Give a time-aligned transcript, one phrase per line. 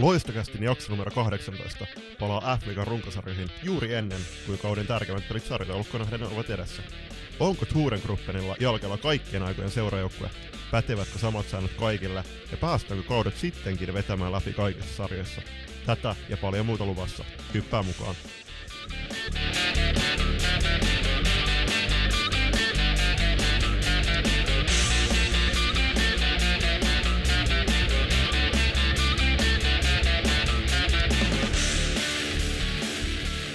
[0.00, 1.86] Loistokästin jakso numero 18
[2.20, 6.82] palaa F-liigan runkosarjoihin juuri ennen kuin kauden tärkeimmät pelit sarjataulukko nähden ovat edessä.
[7.40, 10.30] Onko Turengruppenilla jalkalla kaikkien aikojen seurajoukkue?
[10.70, 12.24] Pätevätkö samat säännöt kaikille?
[12.50, 15.42] Ja päästäänkö kaudet sittenkin vetämään läpi kaikissa sarjoissa?
[15.86, 17.24] Tätä ja paljon muuta luvassa.
[17.54, 18.14] Hyppää mukaan.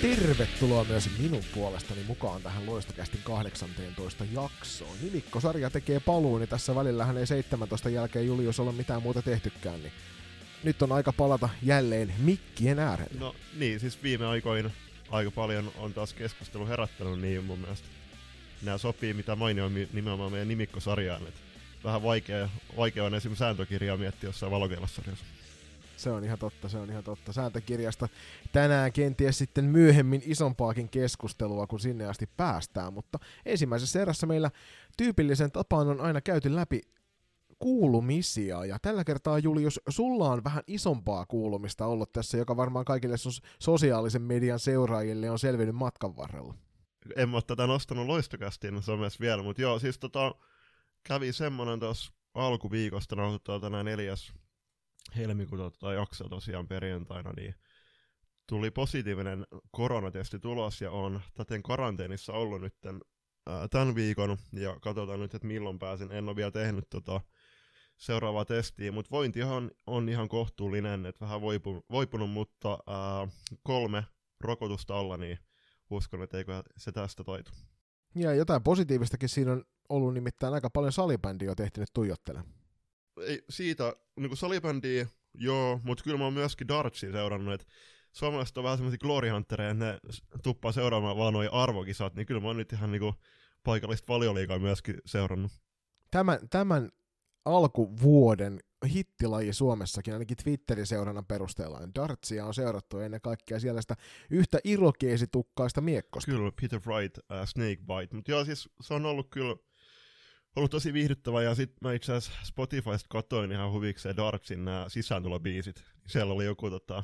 [0.05, 4.97] Tervetuloa myös minun puolestani mukaan tähän Loistokästin 18 jaksoon.
[5.01, 9.93] Nimikko-sarja tekee paluun, niin tässä välillähän ei 17 jälkeen Julius ole mitään muuta tehtykään, niin
[10.63, 13.19] nyt on aika palata jälleen mikkien äärelle.
[13.19, 14.71] No niin, siis viime aikoina
[15.09, 17.87] aika paljon on taas keskustelu herättänyt, niin mun mielestä
[18.61, 21.27] nämä sopii mitä mainio nimenomaan meidän nimikkosarjaan.
[21.27, 21.35] Et
[21.83, 25.25] vähän vaikea, vaikea on esimerkiksi sääntökirjaa miettiä jossain valokeilassarjassa.
[25.97, 27.33] Se on ihan totta, se on ihan totta.
[27.33, 28.09] Sääntökirjasta
[28.51, 34.51] tänään kenties sitten myöhemmin isompaakin keskustelua, kun sinne asti päästään, mutta ensimmäisessä erässä meillä
[34.97, 36.81] tyypillisen tapaan on aina käyty läpi
[37.59, 43.15] kuulumisia, ja tällä kertaa Julius, sulla on vähän isompaa kuulumista ollut tässä, joka varmaan kaikille
[43.15, 46.53] sos- sosiaalisen median seuraajille on selvinnyt matkan varrella.
[47.15, 50.35] En mä tätä nostanut loistokastiin somessa vielä, mutta joo, siis tota,
[51.03, 54.33] kävi semmonen tuossa alkuviikosta, nauhoittaa tänään neljäs
[55.15, 57.55] helmikuuta tota jakso tosiaan perjantaina, niin
[58.47, 62.75] tuli positiivinen koronatesti tulos ja on täten karanteenissa ollut nyt
[63.69, 66.11] tämän viikon ja katsotaan nyt, että milloin pääsin.
[66.11, 67.21] En ole vielä tehnyt tota
[67.97, 69.39] seuraavaa testiä, mutta vointi
[69.87, 73.27] on, ihan kohtuullinen, että vähän voipunut, voipunut mutta ää,
[73.63, 74.03] kolme
[74.41, 75.39] rokotusta alla, niin
[75.89, 77.51] uskon, että eikö se tästä taitu.
[78.15, 82.64] Ja jotain positiivistakin siinä on ollut nimittäin aika paljon salibändiä tehty nyt tuijottelemaan
[83.21, 87.67] ei, siitä niin salibändiä, joo, mutta kyllä mä oon myöskin dartsia seurannut, että
[88.11, 89.99] suomalaiset on vähän semmoisia glory huntereja, ne
[90.43, 93.13] tuppaa seuraamaan vaan noin arvokisat, niin kyllä mä oon nyt ihan niinku
[93.63, 95.51] paikallista valioliikaa myöskin seurannut.
[96.11, 96.91] Tämän, tämän
[97.45, 103.95] alkuvuoden hittilaji Suomessakin, ainakin Twitterin seurannan perusteella, niin dartsia on seurattu ennen kaikkea siellä sitä
[104.29, 106.31] yhtä irokeesitukkaista miekkosta.
[106.31, 109.55] Kyllä, Peter Wright, uh, Snakebite, mutta joo siis se on ollut kyllä
[110.55, 115.83] ollut tosi viihdyttävä, ja sitten mä itse asiassa Spotifysta katsoin ihan huvikseen Dartsin nämä sisääntulobiisit.
[116.07, 117.03] Siellä oli joku, tota,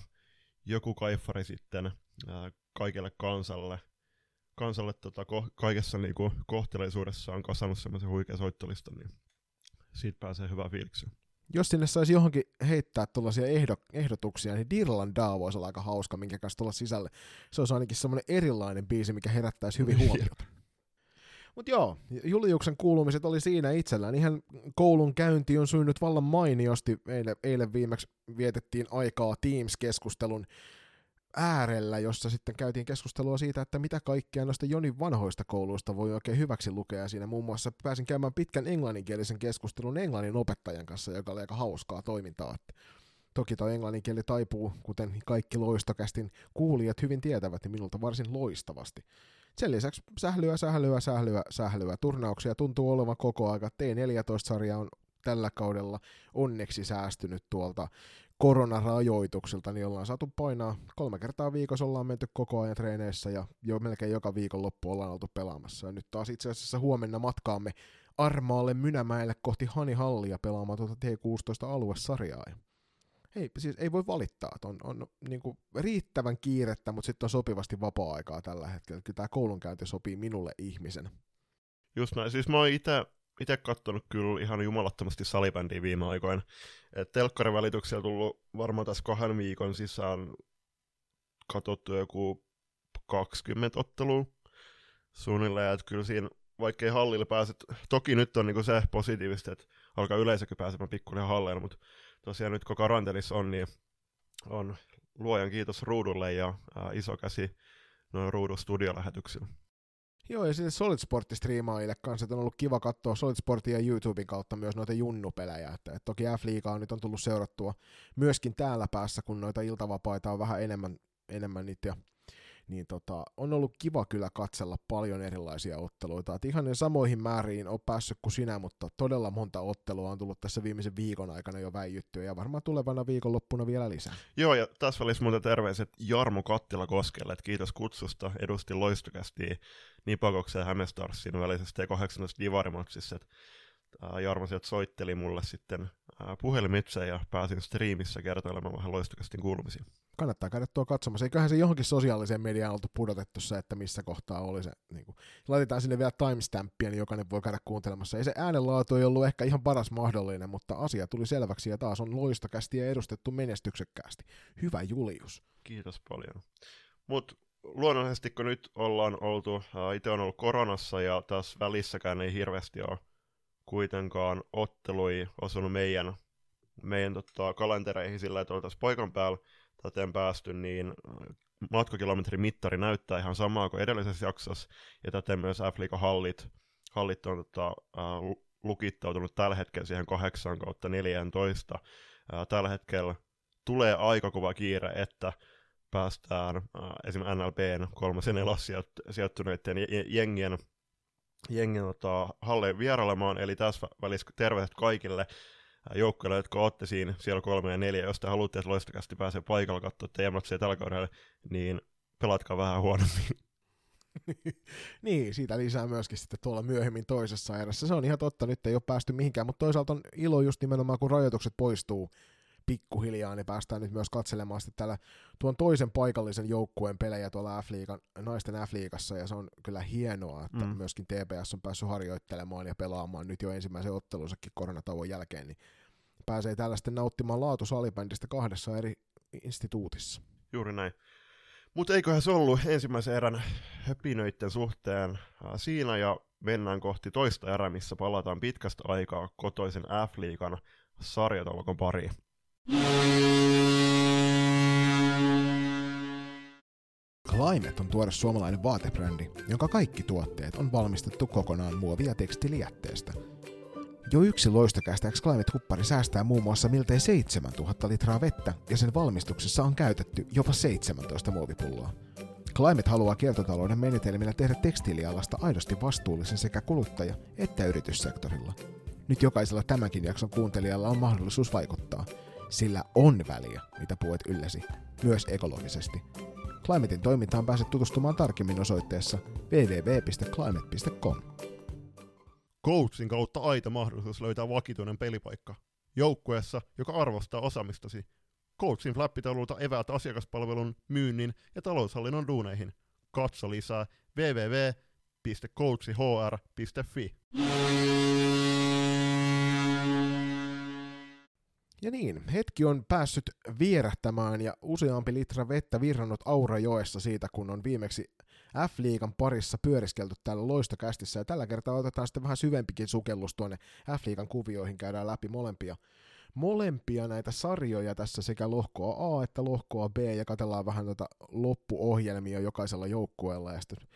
[0.66, 1.86] joku kaifari sitten
[2.28, 3.80] ää, kaikelle kansalle,
[4.56, 9.12] kansalle tota, ko, kaikessa niinku, kohteleisuudessaan kasannut semmoisen huikean soittolistan, niin
[9.94, 11.06] siitä pääsee hyvä fiiliksi.
[11.54, 16.18] Jos sinne saisi johonkin heittää tuollaisia ehdo, ehdotuksia, niin Dirland Dow voisi olla aika hauska,
[16.18, 17.10] minkä kanssa tulla sisälle.
[17.52, 20.44] Se olisi ainakin semmoinen erilainen biisi, mikä herättäisi hyvin huomiota.
[21.56, 24.16] Mutta joo, Juliuksen kuulumiset oli siinä itsellään.
[24.16, 24.44] Ihan
[24.76, 26.98] koulun käynti on syynyt vallan mainiosti.
[27.08, 28.08] Eilen, eilen viimeksi
[28.38, 30.46] vietettiin aikaa Teams-keskustelun
[31.36, 36.38] äärellä, jossa sitten käytiin keskustelua siitä, että mitä kaikkea noista Jonin vanhoista kouluista voi oikein
[36.38, 37.08] hyväksi lukea.
[37.08, 42.02] Siinä muun muassa pääsin käymään pitkän englanninkielisen keskustelun englannin opettajan kanssa, joka oli aika hauskaa
[42.02, 42.56] toimintaa.
[43.34, 49.02] Toki tuo englannin kieli taipuu, kuten kaikki loistokästin kuulijat hyvin tietävät, niin minulta varsin loistavasti.
[49.58, 51.96] Sen lisäksi sählyä, sählyä, sählyä, sählyä.
[52.02, 53.68] Turnauksia tuntuu olevan koko aika.
[53.68, 54.88] T14-sarja on
[55.24, 56.00] tällä kaudella
[56.34, 57.88] onneksi säästynyt tuolta
[58.38, 63.80] koronarajoituksilta, niin ollaan saatu painaa kolme kertaa viikossa, ollaan menty koko ajan treeneissä ja jo
[63.80, 65.88] melkein joka viikon loppu ollaan oltu pelaamassa.
[65.88, 67.72] Ja nyt taas itse asiassa huomenna matkaamme
[68.18, 72.44] Armaalle Mynämäelle kohti Hanihallia pelaamaan tuota T16-aluesarjaa
[73.36, 77.30] ei, siis ei voi valittaa, että on, on niin kuin riittävän kiirettä, mutta sitten on
[77.30, 79.02] sopivasti vapaa-aikaa tällä hetkellä.
[79.02, 81.10] Kyllä tämä koulunkäynti sopii minulle ihmisen.
[81.96, 83.06] Just näin, siis mä oon itse
[83.40, 83.58] itse
[84.10, 86.42] kyllä ihan jumalattomasti salibändiä viime aikoina.
[86.94, 90.34] Et telkkarin välityksellä tullut varmaan tässä kahden viikon sisään
[91.54, 92.44] katsottu joku
[93.08, 94.26] 20 ottelua
[95.12, 96.30] suunnilleen, että kyllä siinä
[96.60, 97.56] vaikkei hallille pääset,
[97.90, 99.66] toki nyt on niinku se positiivista, että
[99.98, 101.78] alkaa yleisökin pääsemään pikkuinen halleen, mutta
[102.22, 103.68] tosiaan nyt kun karanteelissa on, niin
[104.50, 104.76] on
[105.20, 107.56] luojan kiitos ruudulle ja ää, iso käsi
[108.14, 109.48] noin ruudun studiolähetyksillä.
[110.30, 113.80] Joo, ja sitten Solid Sportti striimaajille kanssa, että on ollut kiva katsoa Solid Sportin ja
[113.80, 117.74] YouTuben kautta myös noita junnupelejä, että, että toki F-liigaa nyt on tullut seurattua
[118.16, 120.98] myöskin täällä päässä, kun noita iltavapaita on vähän enemmän,
[121.30, 121.96] enemmän niitä, ja
[122.72, 126.36] niin tota, on ollut kiva kyllä katsella paljon erilaisia otteluita.
[126.36, 130.64] Et ihan samoihin määriin on päässyt kuin sinä, mutta todella monta ottelua on tullut tässä
[130.64, 134.14] viimeisen viikon aikana jo väijyttyä ja varmaan tulevana viikonloppuna vielä lisää.
[134.38, 139.60] Joo, ja tässä olisi muuten terveiset Jarmo Kattila Koskelle, että kiitos kutsusta, edusti loistokästi
[140.06, 143.20] Nipakoksen ja Hämestarsin välisestä 18 divarimatsissa,
[144.24, 145.90] Jarmo sieltä soitteli mulle sitten
[146.42, 149.84] puhelimitse ja pääsin striimissä kertoilemaan vähän loistokastin kuulumisia.
[150.18, 151.26] Kannattaa käydä tuo katsomassa.
[151.26, 154.72] Eiköhän se johonkin sosiaaliseen mediaan oltu pudotettu se, että missä kohtaa oli se.
[154.94, 155.16] Niin kuin,
[155.48, 158.18] laitetaan sinne vielä timestampia, niin jokainen voi käydä kuuntelemassa.
[158.18, 162.02] Ei se äänenlaatu ei ollut ehkä ihan paras mahdollinen, mutta asia tuli selväksi ja taas
[162.02, 164.24] on loistokästi ja edustettu menestyksekkäästi.
[164.62, 165.44] Hyvä Julius.
[165.64, 166.44] Kiitos paljon.
[167.08, 169.64] Mutta luonnollisesti kun nyt ollaan oltu,
[169.96, 172.98] itse on ollut koronassa ja tässä välissäkään ei hirveästi ole
[173.72, 176.14] kuitenkaan ottelui osunut meidän,
[176.82, 179.38] meidän tota, kalentereihin sillä, että oltaisiin paikan päällä
[179.84, 180.94] täten päästy, niin
[181.72, 184.70] matkakilometrimittari näyttää ihan samaa kuin edellisessä jaksossa,
[185.04, 186.48] ja täten myös f hallit,
[186.92, 188.04] hallit on tota, äh,
[188.64, 191.76] lukittautunut tällä hetkellä siihen 8 kautta 14.
[192.34, 193.16] Äh, tällä hetkellä
[193.66, 195.34] tulee aika kova kiire, että
[195.92, 196.64] päästään äh,
[197.08, 198.72] esimerkiksi NLBn kolmas ja nelos
[199.10, 199.78] sijoittuneiden
[200.08, 200.58] jengien,
[201.50, 205.28] jengien tota, halleen vierailemaan, eli tässä välissä terveiset kaikille
[205.96, 209.82] joukkueille, jotka olette siinä siellä kolme ja neljä, jos te haluatte, että loistakasti pääsee paikalla
[209.82, 211.08] katsoa teematsia tällä kaudella,
[211.50, 211.82] niin
[212.20, 213.28] pelatkaa vähän huonommin.
[215.02, 217.88] niin, siitä lisää myöskin sitten tuolla myöhemmin toisessa erässä.
[217.88, 221.00] Se on ihan totta, nyt ei ole päästy mihinkään, mutta toisaalta on ilo just nimenomaan,
[221.00, 222.10] kun rajoitukset poistuu,
[222.72, 224.98] pikkuhiljaa, niin päästään nyt myös katselemaan sitten tällä
[225.40, 230.66] tuon toisen paikallisen joukkueen pelejä tuolla F-liigan, naisten F-liigassa, ja se on kyllä hienoa, että
[230.66, 230.78] mm.
[230.78, 235.58] myöskin TPS on päässyt harjoittelemaan ja pelaamaan nyt jo ensimmäisen ottelunsakin koronatauon jälkeen, niin
[236.26, 238.94] pääsee tällaisten nauttimaan laatusalibändistä kahdessa eri
[239.44, 240.22] instituutissa.
[240.54, 240.92] Juuri näin.
[241.74, 243.42] Mutta eiköhän se ollut ensimmäisen erän
[243.84, 245.20] höpinöiden suhteen
[245.56, 250.58] siinä ja mennään kohti toista erää, missä palataan pitkästä aikaa kotoisen F-liigan
[251.02, 252.12] sarjatolkon pariin.
[257.30, 263.14] Climate on tuore suomalainen vaatebrändi, jonka kaikki tuotteet on valmistettu kokonaan muovi- ja tekstilijätteestä.
[264.12, 269.76] Jo yksi loistokästäks Climate-huppari säästää muun muassa miltei 7000 litraa vettä ja sen valmistuksessa on
[269.76, 271.94] käytetty jopa 17 muovipulloa.
[272.56, 278.54] Climate haluaa kiertotalouden menetelmillä tehdä tekstiilialasta aidosti vastuullisen sekä kuluttaja- että yrityssektorilla.
[279.08, 282.06] Nyt jokaisella tämänkin jakson kuuntelijalla on mahdollisuus vaikuttaa–
[282.52, 284.62] sillä on väliä, mitä puet ylläsi,
[285.04, 286.02] myös ekologisesti.
[286.66, 289.18] Climatein toimintaan pääset tutustumaan tarkemmin osoitteessa
[289.52, 291.22] www.climate.com.
[292.66, 295.56] Coachin kautta aita mahdollisuus löytää vakituinen pelipaikka.
[295.96, 298.06] Joukkueessa, joka arvostaa osaamistasi.
[298.62, 302.74] Coachin flappitaululta eväät asiakaspalvelun, myynnin ja taloushallinnon duuneihin.
[303.12, 303.86] Katso lisää
[304.18, 307.16] www.coachihr.fi.
[311.84, 317.64] Ja niin, hetki on päässyt vierähtämään ja useampi litra vettä virrannut Aurajoessa siitä, kun on
[317.64, 318.06] viimeksi
[318.68, 321.20] F-liigan parissa pyöriskelty täällä loistokästissä.
[321.20, 323.58] Ja tällä kertaa otetaan sitten vähän syvempikin sukellus tuonne
[323.98, 325.76] F-liigan kuvioihin, käydään läpi molempia,
[326.34, 332.40] molempia näitä sarjoja tässä sekä lohkoa A että lohkoa B ja katsellaan vähän tuota loppuohjelmia
[332.40, 333.88] jokaisella joukkueella ja sitten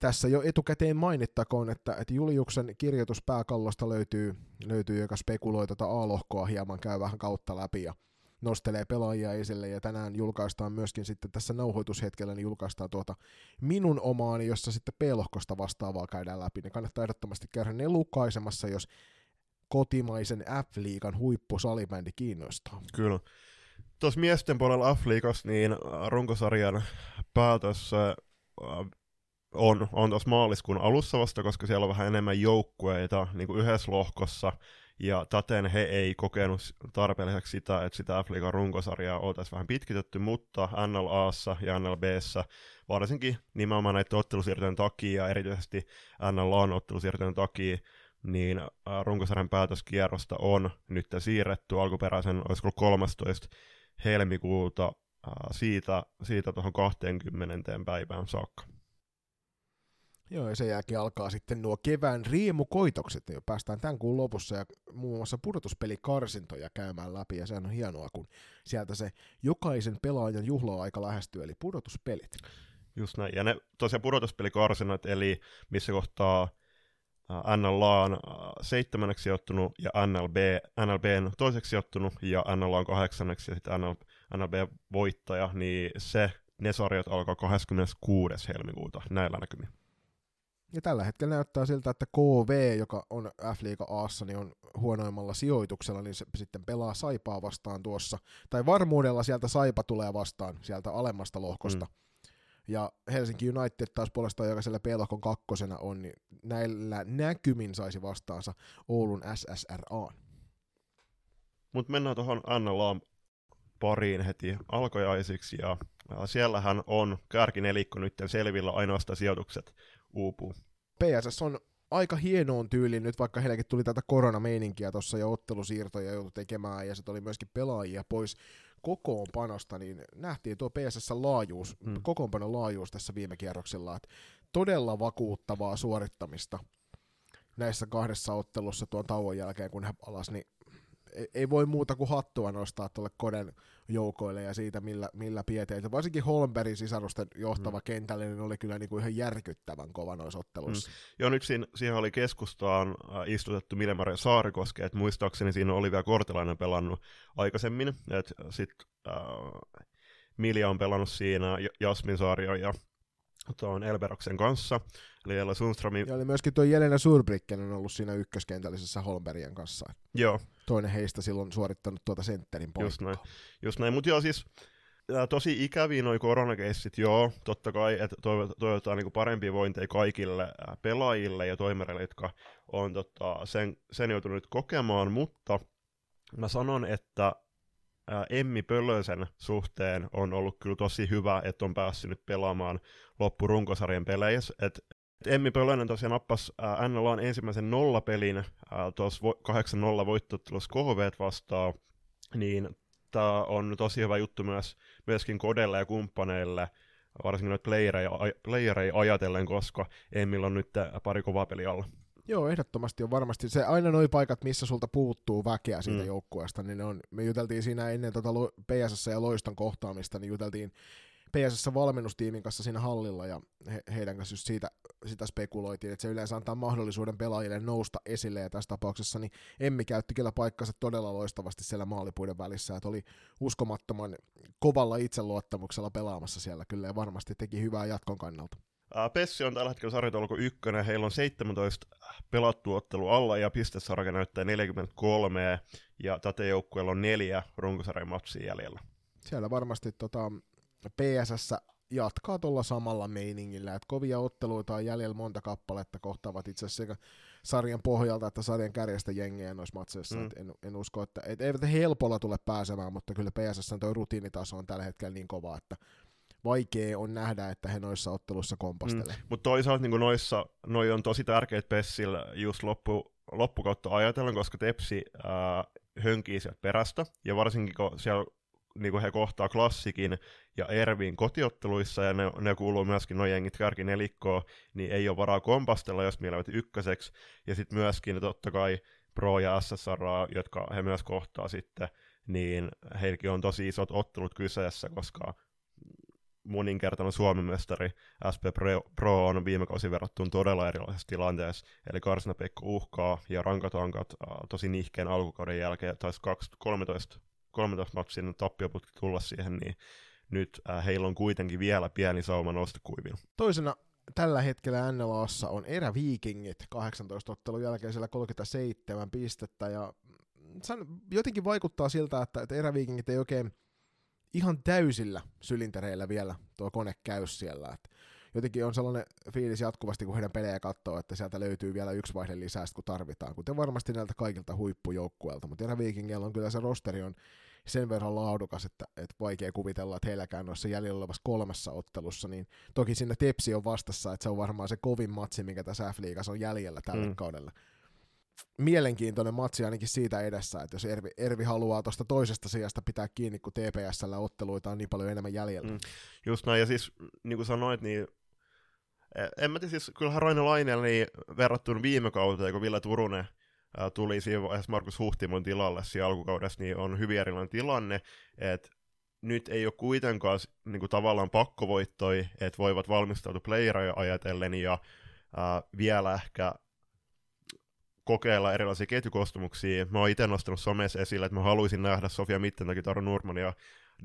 [0.00, 6.46] tässä jo etukäteen mainittakoon, että, että Juliuksen kirjoitus pääkallosta löytyy, löytyy joka spekuloi tuota A-lohkoa
[6.46, 7.94] hieman, käy vähän kautta läpi ja
[8.40, 13.14] nostelee pelaajia esille, ja tänään julkaistaan myöskin sitten tässä nauhoitushetkellä, niin julkaistaan tuota
[13.60, 18.88] minun omaani, jossa sitten P-lohkosta vastaavaa käydään läpi, niin kannattaa ehdottomasti käydä ne lukaisemassa, jos
[19.68, 22.82] kotimaisen F-liigan huippusalibändi kiinnostaa.
[22.94, 23.20] Kyllä.
[23.98, 25.76] Tuossa miesten puolella F-liigassa, niin
[26.08, 26.82] runkosarjan
[27.34, 27.90] päätös
[29.54, 33.92] on, on tuossa maaliskuun alussa vasta, koska siellä on vähän enemmän joukkueita niin kuin yhdessä
[33.92, 34.52] lohkossa,
[34.98, 36.60] ja täten he ei kokenut
[36.92, 42.44] tarpeelliseksi sitä, että sitä f runkosarjaa oltaisiin vähän pitkitetty, mutta NLAssa ja NLBssä,
[42.88, 45.86] varsinkin nimenomaan näiden ottelusiirtojen takia, ja erityisesti
[46.32, 47.78] NLAn ottelusiirtojen takia,
[48.22, 48.60] niin
[49.02, 53.48] runkosarjan päätöskierrosta on nyt siirretty alkuperäisen, olisiko 13.
[54.04, 54.92] helmikuuta
[55.50, 57.80] siitä, siitä tuohon 20.
[57.86, 58.79] päivään saakka.
[60.32, 64.64] Joo, ja sen jälkeen alkaa sitten nuo kevään riemukoitokset, jo päästään tämän kuun lopussa ja
[64.92, 68.28] muun muassa pudotuspelikarsintoja käymään läpi, ja sehän on hienoa, kun
[68.64, 69.10] sieltä se
[69.42, 72.36] jokaisen pelaajan juhla-aika lähestyy, eli pudotuspelit.
[72.96, 76.48] Just näin, ja ne tosiaan pudotuspelikarsinnat, eli missä kohtaa
[77.56, 78.18] NLA on
[78.62, 80.36] seitsemänneksi sijoittunut ja NLB,
[80.86, 81.04] NLB
[81.38, 83.94] toiseksi sijoittunut ja NLA on kahdeksanneksi ja sitten NL,
[84.36, 84.54] NLB
[84.92, 88.48] voittaja, niin se, ne sarjat alkaa 26.
[88.48, 89.79] helmikuuta näillä näkymin.
[90.72, 96.02] Ja tällä hetkellä näyttää siltä, että KV, joka on F-liiga Aassa, niin on huonoimmalla sijoituksella,
[96.02, 98.18] niin se sitten pelaa Saipaa vastaan tuossa.
[98.50, 101.86] Tai varmuudella sieltä Saipa tulee vastaan, sieltä alemmasta lohkosta.
[101.86, 101.92] Mm.
[102.68, 108.54] Ja Helsinki United taas puolestaan, joka siellä P-lohkon kakkosena on, niin näillä näkymin saisi vastaansa
[108.88, 110.08] Oulun SSRA.
[111.72, 112.96] Mutta mennään tuohon NLA
[113.80, 115.76] pariin heti alkajaisiksi, ja
[116.26, 119.74] siellähän on kärkinelikko nyt selvillä ainoastaan sijoitukset
[120.14, 120.52] uupuu.
[120.98, 126.30] PSS on aika hienoon tyyliin nyt, vaikka heilläkin tuli tätä koronameininkiä tuossa ja ottelusiirtoja joutui
[126.34, 128.36] tekemään ja sitten oli myöskin pelaajia pois
[128.82, 132.02] kokoonpanosta, niin nähtiin tuo PSS laajuus, hmm.
[132.02, 134.08] kokoonpanon laajuus tässä viime kierroksella, että
[134.52, 136.58] todella vakuuttavaa suorittamista
[137.56, 140.46] näissä kahdessa ottelussa tuon tauon jälkeen, kun he alas, niin
[141.34, 143.52] ei voi muuta kuin hattua nostaa tuolle Koden
[143.88, 145.90] joukoille ja siitä, millä, millä pieteitä.
[145.90, 147.82] Varsinkin Holmbergin sisarusten johtava mm.
[147.84, 150.90] kentällinen oli kyllä niinku ihan järkyttävän kova noissa otteluissa.
[150.90, 150.94] Mm.
[151.18, 156.02] Joo, nyt siinä, siihen oli keskustaan äh, istutettu Milemare Saarikoske, että muistaakseni siinä oli vielä
[156.02, 157.02] Kortelainen pelannut
[157.36, 159.16] aikaisemmin, että sitten äh,
[160.36, 162.74] Milja on pelannut siinä, Jasmin Saario ja
[163.56, 164.80] tuon Elberoksen kanssa,
[165.26, 166.06] eli Ella Sundströmin...
[166.08, 169.86] Ja oli myöskin tuo Jelena Surbricken on ollut siinä ykköskentällisessä Holmbergien kanssa.
[170.14, 170.40] Joo.
[170.70, 172.86] Toinen heistä silloin suorittanut tuota sentterin poikkaa.
[172.86, 173.16] Just näin,
[173.62, 173.94] just näin.
[173.94, 174.46] mutta joo siis
[175.28, 178.16] tosi ikäviä noi koronakeissit, joo, totta kai, että
[178.58, 182.30] toivotaan niinku parempia vointeja kaikille pelaajille ja toimereille, jotka
[182.72, 185.60] on tota, sen, sen joutunut kokemaan, mutta
[186.36, 187.32] mä sanon, että
[188.30, 192.80] Emmi Pölösen suhteen on ollut kyllä tosi hyvä, että on päässyt nyt pelaamaan
[193.18, 194.54] loppurunkosarjan peleissä.
[194.62, 194.84] Et
[195.26, 196.52] Emmi Pölönen tosiaan nappasi
[196.88, 198.44] NLAn ensimmäisen nollapelin
[198.94, 199.20] tuossa
[200.02, 201.74] 8-0 voittottelussa KHV vastaan,
[202.34, 202.76] niin
[203.10, 206.68] tämä on tosi hyvä juttu myös, myöskin kodelle ja kumppaneille,
[207.24, 208.10] varsinkin noita playereja,
[208.42, 210.70] playereja ajatellen, koska Emmillä on nyt
[211.02, 211.84] pari kovaa peliä alla.
[212.28, 213.48] Joo, ehdottomasti on varmasti.
[213.48, 216.06] Se aina noi paikat, missä sulta puuttuu väkeä siitä mm.
[216.06, 218.28] joukkueesta, niin ne on, me juteltiin siinä ennen tota
[218.66, 220.72] PSS ja Loiston kohtaamista, niin juteltiin
[221.32, 224.70] PSS valmennustiimin kanssa siinä hallilla ja he, heidän kanssa just siitä
[225.06, 229.84] sitä spekuloitiin, että se yleensä antaa mahdollisuuden pelaajille nousta esille ja tässä tapauksessa niin Emmi
[229.84, 233.02] käytti kyllä paikkansa todella loistavasti siellä maalipuiden välissä, että oli
[233.40, 234.16] uskomattoman
[234.58, 238.56] kovalla itseluottamuksella pelaamassa siellä kyllä ja varmasti teki hyvää jatkon kannalta.
[239.12, 241.86] Pessi on tällä hetkellä sarjataulukko ykkönen, heillä on 17
[242.30, 245.60] pelattu ottelu alla ja pistesarja näyttää 43
[246.02, 248.80] ja tätä joukkueella on neljä runkosarjan matsia jäljellä.
[249.20, 250.32] Siellä varmasti tota,
[250.88, 251.54] PSS
[251.90, 256.96] jatkaa tuolla samalla meiningillä, että kovia otteluita on jäljellä monta kappaletta kohtaavat itse asiassa sekä
[257.44, 260.16] sarjan pohjalta että sarjan kärjestä jengejä noissa matseissa.
[260.16, 260.28] Mm.
[260.36, 264.66] En, en, usko, että et, eivät helpolla tule pääsemään, mutta kyllä PSS tuo rutiinitaso on
[264.66, 265.76] tällä hetkellä niin kova, että
[266.44, 269.16] vaikea on nähdä, että he noissa otteluissa kompastelee.
[269.16, 269.22] Mm.
[269.30, 275.02] Mutta toisaalta niin noissa, noi on tosi tärkeät Pessillä just loppu, loppukautta ajatellen, koska Tepsi
[275.24, 275.64] ää,
[275.98, 278.24] hönkii sieltä perästä, ja varsinkin kun siellä
[278.78, 280.18] niin kuin he kohtaa klassikin
[280.56, 284.42] ja Ervin kotiotteluissa, ja ne, ne kuuluu myöskin noin jengit nelikkoon,
[284.74, 287.12] niin ei ole varaa kompastella, jos mielevät ykköseksi,
[287.46, 288.78] ja sitten myöskin totta kai
[289.14, 290.00] Pro ja SSR,
[290.34, 291.88] jotka he myös kohtaa sitten,
[292.26, 292.68] niin
[293.00, 295.34] heilläkin on tosi isot ottelut kyseessä, koska
[296.44, 297.90] moninkertainen Suomen mestari
[298.34, 298.44] SP
[298.96, 304.36] Pro on viime kausi verrattuna todella erilaisessa tilanteessa, eli Karsina Pekko uhkaa ja rankatankat äh,
[304.48, 306.20] tosi nihkeen alkukauden jälkeen, taisi
[306.58, 309.74] 13, 13 matsin tappioputki tulla siihen, niin
[310.30, 313.18] nyt äh, heillä on kuitenkin vielä pieni sauma nostokuivilla.
[313.36, 313.76] Toisena
[314.14, 319.92] tällä hetkellä NLAssa on eräviikingit 18 ottelun jälkeen siellä 37 pistettä ja
[321.10, 323.52] jotenkin vaikuttaa siltä, että, että eräviikingit ei oikein
[324.34, 327.68] ihan täysillä sylintereillä vielä tuo kone käy siellä.
[327.74, 327.90] Et
[328.34, 332.40] jotenkin on sellainen fiilis jatkuvasti, kun heidän pelejä katsoo, että sieltä löytyy vielä yksi vaihe
[332.40, 337.02] lisää, kun tarvitaan, kuten varmasti näiltä kaikilta huippujoukkueilta, mutta Erä Vikingillä on kyllä se rosteri
[337.02, 337.14] on
[337.66, 342.46] sen verran laadukas, että, että vaikea kuvitella, että heilläkään noissa jäljellä olevassa kolmessa ottelussa, niin
[342.74, 346.32] toki sinne Tepsi on vastassa, että se on varmaan se kovin matsi, mikä tässä F-liigassa
[346.32, 347.16] on jäljellä tällä mm.
[347.16, 347.52] kaudella
[348.58, 353.38] mielenkiintoinen matsi ainakin siitä edessä, että jos Ervi, Ervi haluaa tuosta toisesta sijasta pitää kiinni,
[353.38, 355.70] kun TPSllä otteluita on niin paljon enemmän jäljellä.
[355.70, 355.78] Mm,
[356.26, 356.92] just näin, ja siis
[357.24, 358.06] niin kuin sanoit, niin
[359.38, 363.24] en mä tiedä, siis kyllähän Raine Lainel niin verrattuna viime kauteen, kun Ville Turunen
[363.94, 368.00] tuli siinä vaiheessa Markus Huhtimon tilalle siinä alkukaudessa, niin on hyvin erilainen tilanne,
[368.38, 368.68] että
[369.22, 374.78] nyt ei ole kuitenkaan niin kuin tavallaan pakkovoittoi, että voivat valmistautua playeria ajatellen ja
[375.36, 376.54] ää, vielä ehkä
[378.04, 379.86] kokeilla erilaisia ketjukostumuksia.
[379.86, 383.52] Mä oon itse nostanut somessa esille, että mä haluaisin nähdä Sofia Mittentakin, Taru Nurman ja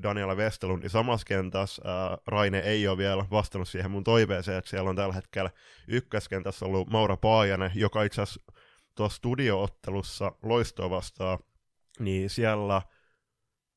[0.02, 1.82] Daniela Westelundin samassa kentässä.
[1.84, 5.50] Ää, Raine ei ole vielä vastannut siihen mun toiveeseen, että siellä on tällä hetkellä
[5.88, 8.52] ykköskentässä ollut Maura Paajanen, joka itse asiassa
[8.94, 11.38] tuossa studioottelussa loistoa vastaan,
[11.98, 12.82] niin siellä,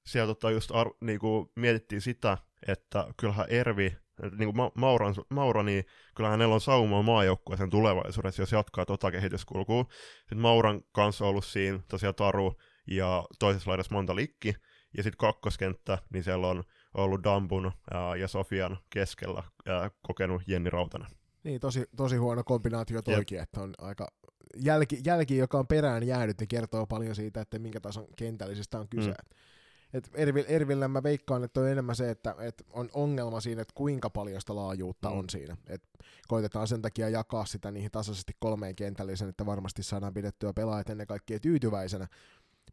[0.06, 3.98] siellä tota just ar- niinku mietittiin sitä, että kyllähän Ervi
[4.38, 5.86] niin kuin Mauran, Maura, niin
[6.16, 9.86] kyllähän hänellä on sauma maajoukkueeseen tulevaisuudessa, jos jatkaa tota kehityskulkua.
[10.20, 12.54] Sitten Mauran kanssa on ollut siinä tosiaan Taru
[12.88, 14.54] ja toisessa laidassa monta likki,
[14.98, 20.70] ja sitten kakkoskenttä, niin siellä on ollut Dambun ää, ja Sofian keskellä ää, kokenut Jenni
[20.70, 21.10] Rautanen.
[21.44, 24.08] Niin, tosi, tosi huono kombinaatio toikin, että on aika
[24.56, 28.90] jälki, jälki, joka on perään jäänyt, niin kertoo paljon siitä, että minkä tason kentällisestä on
[28.90, 29.10] kyse.
[29.10, 29.16] Mm.
[29.94, 33.74] Et Ervil, Ervillä mä veikkaan, että on enemmän se, että, että on ongelma siinä, että
[33.76, 35.18] kuinka paljon sitä laajuutta mm.
[35.18, 35.58] on siinä.
[35.68, 35.84] Et
[36.28, 41.08] koitetaan sen takia jakaa sitä niihin tasaisesti kolmeen kentällisen, että varmasti saadaan pidettyä pelaajat ennen
[41.08, 42.08] kaikkea tyytyväisenä.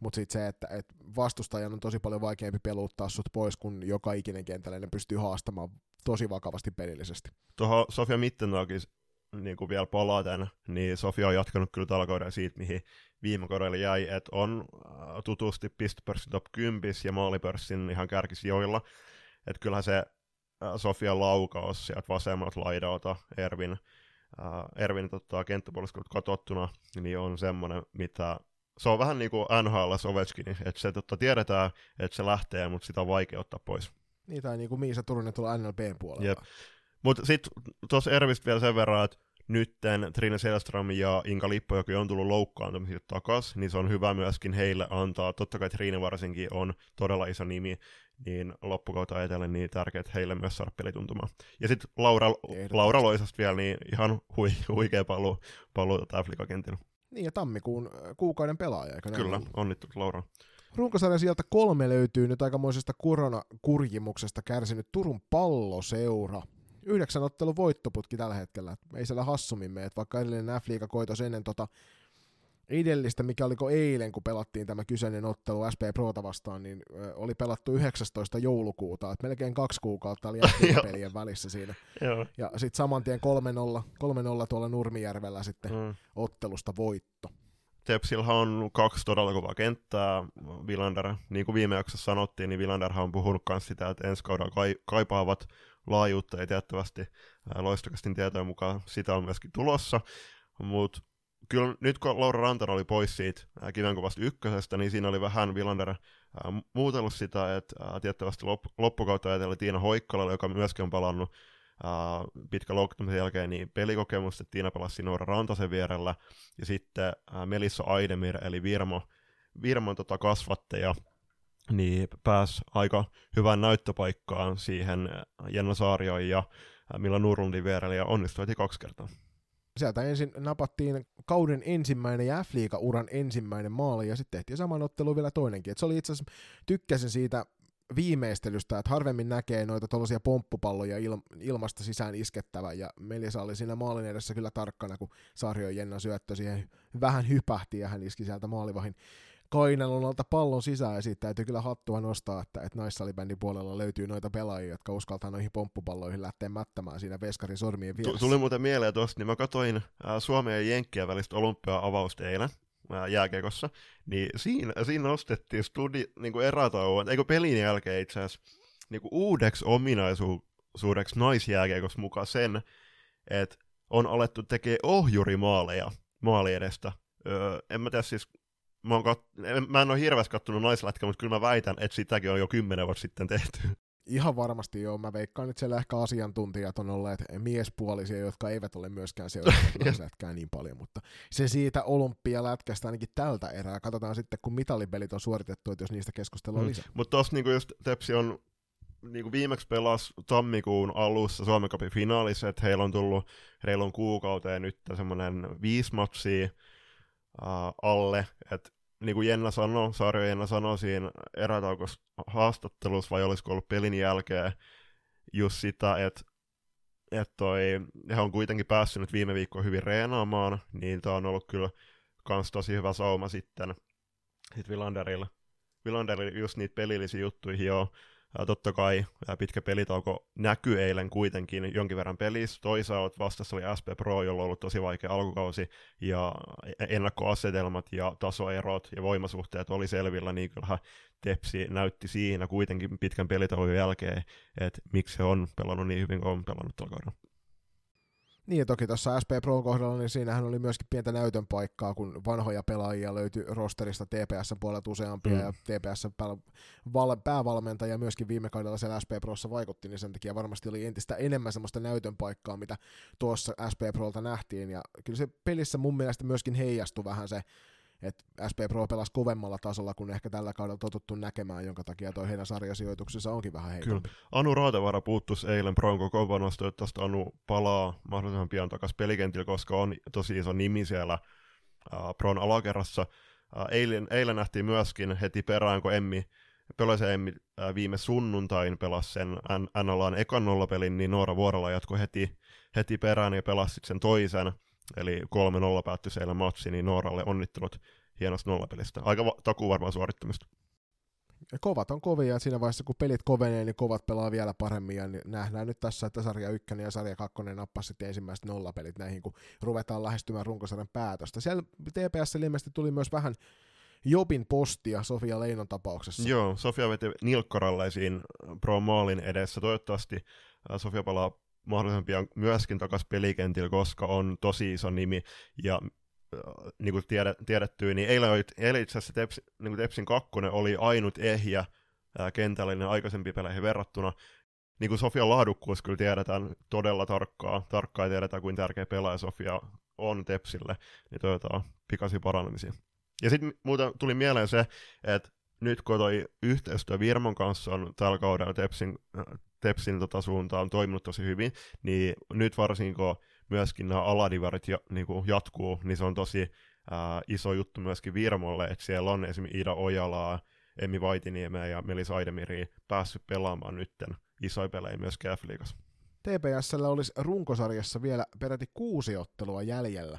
[0.01, 4.13] Mutta sitten se, että, että vastustajan on tosi paljon vaikeampi peluttaa sut pois, kun joka
[4.13, 5.69] ikinen kentällinen pystyy haastamaan
[6.05, 7.31] tosi vakavasti pelillisesti.
[7.57, 8.81] Tuohon Sofia Mittentagin
[9.43, 12.81] niin kuin vielä palaten, niin Sofia on jatkanut kyllä tällä kaudella siitä, mihin
[13.23, 18.81] viime kaudella jäi, että on äh, tutusti pistopörssin top 10 ja maalipörssin ihan kärkisijoilla.
[19.47, 26.69] Että kyllähän se äh, Sofian laukaus sieltä vasemmalta laidalta Ervin, äh, Ervin tota, kenttäpuolesta katsottuna,
[27.01, 28.41] niin on semmoinen, mitä
[28.79, 32.87] se on vähän niin kuin NHL Ovechkin, että se totta, tiedetään, että se lähtee, mutta
[32.87, 33.93] sitä on vaikea ottaa pois.
[34.27, 36.27] Niin, tai niin kuin Miisa Turunen tuolla NLBn puolella.
[36.27, 36.39] Jep.
[37.03, 37.53] Mutta sitten
[37.89, 39.17] tuossa Ervistä vielä sen verran, että
[39.49, 44.53] nytten Trine Selström ja Inka Lippojoki on tullut loukkaantumisia takaisin, niin se on hyvä myöskin
[44.53, 45.33] heille antaa.
[45.33, 47.79] Totta kai Trine varsinkin on todella iso nimi,
[48.27, 51.29] niin loppukautta ajatellen niin tärkeää heille myös saada pelituntumaan.
[51.61, 52.31] Ja sitten Laura,
[52.71, 55.39] Laura Loisasta vielä, niin ihan hui, huikea paluu,
[55.75, 56.79] paluu tätä Afrikakentillä.
[57.11, 60.23] Niin ja tammikuun kuukauden pelaaja, eikö Kyllä, onnittelut Laura.
[60.77, 66.43] Runkosarjan sieltä kolme löytyy nyt aikamoisesta koronakurjimuksesta kärsinyt Turun palloseura–
[66.87, 68.77] yhdeksän ottelun voittoputki tällä hetkellä.
[68.95, 71.69] Ei siellä hassummin mene, vaikka edellinen F-liiga koitos ennen tota
[72.69, 76.83] edellistä, mikä oliko eilen, kun pelattiin tämä kyseinen ottelu SP Prota vastaan, niin
[77.15, 78.39] oli pelattu 19.
[78.39, 80.41] joulukuuta, että melkein kaksi kuukautta oli
[80.83, 81.75] pelien välissä siinä.
[82.39, 83.21] ja sitten saman tien
[83.79, 85.95] 3-0, 3-0 tuolla Nurmijärvellä sitten mm.
[86.17, 87.29] ottelusta voitto.
[87.85, 90.25] Tepsilhan on kaksi todella kovaa kenttää.
[90.67, 94.75] Villander, niin kuin viime jaksossa sanottiin, niin Villanderhan on puhunut myös sitä, että ensi kaudella
[94.85, 95.49] kaipaavat
[95.87, 97.07] laajuutta ei tiettävästi
[97.55, 100.01] loistokastin tietojen mukaan sitä on myöskin tulossa,
[100.63, 101.01] mutta
[101.49, 103.43] kyllä nyt kun Laura Rantanen oli pois siitä
[103.75, 105.95] kivenkuvasta ykkösestä, niin siinä oli vähän Villander
[106.73, 111.33] muutellut sitä, että tiettävästi lop, loppukautta ajatellen Tiina Hoikkala, joka myöskin on palannut
[111.85, 116.15] Uh, pitkä loukkaantumisen jälkeen niin pelikokemusta, että Tiina pelasi Noora Rantasen vierellä,
[116.59, 119.03] ja sitten uh, Melissa Aidemir, eli Virmo,
[119.63, 120.95] Virmon tota, kasvattaja,
[121.71, 123.05] niin pääsi aika
[123.37, 125.09] hyvään näyttöpaikkaan siihen
[125.49, 126.43] Jenna Saarioon ja
[126.99, 129.09] Milla Nurlundin vierelle ja onnistui kaksi kertaa.
[129.79, 135.17] Sieltä ensin napattiin kauden ensimmäinen ja f uran ensimmäinen maali ja sitten tehtiin saman ottelu
[135.17, 135.71] vielä toinenkin.
[135.71, 136.33] Et se oli itse asiassa,
[136.67, 137.47] tykkäsin siitä
[137.97, 143.77] viimeistelystä, että harvemmin näkee noita tuollaisia pomppupalloja il- ilmasta sisään iskettävä, ja Melisa oli siinä
[143.77, 148.47] maalin edessä kyllä tarkkana, kun Sarjo Jenna syöttö siihen vähän hypähti, ja hän iski sieltä
[148.47, 148.95] maalivahin
[149.49, 154.07] kainalon alta pallon sisään, ja siitä täytyy kyllä hattua nostaa, että, että naissalibändin puolella löytyy
[154.07, 158.19] noita pelaajia, jotka uskaltaa noihin pomppupalloihin lähteä mättämään siinä veskarin sormien vieressä.
[158.19, 159.83] Tuli muuten mieleen tuosta, niin mä katsoin äh,
[160.19, 162.49] Suomen ja Jenkkien välistä olympia-avausta eilen,
[162.95, 163.71] äh, jääkekossa,
[164.07, 168.41] niin siinä, siinä nostettiin studi, niin kuin erätauon, eikö pelin jälkeen itse asiassa,
[168.91, 172.63] niin kuin uudeksi ominaisuudeksi naisjääkekossa mukaan sen,
[173.31, 173.57] että
[173.91, 176.93] on alettu tekemään ohjurimaaleja maali edestä.
[177.27, 178.29] Öö, en mä tiedä siis
[178.87, 181.95] mä, oon kat- en, mä en ole hirveästi kattonut naislätkää, mutta kyllä mä väitän, että
[181.95, 183.59] sitäkin on jo kymmenen vuotta sitten tehty.
[184.07, 184.99] Ihan varmasti joo.
[184.99, 190.33] Mä veikkaan, että siellä ehkä asiantuntijat on olleet miespuolisia, jotka eivät ole myöskään seuranneet naislätkää
[190.33, 193.81] niin paljon, mutta se siitä olympialätkästä ainakin tältä erää.
[193.81, 196.69] Katsotaan sitten, kun mitalipelit on suoritettu, että jos niistä keskustellaan mm.
[196.69, 196.85] lisää.
[196.95, 198.39] Mutta tuossa niinku just Tepsi on
[199.03, 203.29] niinku viimeksi pelas tammikuun alussa Suomen Cupin finaalissa, että heillä on tullut
[203.65, 206.49] reilun kuukauteen nyt semmoinen viisi matsia
[207.43, 207.49] uh,
[207.83, 213.69] alle, että niin kuin Jenna sanoi, Sarjo Jenna sanoi siinä erätaukossa haastattelussa, vai olisiko ollut
[213.69, 214.53] pelin jälkeen,
[215.33, 216.21] just sitä, että
[217.13, 217.61] että toi,
[218.11, 221.71] he on kuitenkin päässyt nyt viime viikkoon hyvin reenaamaan, niin tämä on ollut kyllä
[222.25, 223.75] kans tosi hyvä sauma sitten
[224.55, 225.27] sit Villanderille.
[225.85, 227.93] Villanderille just niitä pelillisiä juttuja, joo,
[228.47, 229.05] totta kai
[229.39, 232.61] pitkä pelitauko näkyy eilen kuitenkin jonkin verran pelissä.
[232.63, 235.69] Toisaalta vastassa oli SP Pro, jolla on ollut tosi vaikea alkukausi,
[236.01, 236.35] ja
[236.89, 240.79] ennakkoasetelmat ja tasoerot ja voimasuhteet oli selvillä, niin kyllähän
[241.21, 244.23] Tepsi näytti siinä kuitenkin pitkän pelitauon jälkeen,
[244.61, 247.26] että miksi se on pelannut niin hyvin kuin on pelannut tällä kaudella.
[248.47, 252.23] Niin ja toki tuossa SP Pro kohdalla, niin siinähän oli myöskin pientä näytön paikkaa, kun
[252.27, 255.39] vanhoja pelaajia löytyi rosterista TPS puolelta useampia, mm.
[255.39, 256.07] ja TPS
[257.25, 261.53] päävalmentaja myöskin viime kaudella siellä SP Prossa vaikutti, niin sen takia varmasti oli entistä enemmän
[261.53, 262.77] semmoista näytön paikkaa, mitä
[263.19, 267.43] tuossa SP Prolta nähtiin, ja kyllä se pelissä mun mielestä myöskin heijastui vähän se,
[268.07, 272.29] Et SP Pro pelasi kovemmalla tasolla kuin ehkä tällä kaudella totuttu näkemään, jonka takia toi
[272.29, 274.09] heidän sarjasijoituksensa onkin vähän heikompi.
[274.09, 274.21] Kyllä.
[274.33, 279.95] Anu Raatavara puuttus eilen Pron kokoonpanosta, toivottavasti Anu palaa mahdollisimman pian takaisin pelikentillä, koska on
[280.13, 281.19] tosi iso nimi siellä
[281.93, 283.07] uh, Pron alakerrassa.
[283.57, 286.25] Uh, eilen, eilen nähtiin myöskin heti perään, kun Emmi
[286.77, 289.29] pelasi Emmi uh, viime sunnuntain pelasi sen
[289.83, 292.39] NLAn ekan nollapelin, niin Noora Vuorola jatkoi heti,
[292.77, 294.53] heti perään ja pelasi sen toisen,
[294.97, 295.27] eli 3-0
[295.85, 297.81] päättyi siellä matsi, niin Nooralle onnittelut
[298.21, 299.01] hienosta nollapelistä.
[299.05, 300.47] Aika va- takuu varmaan suorittamista.
[301.53, 304.97] Ja kovat on kovia, ja siinä vaiheessa kun pelit kovenee, niin kovat pelaa vielä paremmin,
[304.97, 309.23] ja nähdään nyt tässä, että sarja 1 ja sarja 2 nappasi sitten ensimmäiset nollapelit näihin,
[309.23, 311.41] kun ruvetaan lähestymään runkosarjan päätöstä.
[311.41, 313.35] Siellä TPS ilmeisesti tuli myös vähän
[314.05, 316.29] Jobin postia Sofia Leinon tapauksessa.
[316.29, 318.21] Joo, Sofia veti nilkkaralleisiin
[318.61, 319.61] Pro Maalin edessä.
[319.61, 320.17] Toivottavasti
[320.77, 321.31] Sofia palaa
[321.67, 325.23] mahdollisimman pian myöskin takaisin pelikentillä, koska on tosi iso nimi,
[325.65, 325.81] ja
[326.79, 327.05] niin kuin
[327.47, 331.65] tiedetty, niin eilen, oli, eilen itse asiassa Teps, niin kuin Tepsin kakkonen oli ainut ehjä
[332.19, 334.13] ää, kentällinen aikaisempiin peleihin verrattuna.
[334.81, 339.61] Niin kuin Sofian laadukkuus kyllä tiedetään todella tarkkaa, tarkkaa tiedetään, kuin tärkeä pelaaja Sofia
[339.99, 340.77] on Tepsille,
[341.11, 342.73] niin toivotaan pikaisia paranemisia.
[343.23, 344.67] Ja sitten muuten tuli mieleen se,
[345.05, 345.29] että
[345.61, 348.99] nyt kun toi yhteistyö Virmon kanssa on tällä kaudella Tepsin,
[349.67, 351.53] Tepsin tota suuntaan toiminut tosi hyvin,
[351.83, 353.17] niin nyt varsinkin kun
[353.51, 356.51] myöskin nämä aladivarit ja, niin kuin jatkuu, niin se on tosi
[356.91, 360.41] ää, iso juttu myöskin Virmolle, että siellä on esimerkiksi Ida Ojalaa,
[360.83, 364.09] Emmi Vaitiniemeä ja Melis Aidemiri päässyt pelaamaan nytten
[364.43, 365.77] isoja pelejä myös F-liigassa.
[366.23, 370.19] TPSllä olisi runkosarjassa vielä peräti kuusi ottelua jäljellä.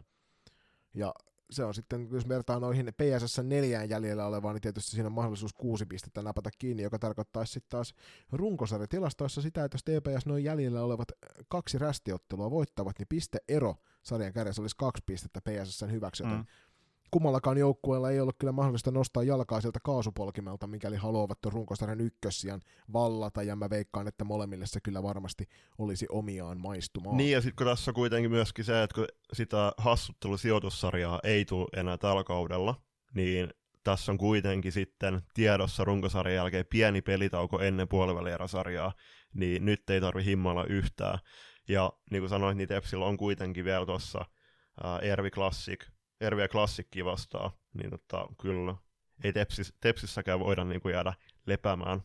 [0.94, 1.14] Ja
[1.50, 5.54] se on sitten, jos vertaa noihin PSS neljään jäljellä olevaan, niin tietysti siinä on mahdollisuus
[5.54, 7.94] kuusi pistettä napata kiinni, joka tarkoittaisi sitten taas
[8.32, 11.08] runkosarjatilastoissa sitä, että jos TPS noin jäljellä olevat
[11.48, 16.46] kaksi rästiottelua voittavat, niin pisteero sarjan kärjessä olisi kaksi pistettä PSSn hyväksi, joten mm
[17.12, 22.62] kummallakaan joukkueella ei ollut kyllä mahdollista nostaa jalkaa sieltä kaasupolkimelta, mikäli haluavat tuon runkosarjan ykkössian
[22.94, 27.18] vallata, ja mä veikkaan, että molemmille se kyllä varmasti olisi omiaan maistumaan.
[27.18, 31.68] Niin, ja sitten kun tässä on kuitenkin myöskin se, että kun sitä hassuttelusijoitussarjaa ei tule
[31.76, 32.82] enää tällä kaudella,
[33.16, 33.50] niin
[33.84, 38.94] tässä on kuitenkin sitten tiedossa runkosarjan jälkeen pieni pelitauko ennen puolivälierasarjaa,
[39.34, 41.20] niin nyt ei tarvi himmalla yhtään.
[41.70, 44.26] Ja niin kuin sanoit, niin Tepsillä on kuitenkin vielä tuossa
[45.02, 45.86] Ervi Classic
[46.22, 48.76] Erviä klassikki vastaan, niin tota, kyllä
[49.24, 51.14] ei tepsis, Tepsissäkään voida niin kuin jäädä
[51.46, 52.04] lepäämään.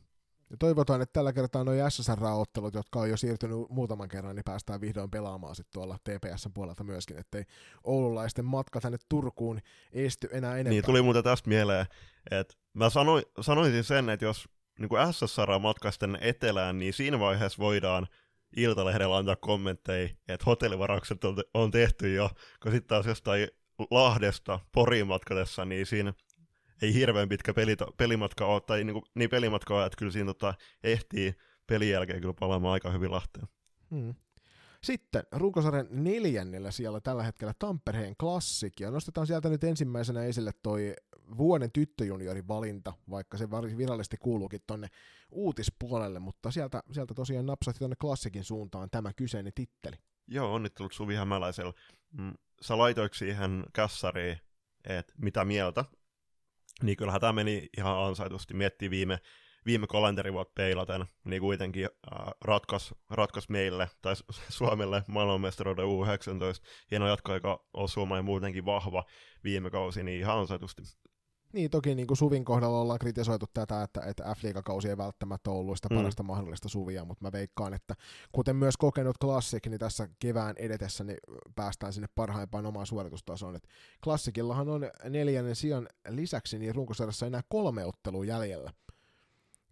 [0.51, 4.81] Ja toivotaan, että tällä kertaa nuo SSR-ottelut, jotka on jo siirtynyt muutaman kerran, niin päästään
[4.81, 7.44] vihdoin pelaamaan sitten tuolla TPSn puolelta myöskin, ettei
[7.85, 9.61] oululaisten matka tänne Turkuun
[9.92, 10.70] esty enää enempää.
[10.70, 11.87] Niin, tuli muuten tästä mieleen,
[12.31, 14.48] että mä sanoin, sanoisin sen, että jos
[14.79, 18.07] niin SSR matkaa tänne etelään, niin siinä vaiheessa voidaan
[18.57, 22.31] Iltalehdellä antaa kommentteja, että hotellivaraukset on, on tehty jo,
[22.62, 23.48] kun sitten taas jostain
[23.90, 26.14] Lahdesta Poriin matkatessa, niin siinä
[26.82, 30.26] ei hirveän pitkä pelito, pelimatka ole, tai niin, kuin, niin pelimatka ole, että kyllä siinä
[30.26, 30.54] tota,
[30.85, 31.35] ehtii
[31.66, 33.48] pelin jälkeen kyllä palaamaan aika hyvin Lahteen.
[33.90, 34.14] Hmm.
[34.82, 40.94] Sitten runkosarjan neljännellä siellä tällä hetkellä Tampereen klassik, ja nostetaan sieltä nyt ensimmäisenä esille toi
[41.37, 44.88] vuoden tyttöjuniorin valinta, vaikka se virallisesti kuuluukin tonne
[45.30, 49.96] uutispuolelle, mutta sieltä, sieltä tosiaan napsahti tonne klassikin suuntaan tämä kyseinen titteli.
[50.28, 51.72] Joo, onnittelut Suvi Hämäläisellä.
[52.62, 54.38] Sä laitoit siihen kässariin,
[54.85, 55.85] että mitä mieltä,
[56.83, 58.55] niin kyllähän tämä meni ihan ansaitusti.
[58.55, 59.18] Miettii viime,
[59.66, 64.14] viime kalenterivuotta peilaten, niin kuitenkin äh, ratkas, ratkas meille, tai
[64.48, 66.66] Suomelle maailmanmestaruuden U19.
[66.90, 69.05] Hieno jatkoaika osuma ja muutenkin vahva
[69.44, 70.83] viime kausi, niin ihan ansaitusti.
[71.52, 75.76] Niin, toki niin kuin Suvin kohdalla ollaan kritisoitu tätä, että, että F-liigakausi ei välttämättä ollut
[75.76, 75.96] sitä mm.
[75.96, 76.26] parasta mm.
[76.26, 77.94] mahdollista Suvia, mutta mä veikkaan, että
[78.32, 81.18] kuten myös kokenut Classic, niin tässä kevään edetessä niin
[81.54, 83.56] päästään sinne parhaimpaan omaan suoritustasoon.
[83.56, 83.68] Et
[84.04, 88.72] Classicillahan on neljännen sijan lisäksi niin runkosarjassa enää kolme ottelua jäljellä.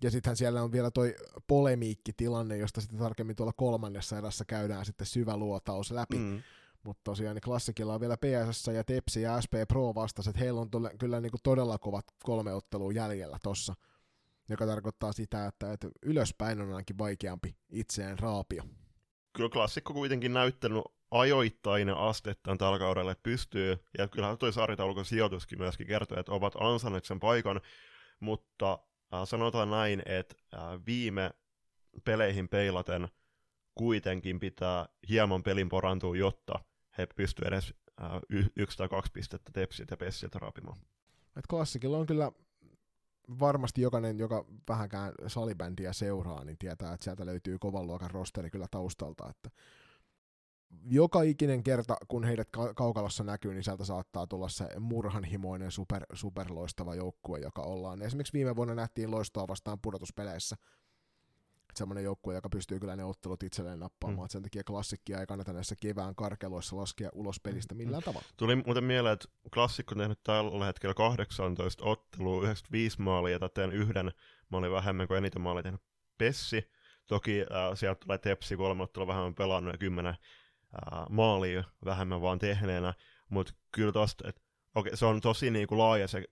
[0.02, 1.14] Ja sittenhän siellä on vielä toi
[1.46, 6.18] polemiikkitilanne, josta sitten tarkemmin tuolla kolmannessa erässä käydään sitten syvä luotaus läpi.
[6.18, 6.42] Mm
[6.82, 10.38] mutta tosiaan niin klassikilla on vielä PSS ja Tepsi ja SP Pro vastaiset.
[10.38, 13.74] Heillä on tole, kyllä niin kuin todella kovat kolme ottelua jäljellä tossa,
[14.48, 18.62] joka tarkoittaa sitä, että, että ylöspäin on ainakin vaikeampi itseään raapio.
[19.32, 25.86] Kyllä klassikko kuitenkin näyttänyt ajoittain astettaan tällä kaudella, pystyy, ja kyllähän toi sarjataulukon sijoituskin myöskin
[25.86, 27.60] kertoo, että ovat ansainneet sen paikan,
[28.20, 28.78] mutta
[29.14, 31.30] äh, sanotaan näin, että äh, viime
[32.04, 33.08] peleihin peilaten
[33.74, 36.60] kuitenkin pitää hieman pelin porantua, jotta
[37.00, 37.74] he pystyvät edes
[38.56, 40.78] yksi tai kaksi pistettä tepsiltä ja pessiltä raapimaan.
[41.36, 42.32] Et klassikilla on kyllä
[43.40, 48.66] varmasti jokainen, joka vähänkään salibändiä seuraa, niin tietää, että sieltä löytyy kovan luokan rosteri kyllä
[48.70, 49.50] taustalta, että
[50.84, 56.06] joka ikinen kerta, kun heidät ka- kaukalossa näkyy, niin sieltä saattaa tulla se murhanhimoinen super,
[56.12, 58.02] superloistava joukkue, joka ollaan.
[58.02, 60.56] Esimerkiksi viime vuonna nähtiin loistoa vastaan pudotuspeleissä.
[61.74, 64.26] Semmoinen joukkue, joka pystyy kyllä ne ottelut itselleen nappaamaan.
[64.28, 64.30] Mm.
[64.30, 68.26] Sen takia klassikkia ei kannata näissä kevään karkeloissa laskea ulos pelistä millään tavalla.
[68.36, 73.72] Tuli muuten mieleen, että klassikko on tehnyt tällä hetkellä 18 ottelua, 95 maalia, ja täten
[73.72, 74.12] yhden
[74.48, 75.80] maalin vähemmän kuin eniten maalia tehnyt
[76.18, 76.70] Pessi.
[77.06, 82.38] Toki äh, sieltä tulee Tepsi kolme ottelua vähemmän pelannut ja kymmenen äh, maalia vähemmän vaan
[82.38, 82.94] tehneenä,
[83.28, 84.40] mutta kyllä tosta, että
[84.74, 86.24] okei, se on tosi niinku laaja se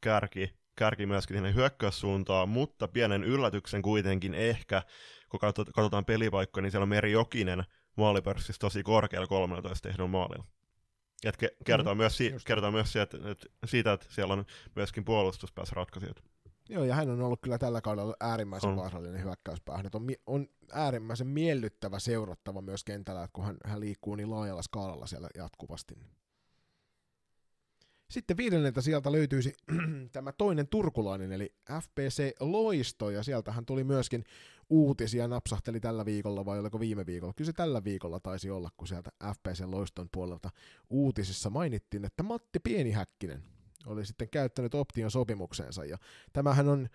[0.00, 4.82] kärki, kärki myöskin sinne hyökkäyssuuntaan, mutta pienen yllätyksen kuitenkin ehkä,
[5.28, 5.40] kun
[5.74, 7.64] katsotaan pelipaikkoja, niin siellä on Meri Jokinen
[7.96, 10.44] maalipörssissä tosi korkealla 13 tehnyt maalilla.
[11.24, 14.44] Et ke- kertoo, mm, myös si- kertoo myös siitä, että, että, siitä, että siellä on
[14.76, 16.22] myöskin puolustuspäässä ratkaisijat.
[16.68, 18.76] Joo, ja hän on ollut kyllä tällä kaudella äärimmäisen on.
[18.76, 19.90] vaarallinen hyökkäyspäähän.
[19.94, 25.28] On, on äärimmäisen miellyttävä seurattava myös kentällä, kun hän, hän liikkuu niin laajalla skaalalla siellä
[25.34, 25.94] jatkuvasti.
[28.10, 29.54] Sitten viidenneltä sieltä löytyisi
[30.12, 34.24] tämä toinen turkulainen, eli FPC Loisto, ja sieltähän tuli myöskin
[34.70, 37.32] uutisia, napsahteli tällä viikolla vai oliko viime viikolla?
[37.36, 40.50] Kyllä se tällä viikolla taisi olla, kun sieltä FPC Loiston puolelta
[40.90, 43.42] uutisissa mainittiin, että Matti Pienihäkkinen
[43.86, 45.98] oli sitten käyttänyt option sopimuksensa, ja
[46.32, 46.88] tämähän on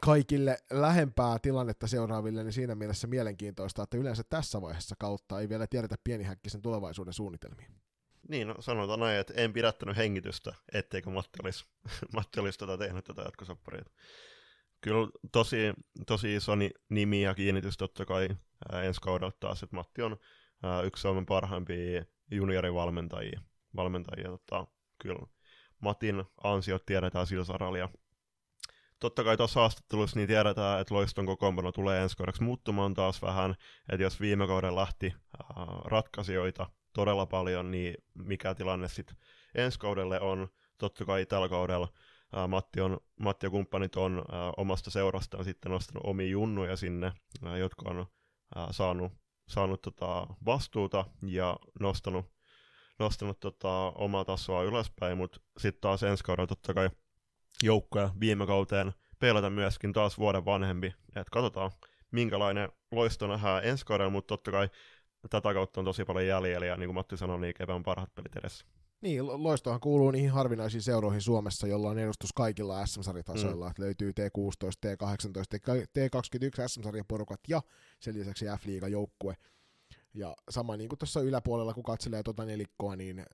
[0.00, 5.66] kaikille lähempää tilannetta seuraaville, niin siinä mielessä mielenkiintoista, että yleensä tässä vaiheessa kautta ei vielä
[5.66, 7.70] tiedetä Pienihäkkisen tulevaisuuden suunnitelmia.
[8.30, 11.64] Niin, no sanotaan näin, että en pidättänyt hengitystä, etteikö Matti olisi,
[12.14, 13.84] Matti olisi tätä tehnyt tätä jatkosopparia.
[14.80, 15.56] Kyllä tosi,
[16.06, 16.52] tosi iso
[16.88, 18.28] nimi ja kiinnitys totta kai
[18.72, 20.16] ää, ensi kaudella taas, että Matti on
[20.62, 23.40] ää, yksi Suomen parhaimpia juniorivalmentajia.
[23.76, 24.66] Valmentajia, tota,
[24.98, 25.26] kyllä
[25.80, 27.78] Matin ansiot tiedetään sillä saralla.
[27.78, 27.88] Ja
[29.00, 33.54] totta kai tuossa haastattelussa niin tiedetään, että loiston kokoonpano tulee ensi kaudeksi muuttumaan taas vähän,
[33.88, 35.14] että jos viime kauden lähti
[35.56, 39.16] ää, ratkaisijoita todella paljon, niin mikä tilanne sitten
[39.54, 40.48] ensi kaudelle on.
[40.78, 41.88] Totta kai tällä kaudella
[42.32, 47.12] ää, Matti, on, Matti ja kumppanit on ää, omasta seurastaan sitten nostanut omia junnuja sinne,
[47.44, 48.06] ää, jotka on
[48.54, 49.12] ää, saanut,
[49.48, 52.26] saanut tota vastuuta ja nostanut,
[52.98, 56.90] nostanut tota omaa tasoa ylöspäin, mutta sitten taas ensi kaudella totta kai
[57.62, 61.70] joukkoja viime kauteen pelata myöskin taas vuoden vanhempi, että katsotaan
[62.10, 64.68] minkälainen loisto nähdään ensi kaudella, mutta totta kai
[65.28, 68.36] tätä kautta on tosi paljon jäljellä, ja niin kuin Matti sanoi, niin kevään parhaat pelit
[68.36, 68.66] edessä.
[69.00, 73.68] Niin, Loistohan kuuluu niihin harvinaisiin seuroihin Suomessa, jolla on edustus kaikilla SM-sarjatasoilla.
[73.68, 73.74] Mm.
[73.78, 75.58] Löytyy T16, T18,
[75.98, 77.62] T21 SM-sarjaporukat ja
[78.00, 79.36] sen lisäksi F-liiga joukkue.
[80.14, 83.24] Ja sama niin kuin tuossa yläpuolella, kun katselee tuota nelikkoa, niin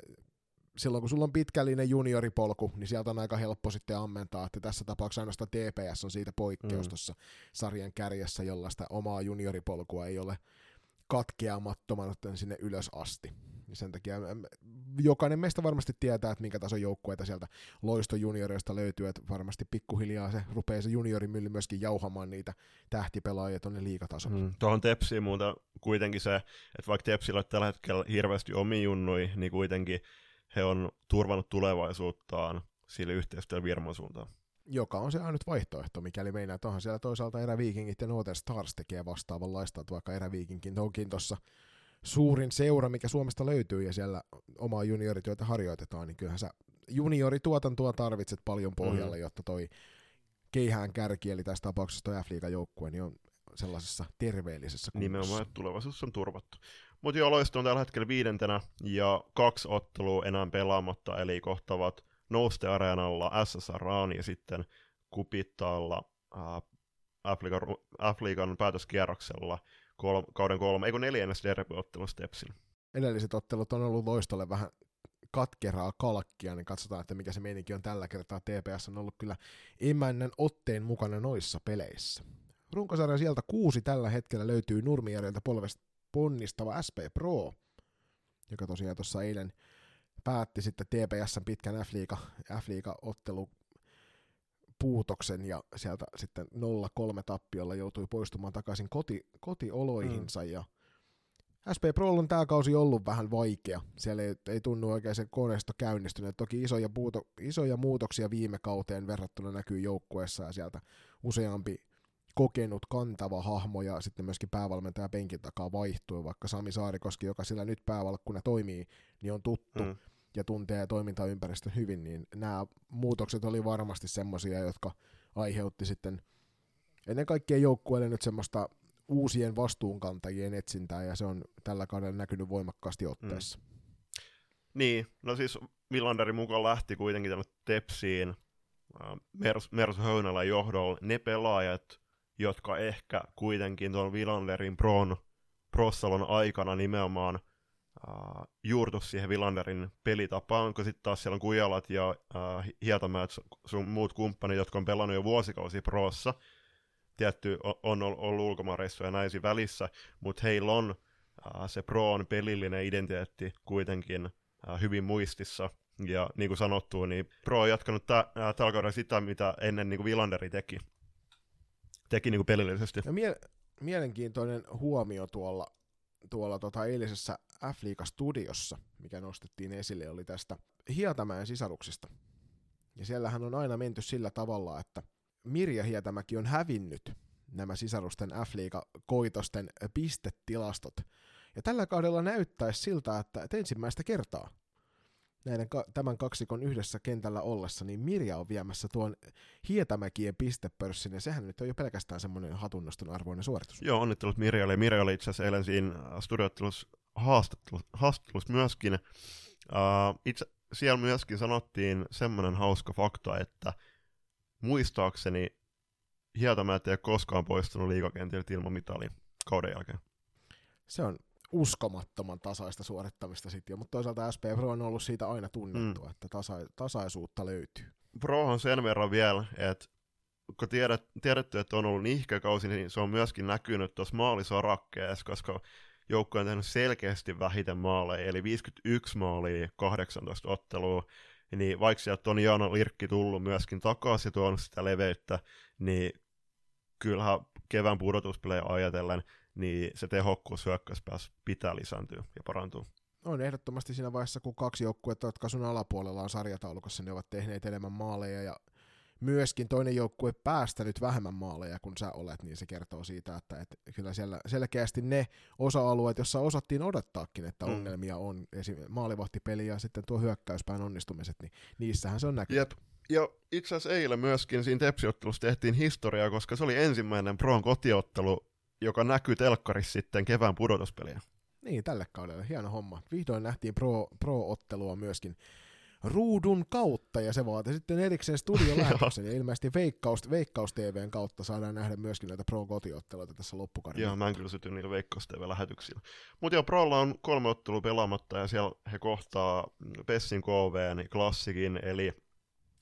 [0.79, 4.85] silloin kun sulla on pitkällinen junioripolku, niin sieltä on aika helppo sitten ammentaa, että tässä
[4.85, 6.88] tapauksessa ainoastaan TPS on siitä poikkeus mm.
[6.88, 7.14] tuossa
[7.53, 10.38] sarjan kärjessä, jollaista omaa junioripolkua ei ole
[11.09, 13.33] katkeamattoman sinne ylös asti.
[13.66, 14.16] Niin sen takia
[15.03, 17.49] jokainen meistä varmasti tietää, että minkä tason joukkueita sieltä
[17.83, 22.55] loisto junioreista löytyy, että varmasti pikkuhiljaa se rupeaa se juniorimylly myöskin jauhamaan niitä
[22.90, 24.40] tähtipelaajia tuonne liikatasolle.
[24.40, 24.53] Mm.
[24.59, 26.37] Tuohon Tepsiin muuta kuitenkin se,
[26.79, 30.01] että vaikka Tepsillä on tällä hetkellä hirveästi omi junnui, niin kuitenkin
[30.57, 34.29] he on turvannut tulevaisuuttaan sille yhteistyöllä Virman suuntaan
[34.66, 39.05] joka on se ainut vaihtoehto, mikäli meinaa, onhan siellä toisaalta eräviikingit ja Northern Stars tekee
[39.05, 41.37] vastaavanlaista, että vaikka eräviikinkin onkin tuossa
[42.02, 44.22] suurin seura, mikä Suomesta löytyy ja siellä
[44.59, 46.50] omaa juniorityötä harjoitetaan, niin kyllähän sä
[46.88, 49.22] juniorituotantoa tarvitset paljon pohjalle, mm.
[49.22, 49.68] jotta toi
[50.52, 53.12] keihään kärki, eli tässä tapauksessa toi f joukkue, niin on
[53.55, 55.09] sellaisessa terveellisessä kunnossa.
[55.09, 56.59] Nimenomaan, että tulevaisuus on turvattu.
[57.02, 62.69] Mutta joo, Loisto on tällä hetkellä viidentenä ja kaksi ottelua enää pelaamatta, eli kohtavat Nouste
[62.69, 64.65] Areenalla, SSRaan ja sitten
[65.11, 66.03] Kupittaalla
[66.37, 66.62] äh,
[68.15, 69.59] F-liigan päätöskierroksella
[69.97, 72.55] kol- kauden kolme, ei kun neljännes derbyottelu Stepsin.
[72.95, 74.71] Edelliset ottelut on ollut loistolle vähän
[75.31, 78.41] katkeraa kalkkia, niin katsotaan, että mikä se meininki on tällä kertaa.
[78.41, 79.37] TPS on ollut kyllä
[79.81, 82.25] emännän otteen mukana noissa peleissä.
[82.73, 87.55] Runkosarjan sieltä kuusi tällä hetkellä löytyy Nurmijärjeltä polvesta ponnistava SP Pro,
[88.51, 89.53] joka tosiaan tuossa eilen
[90.27, 92.17] päätti sitten TPSn pitkän F-liiga,
[92.61, 93.49] F-liiga-ottelu
[94.79, 96.49] puutoksen ja sieltä sitten 0-3
[97.27, 100.49] tappiolla joutui poistumaan takaisin koti, kotioloihinsa mm.
[100.49, 100.65] ja
[101.77, 103.81] SP Pro on tämä kausi ollut vähän vaikea.
[103.97, 106.37] Siellä ei, ei tunnu oikein se koneisto käynnistynyt.
[106.37, 110.81] Toki isoja, puuto, isoja muutoksia viime kauteen verrattuna näkyy joukkueessa ja sieltä
[111.23, 111.77] useampi
[112.35, 117.65] kokenut kantava hahmo ja sitten myöskin päävalmentaja penkin takaa vaihtui, vaikka Sami Saarikoski, joka sillä
[117.65, 118.87] nyt päävalkkuna toimii,
[119.21, 119.85] niin on tuttu.
[119.85, 119.97] Mm
[120.37, 124.90] ja tuntee toimintaympäristön hyvin, niin nämä muutokset oli varmasti semmoisia, jotka
[125.35, 126.22] aiheutti sitten
[127.07, 128.68] ennen kaikkea joukkueelle nyt semmoista
[129.09, 133.59] uusien vastuunkantajien etsintää, ja se on tällä kaudella näkynyt voimakkaasti otteessa.
[133.59, 133.77] Mm.
[134.75, 135.59] Niin, no siis
[135.92, 142.01] Villanderin mukaan lähti kuitenkin tänne Tepsiin äh, Mers, Mers Höynälän johdolla ne pelaajat,
[142.38, 145.16] jotka ehkä kuitenkin tuon Villanderin Pron,
[145.70, 147.38] Prossalon aikana nimenomaan
[148.09, 153.30] uh, juurtu siihen Villanderin pelitapaan, kun sitten taas siellä on Kujalat ja uh, Hietamäät,
[153.66, 156.35] sun muut kumppanit, jotka on pelannut jo vuosikausia Prossa,
[157.16, 159.88] tietty on ollut ulkomaanreissuja näin välissä,
[160.20, 166.59] mutta heillä on uh, se Proon pelillinen identiteetti kuitenkin uh, hyvin muistissa, ja niin kuin
[166.59, 170.78] sanottu, niin Pro on jatkanut äh, tällä kaudella sitä, mitä ennen niin kuin Villanderi teki.
[172.09, 173.00] Teki niin kuin pelillisesti.
[173.04, 173.40] Ja mie-
[173.80, 175.66] mielenkiintoinen huomio tuolla,
[176.30, 177.38] tuolla tota eilisessä
[177.73, 180.57] f studiossa mikä nostettiin esille, oli tästä
[180.95, 182.09] Hietamäen sisaruksista.
[182.97, 185.03] Ja siellähän on aina menty sillä tavalla, että
[185.45, 187.12] Mirja Hietämäki on hävinnyt
[187.53, 188.55] nämä sisarusten f
[189.07, 190.95] koitosten pistetilastot.
[191.57, 194.51] Ja tällä kaudella näyttäisi siltä, että ensimmäistä kertaa
[195.45, 199.16] näiden ka- tämän kaksikon yhdessä kentällä ollessa, niin Mirja on viemässä tuon
[199.69, 203.83] Hietämäkien pistepörssin, ja sehän nyt on jo pelkästään semmoinen hatunnoston arvoinen suoritus.
[203.83, 204.77] Joo, onnittelut Mirjalle.
[204.77, 208.94] Mirja oli itse asiassa eilen siinä studioottelussa haastattelussa, haastattelussa myöskin.
[209.72, 213.72] Uh, itse, siellä myöskin sanottiin semmoinen hauska fakta, että
[214.61, 215.57] muistaakseni
[216.38, 219.09] Hietamäät ei ole koskaan poistunut liikakentiltä ilman mitali
[219.46, 219.98] kauden jälkeen.
[220.87, 221.18] Se on
[221.52, 226.11] uskomattoman tasaista suorittamista sitten jo, mutta toisaalta SP Pro on ollut siitä aina tunnettua, mm.
[226.11, 227.85] että tasa- tasaisuutta löytyy.
[228.20, 229.87] Pro on sen verran vielä, että
[230.57, 235.61] kun tiedät, tiedetty, että on ollut nihkäkausi, niin se on myöskin näkynyt tuossa maalisarakkeessa, koska
[236.09, 241.03] joukko on tehnyt selkeästi vähiten maaleja, eli 51 maalia 18 ottelua,
[241.57, 245.38] niin vaikka sieltä on Jaana Lirkki tullut myöskin takaisin tuonut sitä leveyttä,
[245.79, 246.12] niin
[246.99, 249.23] kyllähän kevään pudotuspelejä ajatellen,
[249.55, 252.85] niin se tehokkuus hyökkäyspäässä pitää lisääntyä ja parantua.
[253.25, 257.66] On ehdottomasti siinä vaiheessa, kun kaksi joukkuetta, jotka sun alapuolella on sarjataulukossa, ne ovat tehneet
[257.66, 258.57] enemmän maaleja ja
[259.20, 263.76] myöskin toinen joukkue päästänyt vähemmän maaleja kuin sä olet, niin se kertoo siitä, että, että
[263.94, 265.26] kyllä siellä selkeästi ne
[265.59, 267.72] osa-alueet, jossa osattiin odottaakin, että mm.
[267.72, 268.76] ongelmia on, esim.
[268.88, 272.59] maalivahtipeli ja sitten tuo hyökkäyspään onnistumiset, niin niissähän se on näkynyt.
[272.59, 272.70] Jep.
[273.11, 278.46] Ja itse asiassa eilen myöskin siinä tepsiottelussa tehtiin historiaa, koska se oli ensimmäinen Proon kotiottelu
[278.81, 281.20] joka näkyy telkkarissa sitten kevään pudotuspeliä.
[281.62, 282.48] Niin, tälle kaudelle.
[282.48, 283.02] Hieno homma.
[283.12, 285.37] Vihdoin nähtiin pro, pro-ottelua myöskin
[286.09, 291.75] ruudun kautta, ja se vaati sitten erikseen studiolähetyksen, ja ilmeisesti Veikkaus, Veikkaus TVn kautta saadaan
[291.75, 294.07] nähdä myöskin näitä Pro-kotiotteluita tässä loppukaudella.
[294.07, 296.01] Joo, mä en kyllä syty niillä Veikkaus TV-lähetyksillä.
[296.40, 299.69] Mutta joo, Prolla on kolme ottelua pelaamatta, ja siellä he kohtaa
[300.07, 302.12] Pessin KV, klassikin, eli,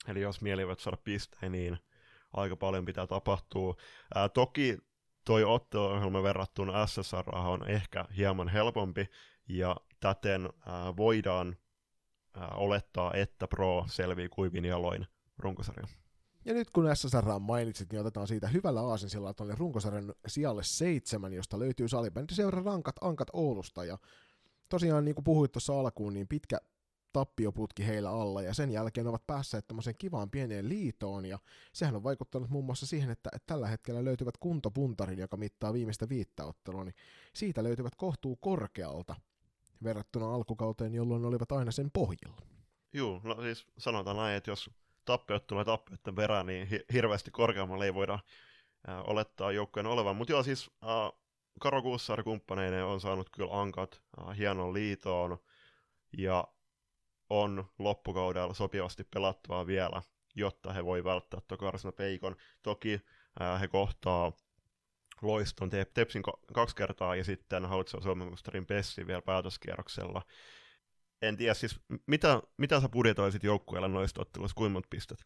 [0.07, 1.77] eli jos mielivät saada pisteen, niin
[2.33, 3.75] aika paljon pitää tapahtua.
[4.15, 4.77] Ää, toki
[5.25, 9.09] toi otteluohjelma verrattuna SSR on ehkä hieman helpompi,
[9.47, 11.55] ja täten äh, voidaan
[12.55, 15.89] olettaa, että Pro selvii kuivin jaloin runkosarjan.
[16.45, 21.59] Ja nyt kun SSR mainitsit, niin otetaan siitä hyvällä aasinsilla tuonne runkosarjan sijalle seitsemän, josta
[21.59, 23.85] löytyy salibändiseura rankat ankat Oulusta.
[23.85, 23.97] Ja
[24.69, 26.57] tosiaan niin kuin puhuit tuossa alkuun, niin pitkä
[27.13, 31.39] tappioputki heillä alla, ja sen jälkeen ovat päässeet tämmöiseen kivaan pieneen liitoon, ja
[31.73, 36.09] sehän on vaikuttanut muun muassa siihen, että, että tällä hetkellä löytyvät kuntopuntarin, joka mittaa viimeistä
[36.09, 36.95] viittä ottelua, niin
[37.33, 39.15] siitä löytyvät kohtuu korkealta
[39.83, 42.41] verrattuna alkukauteen, jolloin olivat aina sen pohjilla.
[42.93, 44.69] Joo, no siis sanotaan näin, että jos
[45.05, 50.15] tappiot tulee tappioiden perään, niin hi- hirveästi korkeammalle ei voida äh, olettaa joukkojen olevan.
[50.15, 51.19] Mutta joo, siis äh,
[51.59, 55.37] Karo Kuussaari kumppaneineen on saanut kyllä ankat äh, hienon liitoon,
[56.17, 56.47] ja
[57.29, 60.01] on loppukaudella sopivasti pelattavaa vielä,
[60.35, 62.35] jotta he voi välttää tuon karsina peikon.
[62.61, 63.01] Toki
[63.39, 64.31] ää, he kohtaa
[65.21, 66.23] loiston te- Tepsin
[66.53, 70.21] kaksi kertaa ja sitten hallitseva Suomen mustarin Pessi vielä päätöskierroksella.
[71.21, 75.25] En tiedä siis, mitä, mitä sä budjetoisit joukkueella noista otteluissa, kuinka monta pistet?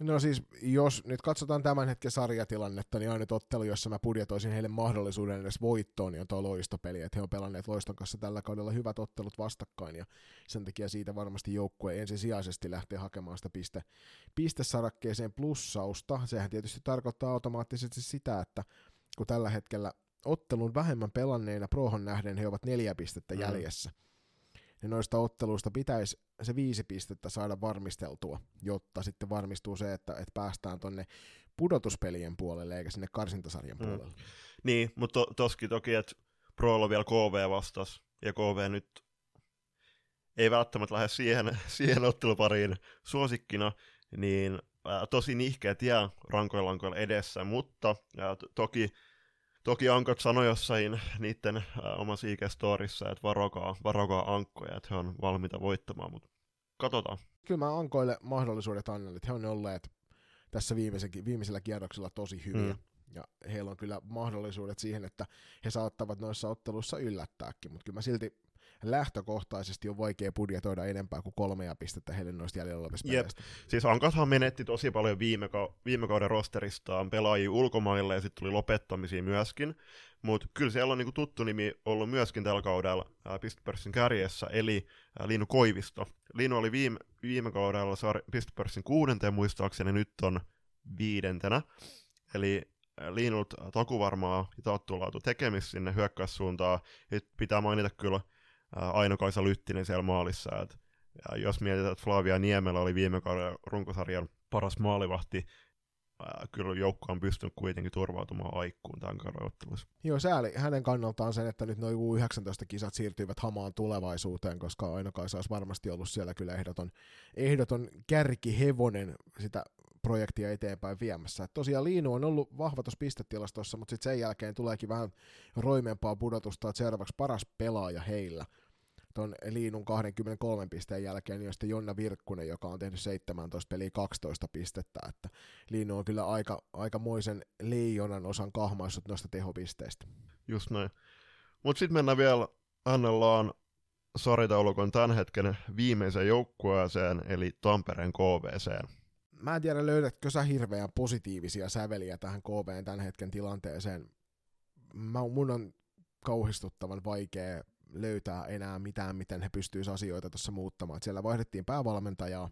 [0.00, 4.68] No siis, jos nyt katsotaan tämän hetken sarjatilannetta, niin ainut ottelu, jossa mä budjetoisin heille
[4.68, 8.70] mahdollisuuden edes voittoon, niin on tuo loistopeli, että he on pelanneet loiston kanssa tällä kaudella
[8.70, 10.04] hyvät ottelut vastakkain, ja
[10.48, 13.82] sen takia siitä varmasti joukkue ensisijaisesti lähtee hakemaan sitä piste,
[14.34, 16.20] pistesarakkeeseen plussausta.
[16.24, 18.64] Sehän tietysti tarkoittaa automaattisesti sitä, että
[19.16, 19.92] kun tällä hetkellä
[20.24, 23.40] ottelun vähemmän pelanneina prohon nähden he ovat neljä pistettä mm.
[23.40, 23.90] jäljessä,
[24.82, 30.30] niin noista otteluista pitäisi se viisi pistettä saada varmisteltua, jotta sitten varmistuu se, että, että
[30.34, 31.04] päästään tonne
[31.56, 33.86] pudotuspelien puolelle eikä sinne karsintasarjan mm.
[33.86, 34.14] puolelle.
[34.62, 36.12] Niin, mutta to, toskin toki, että
[36.56, 39.04] Pro on vielä KV vastas, ja KV nyt
[40.36, 43.72] ei välttämättä lähde siihen, siihen ottelupariin suosikkina,
[44.16, 45.94] niin ää, tosi nihkeä tie
[46.30, 48.92] rankoilla edessä, mutta ää, to, toki
[49.66, 51.64] Toki Ankot sanoi jossain niiden äh,
[51.96, 56.28] omassa IG-storissa, että varokaa, varokaa ankkoja, että he on valmiita voittamaan, mutta
[56.76, 57.18] katsotaan.
[57.46, 59.90] Kyllä mä Ankoille mahdollisuudet annan, että he on olleet
[60.50, 60.76] tässä
[61.24, 62.72] viimeisellä kierroksella tosi hyviä.
[62.72, 62.78] Mm.
[63.14, 65.26] Ja heillä on kyllä mahdollisuudet siihen, että
[65.64, 68.38] he saattavat noissa otteluissa yllättääkin, mutta kyllä mä silti
[68.82, 73.26] lähtökohtaisesti on vaikea budjetoida enempää kuin kolmea pistettä heille noista jäljellä olevista Jep.
[73.68, 78.52] Siis Ankathan menetti tosi paljon viime, ka- viime kauden rosteristaan pelaajia ulkomaille ja sitten tuli
[78.52, 79.74] lopettamisia myöskin.
[80.22, 83.10] Mutta kyllä siellä on niinku tuttu nimi ollut myöskin tällä kaudella
[83.40, 84.86] Pistepörssin kärjessä, eli
[85.24, 86.06] Liinu Koivisto.
[86.34, 90.40] Liinu oli viime, viime kaudella sar- Pistepörssin kuudenteen muistaakseni, nyt on
[90.98, 91.62] viidentenä.
[92.34, 92.62] Eli
[93.10, 96.80] Liinut takuvarmaa ja taattu tekemistä sinne hyökkäyssuuntaan.
[97.10, 98.20] Nyt pitää mainita kyllä
[98.76, 100.50] Aino-Kaisa Lyttinen siellä maalissa.
[100.62, 100.78] Et,
[101.30, 105.46] ja jos mietitään, että Flavia Niemelä oli viime kauden runkosarjan paras maalivahti,
[106.20, 109.86] ää, kyllä joukko on pystynyt kuitenkin turvautumaan aikkuun tämän kauden ottelussa.
[110.04, 115.50] Joo, sääli hänen kannaltaan sen, että nyt noin U19-kisat siirtyivät hamaan tulevaisuuteen, koska aino olisi
[115.50, 116.90] varmasti ollut siellä kyllä ehdoton,
[117.36, 119.64] ehdoton kärkihevonen sitä
[120.06, 121.44] projektia eteenpäin viemässä.
[121.44, 125.10] Et tosiaan Liinu on ollut vahva tuossa pistetilastossa, mutta sitten sen jälkeen tuleekin vähän
[125.56, 128.44] roimempaa pudotusta, että seuraavaksi paras pelaaja heillä
[129.14, 133.90] tuon Liinun 23 pisteen jälkeen, niin on sitten Jonna Virkkunen, joka on tehnyt 17 peliä
[133.92, 135.28] 12 pistettä, että
[135.70, 140.06] Liinu on kyllä aika, aikamoisen leijonan osan kahmaissut noista tehopisteistä.
[140.48, 140.90] Just näin.
[141.62, 142.48] Mutta sitten mennään vielä
[142.84, 143.52] Annellaan
[144.16, 148.95] sarjataulukon tämän hetken viimeiseen joukkueeseen, eli Tampereen KVCen
[149.40, 154.10] mä en tiedä löydätkö sä hirveän positiivisia säveliä tähän KVn tämän hetken tilanteeseen.
[154.94, 155.74] Mä, mun on
[156.24, 157.62] kauhistuttavan vaikea
[157.92, 161.02] löytää enää mitään, miten he pystyisivät asioita tuossa muuttamaan.
[161.02, 162.50] Siellä vaihdettiin päävalmentajaa,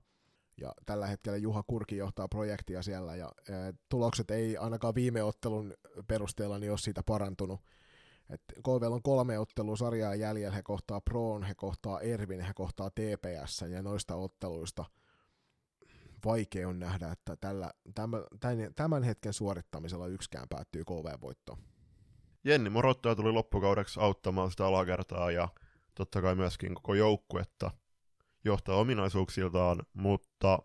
[0.61, 3.53] ja tällä hetkellä Juha Kurki johtaa projektia siellä, ja e,
[3.89, 5.75] tulokset ei ainakaan viime ottelun
[6.09, 7.61] perusteella niin ole siitä parantunut.
[8.31, 12.91] Et KV on kolme ottelua sarjaa jäljellä, he kohtaa Proon, he kohtaa Ervin, he kohtaa
[12.91, 14.85] TPS, ja noista otteluista–
[16.25, 18.21] vaikea on nähdä, että tällä, tämän,
[18.77, 21.59] tämän hetken suorittamisella yksikään päättyy KV-voittoon.
[22.45, 25.49] Jenni Morottaja tuli loppukaudeksi auttamaan sitä alakertaa ja
[25.95, 27.71] totta kai myöskin koko joukkuetta
[28.45, 30.59] johtaa ominaisuuksiltaan, mutta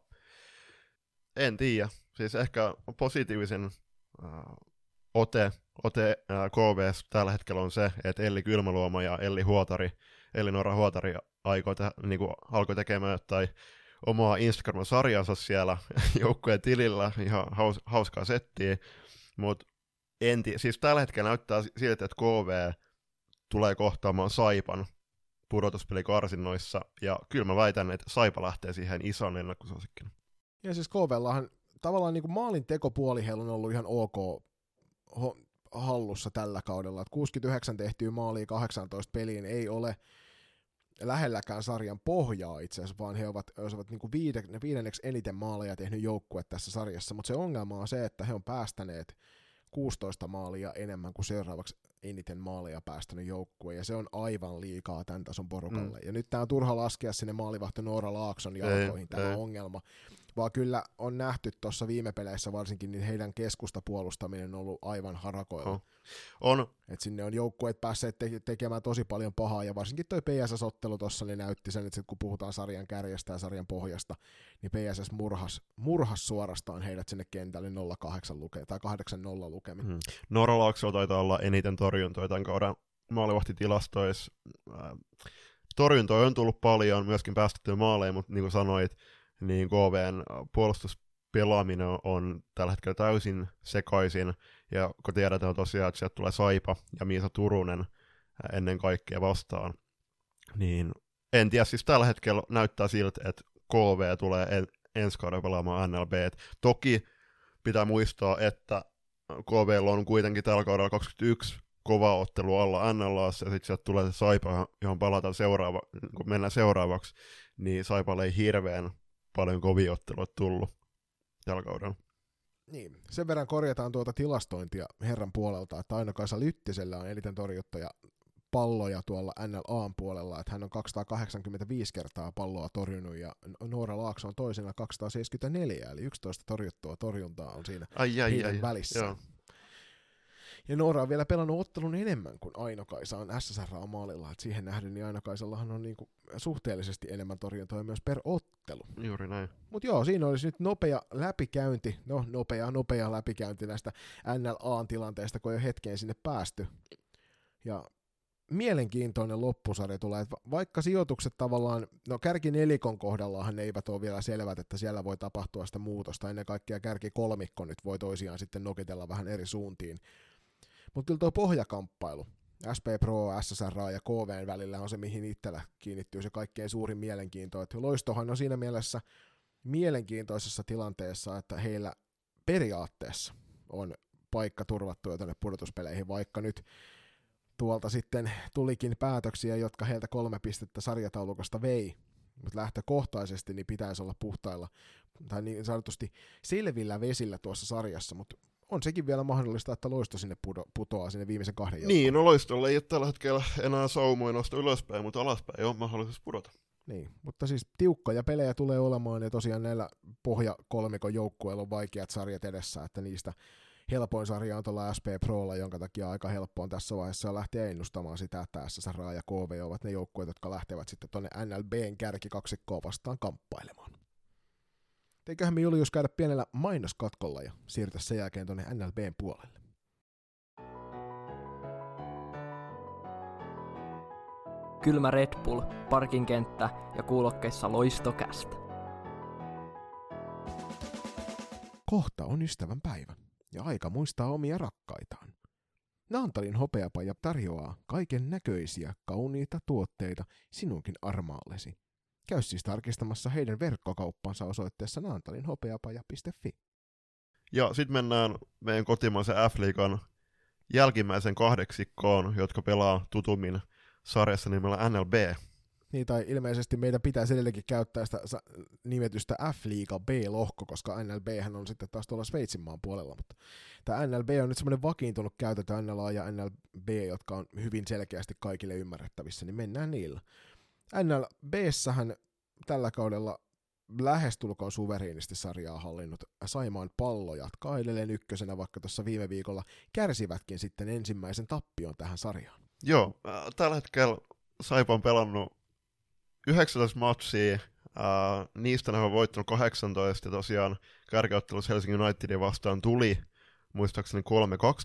[1.35, 1.89] en tiedä.
[2.15, 3.63] Siis ehkä positiivisen
[4.23, 4.29] äh,
[5.13, 5.51] ote,
[5.83, 9.89] ote äh, KVS tällä hetkellä on se, että Elli Kylmäluoma ja Elli Huotari,
[10.33, 12.19] Elli Nora Huotari aikoi te, niin
[12.51, 13.47] alkoi tekemään tai
[14.05, 15.77] omaa Instagram-sarjansa siellä
[16.21, 18.77] joukkueen tilillä, ihan haus, hauskaa settiä,
[19.37, 19.65] mutta
[20.21, 22.71] en tii, siis tällä hetkellä näyttää siltä, että KV
[23.51, 24.85] tulee kohtaamaan Saipan
[25.49, 30.09] pudotuspelikarsinnoissa, ja kyllä mä väitän, että Saipa lähtee siihen ison ennakkosuosikkina.
[30.63, 31.49] Ja siis KVllahan
[31.81, 34.43] tavallaan niin kuin maalin tekopuoli heillä on ollut ihan ok
[35.71, 39.95] hallussa tällä kaudella, että 69 tehtyä maalia 18 peliin ei ole
[41.01, 45.75] lähelläkään sarjan pohjaa itse asiassa, vaan he ovat, ovat niin kuin viide, viidenneksi eniten maaleja
[45.75, 49.15] tehnyt joukkue tässä sarjassa, mutta se ongelma on se, että he on päästäneet
[49.71, 55.23] 16 maalia enemmän kuin seuraavaksi eniten maaleja päästänyt joukkue, ja se on aivan liikaa tämän
[55.23, 55.99] tason porukalle.
[55.99, 56.05] Mm.
[56.05, 59.81] Ja nyt tämä on turha laskea sinne maalivahto Noora Laakson jalkoihin tämä ongelma,
[60.39, 65.15] vaan kyllä on nähty tuossa viime peleissä varsinkin, niin heidän keskusta puolustaminen on ollut aivan
[65.15, 65.71] harakoilla.
[65.71, 65.81] Oh.
[66.41, 66.67] On.
[66.87, 71.25] Et sinne on joukkueet päässeet te- tekemään tosi paljon pahaa, ja varsinkin toi PSS-ottelu tuossa
[71.25, 74.15] niin näytti sen, että kun puhutaan sarjan kärjestä ja sarjan pohjasta,
[74.61, 79.85] niin PSS murhas, murhas suorastaan heidät sinne kentälle 08 luke- tai 8-0 lukemin.
[79.85, 79.99] Hmm.
[80.29, 82.75] Norolaakso taitaa olla eniten torjuntoja tämän kauden
[83.11, 84.31] maalivahtitilastoissa.
[85.75, 88.91] Torjuntoja on tullut paljon, myöskin päästettyä maaleja, mutta niin kuin sanoit,
[89.41, 90.23] niin KVn
[90.53, 94.33] puolustuspelaaminen on tällä hetkellä täysin sekaisin,
[94.71, 97.85] ja kun tiedetään tosiaan, että sieltä tulee Saipa ja Miisa Turunen
[98.53, 99.73] ennen kaikkea vastaan,
[100.55, 100.91] niin
[101.33, 106.13] en tiedä, siis tällä hetkellä näyttää siltä, että KV tulee en, ensi kauden pelaamaan NLB.
[106.61, 107.03] Toki
[107.63, 108.85] pitää muistaa, että
[109.45, 114.11] KV on kuitenkin tällä kaudella 21 kova ottelu alla NLAssa, ja sitten sieltä tulee se
[114.11, 115.81] Saipa, johon palataan seuraava,
[116.15, 117.13] kun mennään seuraavaksi,
[117.57, 118.89] niin Saipalle ei hirveän
[119.35, 120.69] paljon kovia otteluita tullut
[121.45, 121.95] tällä kaudella.
[122.71, 127.89] Niin, sen verran korjataan tuota tilastointia herran puolelta, että aina Kaisa Lyttisellä on eniten torjuttuja
[128.51, 134.35] palloja tuolla NLAn puolella, että hän on 285 kertaa palloa torjunut ja Noora Laakso on
[134.35, 138.99] toisena 274, eli 11 torjuttua torjuntaa on siinä ai, ai, ai, välissä.
[138.99, 139.17] Joo.
[140.69, 144.31] Ja Noora on vielä pelannut ottelun enemmän kuin Aino-Kaisa on SSR-maalilla.
[144.31, 148.81] Et siihen nähden niin Aino-Kaisallahan on niinku suhteellisesti enemmän torjuntoja myös per ottelu.
[149.03, 149.49] Juuri näin.
[149.69, 153.91] Mutta joo, siinä olisi nyt nopea läpikäynti, no nopea, nopea läpikäynti näistä
[154.37, 156.67] NLA-tilanteista, kun jo hetkeen sinne päästy.
[157.65, 157.83] Ja
[158.51, 164.21] mielenkiintoinen loppusarja tulee, että vaikka sijoitukset tavallaan, no kärki nelikon kohdallahan ne eivät ole vielä
[164.21, 168.63] selvät, että siellä voi tapahtua sitä muutosta, ennen kaikkea kärki kolmikko nyt voi toisiaan sitten
[168.63, 169.99] nokitella vähän eri suuntiin.
[170.93, 172.27] Mutta kyllä tuo pohjakamppailu,
[172.77, 177.61] SP Pro, SSR ja KVn välillä on se, mihin itsellä kiinnittyy se kaikkein suurin mielenkiinto.
[177.61, 179.01] Että loistohan on siinä mielessä
[179.63, 181.93] mielenkiintoisessa tilanteessa, että heillä
[182.45, 183.33] periaatteessa
[183.69, 183.93] on
[184.31, 186.65] paikka turvattu jo tuonne pudotuspeleihin, vaikka nyt
[187.57, 191.95] tuolta sitten tulikin päätöksiä, jotka heiltä kolme pistettä sarjataulukosta vei,
[192.43, 194.69] mutta lähtökohtaisesti niin pitäisi olla puhtailla
[195.27, 196.11] tai niin sanotusti
[196.43, 198.35] selvillä vesillä tuossa sarjassa, mutta
[198.69, 201.97] on sekin vielä mahdollista, että loisto sinne pudo, putoaa sinne viimeisen kahden joukkoon.
[201.97, 206.21] Niin, no loistolla ei ole tällä hetkellä enää saumoja nosta ylöspäin, mutta alaspäin on mahdollisuus
[206.21, 206.51] pudota.
[206.85, 209.89] Niin, mutta siis tiukkoja pelejä tulee olemaan ja tosiaan näillä
[210.23, 213.33] pohjakolmikon joukkueilla on vaikeat sarjat edessä, että niistä
[213.91, 218.17] helpoin sarja on tuolla SP Prolla, jonka takia aika helppo on tässä vaiheessa lähteä ennustamaan
[218.17, 223.17] sitä, että SSR ja KV ovat ne joukkueet, jotka lähtevät sitten tuonne NLBn kärkikaksikkoon vastaan
[223.19, 223.98] kamppailemaan.
[225.29, 229.59] Eiköhän me Julius käydä pienellä mainoskatkolla ja siirtyä sen jälkeen tuonne NLBn puolelle.
[234.83, 238.55] Kylmä Red Bull, parkinkenttä ja kuulokkeissa loistokästä.
[241.85, 243.15] Kohta on ystävän päivä
[243.51, 245.33] ja aika muistaa omia rakkaitaan.
[246.09, 251.73] Naantalin hopeapaja tarjoaa kaiken näköisiä kauniita tuotteita sinunkin armaallesi.
[252.29, 256.49] Käy siis tarkistamassa heidän verkkokauppansa osoitteessa naantalinhopeapaja.fi.
[257.51, 259.99] Ja sitten mennään meidän kotimaisen F-liigan
[260.73, 263.59] jälkimmäisen kahdeksikkoon, jotka pelaa tutummin
[264.03, 265.13] sarjassa nimellä NLB.
[265.91, 268.41] Niin, tai ilmeisesti meidän pitäisi edelleenkin käyttää sitä
[268.83, 273.35] nimetystä F-liiga B-lohko, koska NLB on sitten taas tuolla Sveitsin maan puolella, mutta
[273.85, 278.75] tämä NLB on nyt semmoinen vakiintunut käytetty NLA ja NLB, jotka on hyvin selkeästi kaikille
[278.75, 280.21] ymmärrettävissä, niin mennään niillä.
[280.93, 282.15] NLB-sähän
[282.65, 283.39] tällä kaudella
[284.01, 287.79] lähestulkoon suveriinisti sarjaa hallinnut Saimaan pallo jatkaa
[288.09, 289.63] ykkösenä, vaikka tuossa viime viikolla
[289.93, 292.61] kärsivätkin sitten ensimmäisen tappion tähän sarjaan.
[292.83, 294.17] Joo, äh, tällä hetkellä
[294.61, 295.57] Saipa on pelannut
[296.47, 297.61] 19 matsia, äh,
[298.57, 300.77] niistä ne on voittanut 18, ja tosiaan
[301.11, 303.17] kärkiottelussa Helsingin Unitedin vastaan tuli
[303.73, 304.23] muistaakseni 3-2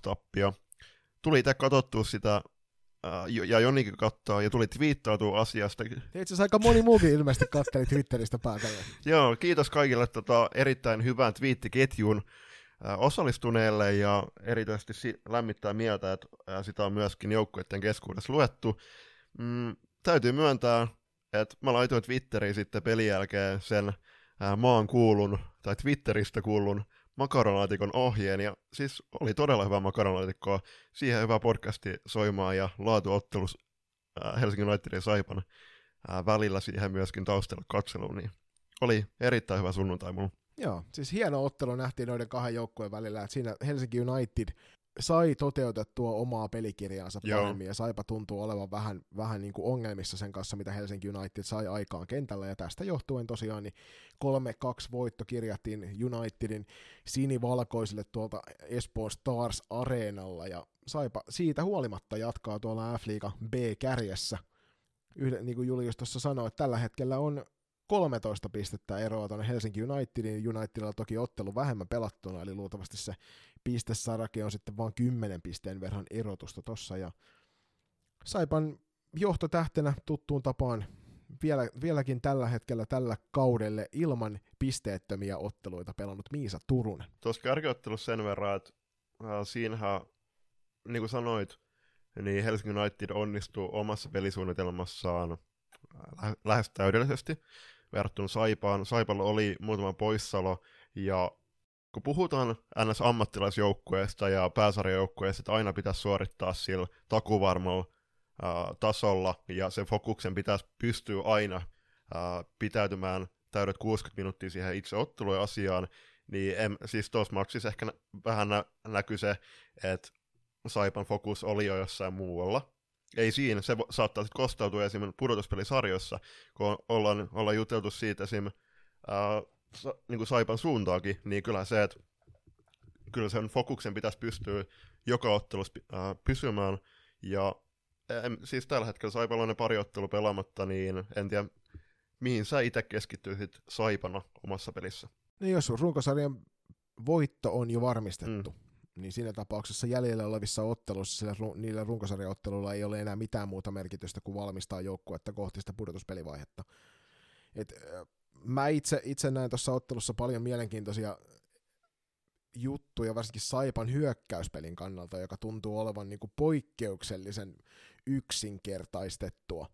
[0.02, 0.52] tappia.
[1.22, 2.42] Tuli itse katsottua sitä
[3.46, 5.84] ja Jonikin katsoo ja tuli twiittautua asiasta.
[5.84, 8.78] Itse asiassa aika moni muukin ilmeisesti katteli Twitteristä päätällä.
[9.06, 16.26] Joo, kiitos kaikille tota, erittäin hyvän twiittiketjun uh, osallistuneelle ja erityisesti si- lämmittää mieltä, että
[16.32, 18.80] uh, sitä on myöskin joukkueiden keskuudessa luettu.
[19.38, 20.88] Mm, täytyy myöntää,
[21.32, 23.92] että mä laitoin Twitteriin sitten pelin jälkeen sen
[24.56, 26.84] maan kuulun, tai Twitteristä kuulun
[27.16, 30.60] makaronaatikon ohjeen, ja siis oli todella hyvä makaronaatikko,
[30.92, 33.58] siihen hyvä podcasti soimaan ja laatuottelus
[34.24, 35.42] äh, Helsingin Unitedin Saipan
[36.10, 38.30] äh, välillä siihen myöskin taustalla katseluun, niin
[38.80, 40.30] oli erittäin hyvä sunnuntai mulla.
[40.58, 44.48] Joo, siis hieno ottelu nähtiin noiden kahden joukkueen välillä, että siinä Helsinki United
[45.00, 47.40] sai toteutettua omaa pelikirjaansa Joo.
[47.40, 51.42] paremmin, ja Saipa tuntuu olevan vähän, vähän niin kuin ongelmissa sen kanssa, mitä Helsinki United
[51.42, 53.74] sai aikaan kentällä, ja tästä johtuen tosiaan niin
[54.24, 54.26] 3-2
[54.92, 56.66] voitto kirjattiin Unitedin
[57.06, 64.38] sinivalkoisille tuolta Espoon Stars Areenalla, ja Saipa siitä huolimatta jatkaa tuolla F-liiga B-kärjessä.
[65.14, 67.44] Yhden, niin kuin Julius tuossa sanoi, että tällä hetkellä on
[67.86, 70.48] 13 pistettä eroa tuonne Helsinki Unitedin.
[70.48, 73.14] Unitedilla toki ottelu vähemmän pelattuna, eli luultavasti se
[73.64, 76.96] pistesarake on sitten vain 10 pisteen verran erotusta tossa.
[76.96, 77.12] Ja
[78.24, 78.78] Saipan
[79.16, 80.84] johtotähtenä tuttuun tapaan
[81.42, 87.08] vielä, vieläkin tällä hetkellä tällä kaudelle ilman pisteettömiä otteluita pelannut Miisa Turunen.
[87.20, 88.70] Tuossa kärkiottelussa sen verran, että
[89.24, 90.00] äh, siinähän,
[90.88, 91.58] niin kuin sanoit,
[92.22, 95.38] niin Helsingin United onnistuu omassa pelisuunnitelmassaan
[96.24, 97.36] äh, lähes täydellisesti
[97.92, 98.86] verrattuna Saipaan.
[98.86, 100.62] Saipalla oli muutama poissalo,
[100.94, 101.30] ja
[101.94, 107.84] kun puhutaan NS-ammattilaisjoukkueesta ja pääsarjajoukkueesta, että aina pitäisi suorittaa sillä takuvarmalla
[108.42, 111.62] ää, tasolla, ja sen fokuksen pitäisi pystyä aina
[112.14, 115.88] ää, pitäytymään täydet 60 minuuttia siihen itse ottelujen asiaan,
[116.26, 117.92] niin en, siis tuossa maksissa ehkä nä-
[118.24, 119.36] vähän nä- näkyy se,
[119.84, 120.08] että
[120.66, 122.74] Saipan fokus oli jo jossain muualla,
[123.16, 126.20] ei siinä, se saattaa sitten kostautua esimerkiksi pudotuspelisarjoissa,
[126.54, 128.50] kun ollaan, ollaan juteltu siitä esim.
[129.06, 129.42] Sa,
[130.08, 131.96] niin kuin Saipan suuntaakin, niin kyllä se, että
[133.12, 134.64] kyllä sen fokuksen pitäisi pystyä
[135.06, 136.78] joka ottelussa äh, pysymään,
[137.22, 137.54] ja
[138.08, 141.48] en, siis tällä hetkellä Saipalla on ne pari ottelu pelaamatta, niin en tiedä,
[142.20, 145.08] mihin sä itse keskittyisit Saipana omassa pelissä.
[145.40, 146.40] Niin jos runkosarjan
[147.06, 148.56] voitto on jo varmistettu, mm.
[149.02, 154.20] niin siinä tapauksessa jäljellä olevissa otteluissa sillä, niillä runkosarjaotteluilla ei ole enää mitään muuta merkitystä
[154.20, 156.64] kuin valmistaa joukkuetta kohti sitä pudotuspelivaihetta.
[157.56, 157.72] Et,
[158.44, 161.18] mä itse, itse näen tuossa ottelussa paljon mielenkiintoisia
[162.56, 167.56] juttuja, varsinkin Saipan hyökkäyspelin kannalta, joka tuntuu olevan niin kuin poikkeuksellisen
[168.06, 169.66] yksinkertaistettua.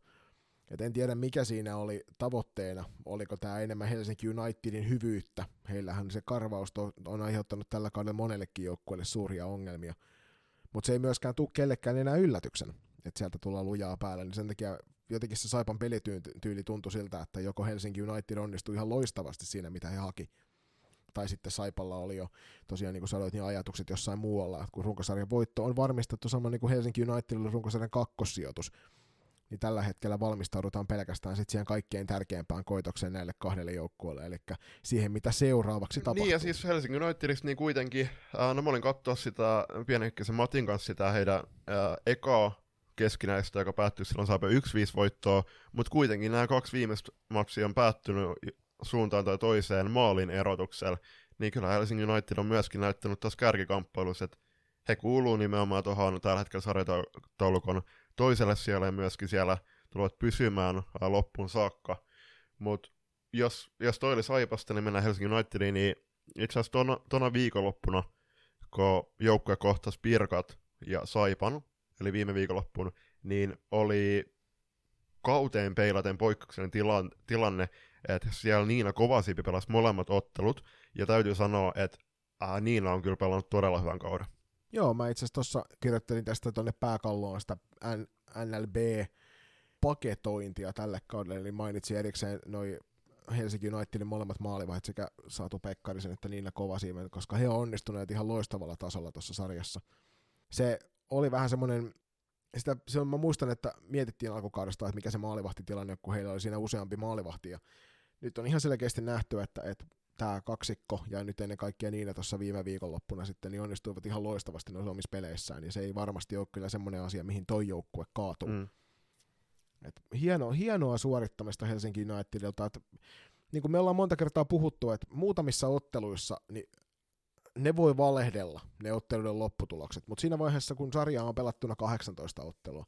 [0.70, 2.84] Et en tiedä, mikä siinä oli tavoitteena.
[3.04, 5.44] Oliko tämä enemmän Helsinki Unitedin hyvyyttä.
[5.68, 6.72] Heillähän se karvaus
[7.04, 9.94] on aiheuttanut tällä kaudella monellekin joukkueelle suuria ongelmia.
[10.72, 14.24] Mutta se ei myöskään tule kellekään enää yllätyksenä, että sieltä tullaan lujaa päälle.
[14.24, 14.78] Niin sen takia
[15.11, 19.88] jotenkin se Saipan pelityyli tuntui siltä, että joko Helsinki United onnistui ihan loistavasti siinä, mitä
[19.88, 20.30] he haki,
[21.14, 22.28] tai sitten Saipalla oli jo
[22.66, 26.50] tosiaan, niin kuin sanoit, niin ajatukset jossain muualla, että kun runkosarjan voitto on varmistettu sama
[26.50, 28.72] niin kuin Helsinki Unitedille runkosarjan kakkossijoitus,
[29.50, 34.36] niin tällä hetkellä valmistaudutaan pelkästään sitten siihen kaikkein tärkeimpään koitokseen näille kahdelle joukkueelle, eli
[34.82, 36.24] siihen, mitä seuraavaksi tapahtuu.
[36.24, 38.08] Niin, ja siis Helsingin Unitedista niin kuitenkin,
[38.40, 43.72] äh, no mä olin katsoa sitä pienekkäisen Matin kanssa sitä heidän äh, ekaa keskinäistä, joka
[43.72, 44.51] päättyi silloin saape 1-5
[44.97, 48.28] voittoa, mutta kuitenkin nämä kaksi viimeistä matsia on päättynyt
[48.82, 50.99] suuntaan tai toiseen maalin erotuksella,
[51.38, 54.38] niin kyllä Helsingin United on myöskin näyttänyt tuossa kärkikamppailussa, että
[54.88, 57.82] he kuuluu nimenomaan tuohon tällä hetkellä sarjataulukon
[58.16, 59.59] toiselle siellä ja myöskin siellä
[59.91, 62.05] tulevat pysymään loppuun saakka.
[62.59, 62.88] Mutta
[63.32, 65.95] jos, jos toi oli Saipasta, niin mennään Helsingin Unitediin, niin
[66.36, 68.03] itse asiassa tuona viikonloppuna,
[68.70, 71.62] kun joukkue kohtasi Pirkat ja Saipan,
[72.01, 72.92] eli viime viikonloppuun,
[73.22, 74.24] niin oli
[75.22, 77.68] kauteen peilaten poikkeuksellinen tilan, tilanne,
[78.09, 80.64] että siellä Niina Kovasipi pelasi molemmat ottelut,
[80.98, 81.98] ja täytyy sanoa, että
[82.42, 84.26] äh, Niina on kyllä pelannut todella hyvän kauden.
[84.72, 87.57] Joo, mä itse asiassa tuossa kirjoittelin tästä tuonne pääkalloon sitä
[88.44, 92.78] NLB-paketointia tälle kaudelle, eli mainitsin erikseen noin
[93.36, 98.28] Helsinki Unitedin molemmat maalivahit sekä Saatu Pekkarisen että Niina Kovasiimen, koska he on onnistuneet ihan
[98.28, 99.80] loistavalla tasolla tuossa sarjassa.
[100.51, 100.78] Se
[101.11, 101.94] oli vähän semmoinen,
[102.56, 106.58] sitä, se mä muistan, että mietittiin alkukaudesta, että mikä se maalivahtitilanne, kun heillä oli siinä
[106.58, 107.58] useampi maalivahti, ja
[108.20, 109.84] nyt on ihan selkeästi nähty, että, että
[110.16, 114.72] tämä kaksikko ja nyt ennen kaikkea niin, tuossa viime viikonloppuna sitten niin onnistuivat ihan loistavasti
[114.72, 118.48] noissa omissa peleissään, ja se ei varmasti ole kyllä semmoinen asia, mihin toi joukkue kaatuu.
[118.48, 118.68] Mm.
[119.84, 122.80] Et hieno, hienoa suorittamista Helsinki Unitedilta, että
[123.52, 126.68] niin kuin me ollaan monta kertaa puhuttu, että muutamissa otteluissa niin
[127.61, 132.86] ne voi valehdella, ne otteluiden lopputulokset, mutta siinä vaiheessa, kun sarja on pelattuna 18 ottelua,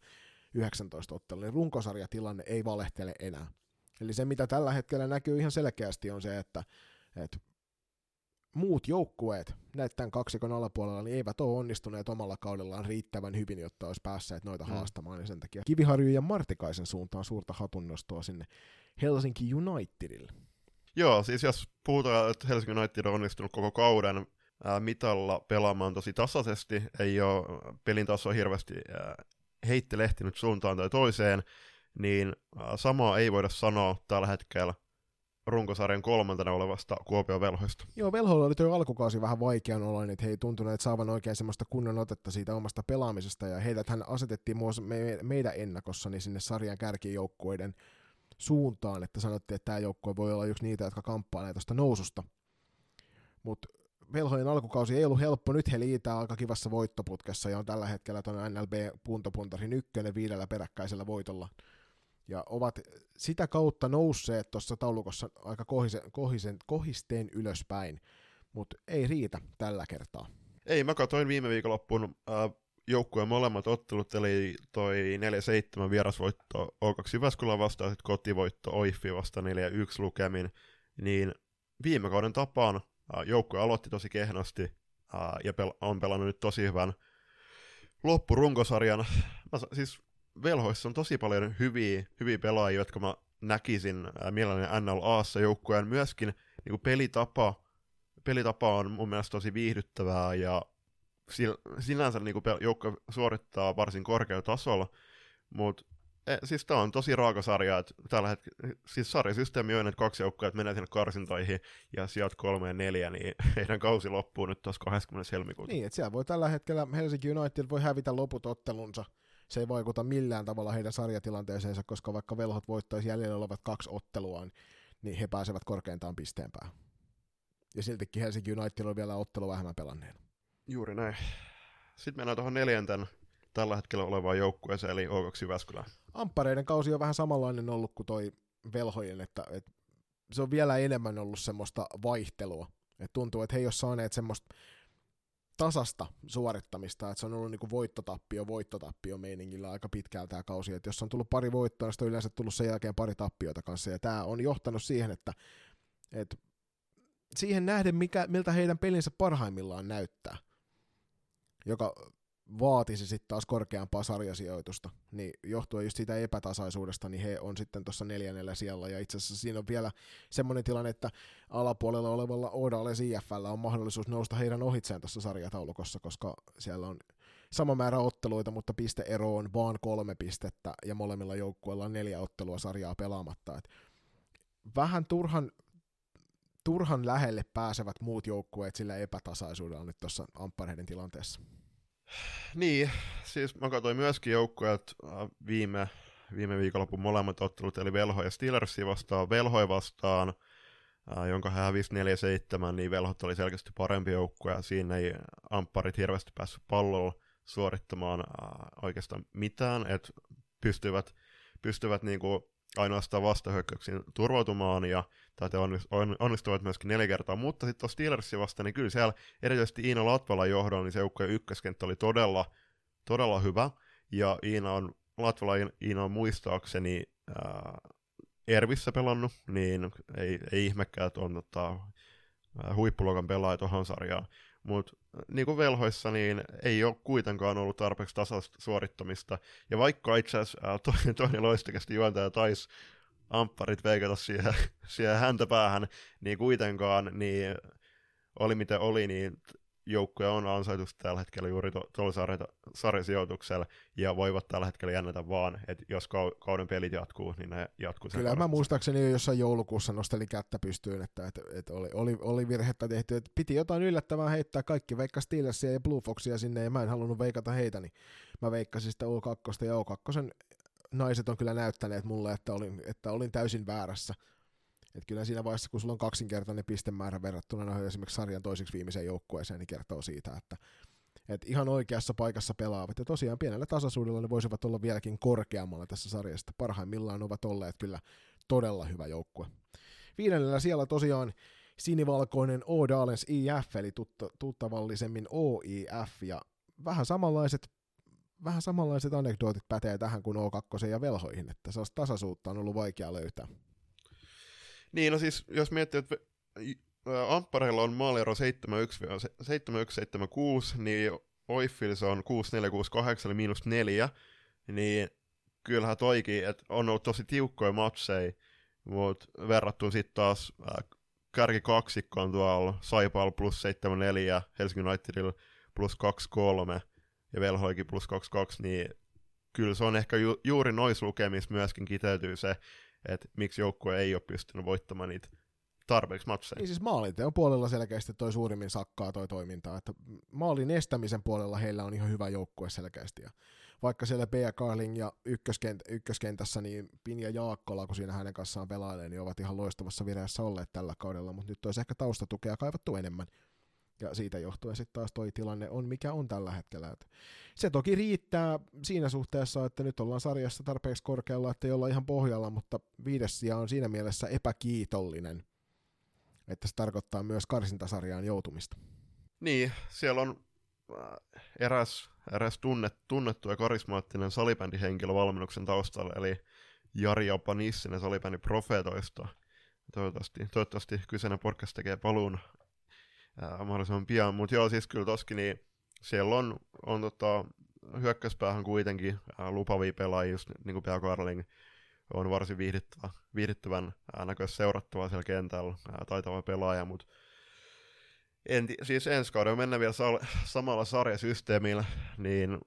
[0.55, 3.47] 19 ottelua, niin runkosarjatilanne ei valehtele enää.
[4.01, 6.65] Eli se, mitä tällä hetkellä näkyy ihan selkeästi, on se, että,
[7.17, 7.39] että
[8.55, 14.01] muut joukkueet näiden kaksikon alapuolella niin eivät ole onnistuneet omalla kaudellaan riittävän hyvin, jotta olisi
[14.03, 14.71] päässeet noita mm.
[14.71, 18.45] haastamaan, niin sen takia Kiviharju ja Martikaisen suuntaan suurta hatunnostoa sinne
[19.03, 20.33] Helsinki Unitedille.
[20.97, 24.27] Joo, siis jos puhutaan, että Helsinki United on onnistunut koko kauden
[24.81, 27.45] mitalla pelaamaan tosi tasaisesti, ei ole
[27.85, 28.75] pelin taso hirveästi
[29.69, 31.43] heittelehtinyt suuntaan tai toiseen,
[31.99, 32.33] niin
[32.77, 34.75] samaa ei voida sanoa tällä hetkellä
[35.47, 37.85] runkosarjan kolmantena olevasta Kuopion velhoista.
[37.97, 41.65] Joo, velhoilla oli tuo alkukausi vähän vaikean oloinen, että he ei tuntuneet saavan oikein semmoista
[41.71, 46.79] kunnon otetta siitä omasta pelaamisesta, ja heidät hän asetettiin me, meidän ennakossa niin sinne sarjan
[46.79, 47.75] kärkijoukkueiden
[48.39, 52.25] suuntaan, että sanottiin, että tämä joukkue voi olla yksi niitä, jotka kamppailee tuosta noususta.
[53.43, 53.69] Mutta
[54.13, 58.23] velhojen alkukausi ei ollut helppo, nyt he liitää aika kivassa voittoputkessa ja on tällä hetkellä
[58.23, 58.73] tuon NLB
[59.05, 61.49] puntopuntarin ykkönen viidellä peräkkäisellä voitolla
[62.29, 62.79] ja ovat
[63.19, 68.01] sitä kautta nousseet tuossa taulukossa aika kohisen, kohisen, kohisteen ylöspäin,
[68.53, 70.27] mutta ei riitä tällä kertaa.
[70.67, 72.51] Ei, mä katsoin viime viikonloppuun äh,
[72.89, 74.95] joukkueen molemmat ottelut, eli toi
[75.87, 79.45] 4-7 vierasvoitto O2 Jyväskylän vastaan, sitten kotivoitto Oiffi vasta 4-1
[79.99, 80.51] lukemin,
[81.01, 81.35] niin
[81.85, 82.81] viime kauden tapaan
[83.27, 84.73] joukkue aloitti tosi kehnosti
[85.45, 86.93] ja on pelannut nyt tosi hyvän
[88.05, 88.99] loppurunkosarjan.
[89.53, 90.01] Mä, siis
[90.43, 95.89] velhoissa on tosi paljon hyviä, hyviä pelaajia, jotka mä näkisin mielelläni NLAssa joukkueen.
[95.89, 96.29] Myöskin
[96.65, 97.63] niin kuin pelitapa,
[98.25, 100.63] pelitapa on mun mielestä tosi viihdyttävää ja
[101.79, 104.89] sinänsä niin kuin joukkue suorittaa varsin korkealla tasolla,
[105.55, 105.85] mutta
[106.27, 110.23] e, siis tämä on tosi raaka sarja, että tällä hetkellä, siis sarjasysteemi on, että kaksi
[110.23, 111.61] joukkoa että menee sinne karsintoihin
[111.97, 115.29] ja sijat kolme ja neljä, niin heidän kausi loppuu nyt tuossa 20.
[115.33, 115.73] helmikuuta.
[115.73, 119.05] Niin, että siellä voi tällä hetkellä Helsinki United voi hävitä loput ottelunsa
[119.53, 124.53] se ei vaikuta millään tavalla heidän sarjatilanteeseensa, koska vaikka velhot voittaisi jäljellä olevat kaksi otteluaan,
[125.03, 126.77] niin he pääsevät korkeintaan pisteen päähän.
[127.75, 130.19] Ja siltikin Helsinki United on vielä ottelu vähemmän pelanneena.
[130.67, 131.17] Juuri näin.
[131.97, 133.07] Sitten mennään tuohon neljänten
[133.55, 135.85] tällä hetkellä olevaan joukkueeseen, eli O2 Jyväskylä.
[136.15, 138.33] Amppareiden kausi on vähän samanlainen ollut kuin toi
[138.73, 139.73] velhojen, että, että
[140.33, 142.67] se on vielä enemmän ollut semmoista vaihtelua.
[142.99, 144.55] Et tuntuu, että he ei ole saaneet semmoista
[145.57, 150.89] tasasta suorittamista, että se on ollut niinku voittotappio, voittotappio meiningillä aika pitkään tämä kausi, että
[150.89, 153.99] jos on tullut pari voittoa, niin on yleensä tullut sen jälkeen pari tappiota kanssa, ja
[153.99, 155.33] tämä on johtanut siihen, että,
[156.13, 156.37] että
[157.37, 160.37] siihen nähden, mikä, miltä heidän pelinsä parhaimmillaan näyttää,
[161.67, 161.95] joka
[162.59, 168.05] vaatisi sitten taas korkeampaa sarjasijoitusta, niin johtuen just siitä epätasaisuudesta, niin he on sitten tuossa
[168.05, 169.91] neljännellä siellä, ja itse asiassa siinä on vielä
[170.31, 171.11] semmoinen tilanne, että
[171.49, 176.97] alapuolella olevalla Odales IFL on mahdollisuus nousta heidän ohitseen tuossa sarjataulukossa, koska siellä on
[177.53, 182.59] sama määrä otteluita, mutta pisteero on vaan kolme pistettä, ja molemmilla joukkueilla on neljä ottelua
[182.59, 183.59] sarjaa pelaamatta.
[183.59, 183.69] Et
[184.77, 185.51] vähän turhan,
[186.65, 191.41] turhan lähelle pääsevät muut joukkueet sillä epätasaisuudella nyt tuossa amppareiden tilanteessa.
[192.55, 192.91] Niin,
[193.25, 195.11] siis mä katsoin myöskin joukkueet äh,
[195.47, 195.89] viime,
[196.37, 199.31] viime viikonlopun molemmat ottelut, eli Velho ja Steelersi vastaan.
[199.31, 200.33] Velhoi vastaan,
[201.19, 205.13] äh, jonka hän hävisi 4-7, niin Velhot oli selkeästi parempi joukkue, ja siinä ei
[205.51, 207.13] ampparit hirveästi päässyt pallolla
[207.45, 210.09] suorittamaan äh, oikeastaan mitään, että
[210.61, 211.15] pystyvät,
[211.63, 215.05] pystyvät niinku ainoastaan vastahyökkäyksiin turvautumaan, ja
[215.49, 215.61] tai
[216.19, 219.13] onnistuvat myöskin neljä kertaa, mutta sitten tuossa Steelersin vasta, niin kyllä siellä
[219.43, 222.45] erityisesti Iina Latvala johdolla, niin se joukkojen ykköskenttä oli todella,
[223.05, 223.71] todella hyvä,
[224.13, 227.79] ja Iina on, Latvala Iina on muistaakseni ää,
[228.49, 231.77] Ervissä pelannut, niin ei, ei ihmekään, että on tota,
[232.75, 234.27] huippuluokan pelaaja tuohon sarjaan.
[234.63, 234.93] Mutta
[235.29, 239.39] niin kuin velhoissa, niin ei ole kuitenkaan ollut tarpeeksi tasaista suorittamista.
[239.71, 242.69] Ja vaikka itse asiassa toinen, toinen loistakästi juontaja taisi
[243.33, 244.55] ampparit veikata siihen,
[244.97, 245.87] siihen häntä päähän,
[246.21, 247.55] niin kuitenkaan niin
[248.39, 249.43] oli mitä oli, niin
[249.87, 253.67] joukkoja on ansaitusti tällä hetkellä juuri tuolla to, sarjasijoituksella,
[253.97, 256.09] ja voivat tällä hetkellä jännätä vaan, että jos
[256.45, 260.59] kauden pelit jatkuu, niin ne jatkuu sen Kyllä mä muistaakseni jo jossain joulukuussa nostelin kättä
[260.59, 264.97] pystyyn, että, että, että oli, oli, oli virhettä tehty, että piti jotain yllättävää heittää, kaikki
[264.97, 267.93] veikka Steelersia ja Blue Foxia sinne, ja mä en halunnut veikata heitä, niin
[268.43, 270.31] mä veikkasin sitä O2 ja O2
[270.93, 274.15] naiset on kyllä näyttäneet mulle, että olin, että olin täysin väärässä.
[274.95, 279.07] Et kyllä siinä vaiheessa, kun sulla on kaksinkertainen pistemäärä verrattuna noihin esimerkiksi sarjan toiseksi viimeiseen
[279.07, 280.57] joukkueeseen, niin kertoo siitä, että,
[281.29, 282.99] että ihan oikeassa paikassa pelaavat.
[282.99, 286.53] Ja tosiaan pienellä tasaisuudella ne voisivat olla vieläkin korkeammalla tässä sarjassa.
[286.59, 287.99] Parhaimmillaan ovat olleet kyllä
[288.49, 289.47] todella hyvä joukkue.
[290.19, 291.33] Viidennellä siellä tosiaan
[291.79, 296.41] sinivalkoinen O'Dalens IF, eli tutta, tuttavallisemmin OIF, ja
[296.85, 297.71] vähän samanlaiset
[298.45, 303.13] vähän samanlaiset anekdootit pätee tähän kuin O2 ja velhoihin, että sellaista tasaisuutta on ollut vaikea
[303.13, 303.49] löytää.
[304.93, 306.17] Niin, no siis jos miettii, että
[307.29, 311.13] Amppareilla on maaliero 7176, niin
[311.49, 314.09] Oiffil on 6468 eli miinus 4,
[314.67, 315.09] niin
[315.65, 318.33] kyllähän toikin, että on ollut tosi tiukkoja matseja,
[318.85, 320.53] mutta verrattuna sitten taas
[321.35, 325.33] kärki kaksikkoon tuolla Saipal plus 74, Helsingin Unitedilla
[325.75, 326.81] plus 23,
[327.33, 328.89] ja velhoikin plus 22, niin
[329.53, 332.57] kyllä se on ehkä ju- juuri noissa lukemissa myöskin kiteytyy se,
[333.09, 335.29] että miksi joukkue ei ole pystynyt voittamaan niitä
[335.87, 336.59] tarpeeksi matseja.
[336.59, 339.93] Niin siis maalinteon puolella selkeästi toi suurimmin sakkaa toi toiminta, että
[340.33, 343.23] maalin estämisen puolella heillä on ihan hyvä joukkue selkeästi.
[343.23, 343.31] Ja
[343.83, 349.09] vaikka siellä Bea Carling ja ykköskent- ykköskentässä, niin Pinja Jaakkola, kun siinä hänen kanssaan pelailee,
[349.09, 353.27] niin ovat ihan loistavassa vireessä olleet tällä kaudella, mutta nyt olisi ehkä taustatukea kaivattu enemmän.
[354.01, 356.91] Ja siitä johtuen sitten taas toi tilanne on mikä on tällä hetkellä.
[356.91, 357.07] Et
[357.55, 362.07] se toki riittää siinä suhteessa, että nyt ollaan sarjassa tarpeeksi korkealla, että ei olla ihan
[362.07, 365.45] pohjalla, mutta viides sija on siinä mielessä epäkiitollinen,
[366.49, 368.77] että se tarkoittaa myös karsintasarjaan joutumista.
[369.41, 370.45] Niin, siellä on
[370.99, 376.41] äh, eräs, eräs tunnet, tunnettu ja karismaattinen salibändihenkilö valmennuksen taustalla, eli
[376.95, 379.29] Jari Nissinen salibändin profeetoista.
[379.95, 382.39] Toivottavasti, toivottavasti kyseinen podcast tekee paluun
[383.41, 384.35] ää, mahdollisimman pian.
[384.35, 385.61] Mutta joo, siis kyllä toskin niin
[386.03, 386.57] siellä on,
[386.87, 387.45] on tota,
[388.01, 391.43] hyökkäyspäähän kuitenkin ää, lupavia pelaajia, just niin kuin Pia Carling
[392.15, 393.93] on varsin viihdyttävä, viihdyttävän
[394.25, 397.07] näköistä seurattavaa siellä kentällä, ää, taitava pelaaja, mutta
[398.47, 401.85] en, siis ensi kaudella mennään vielä sal- samalla sarjasysteemillä,
[402.19, 402.59] niin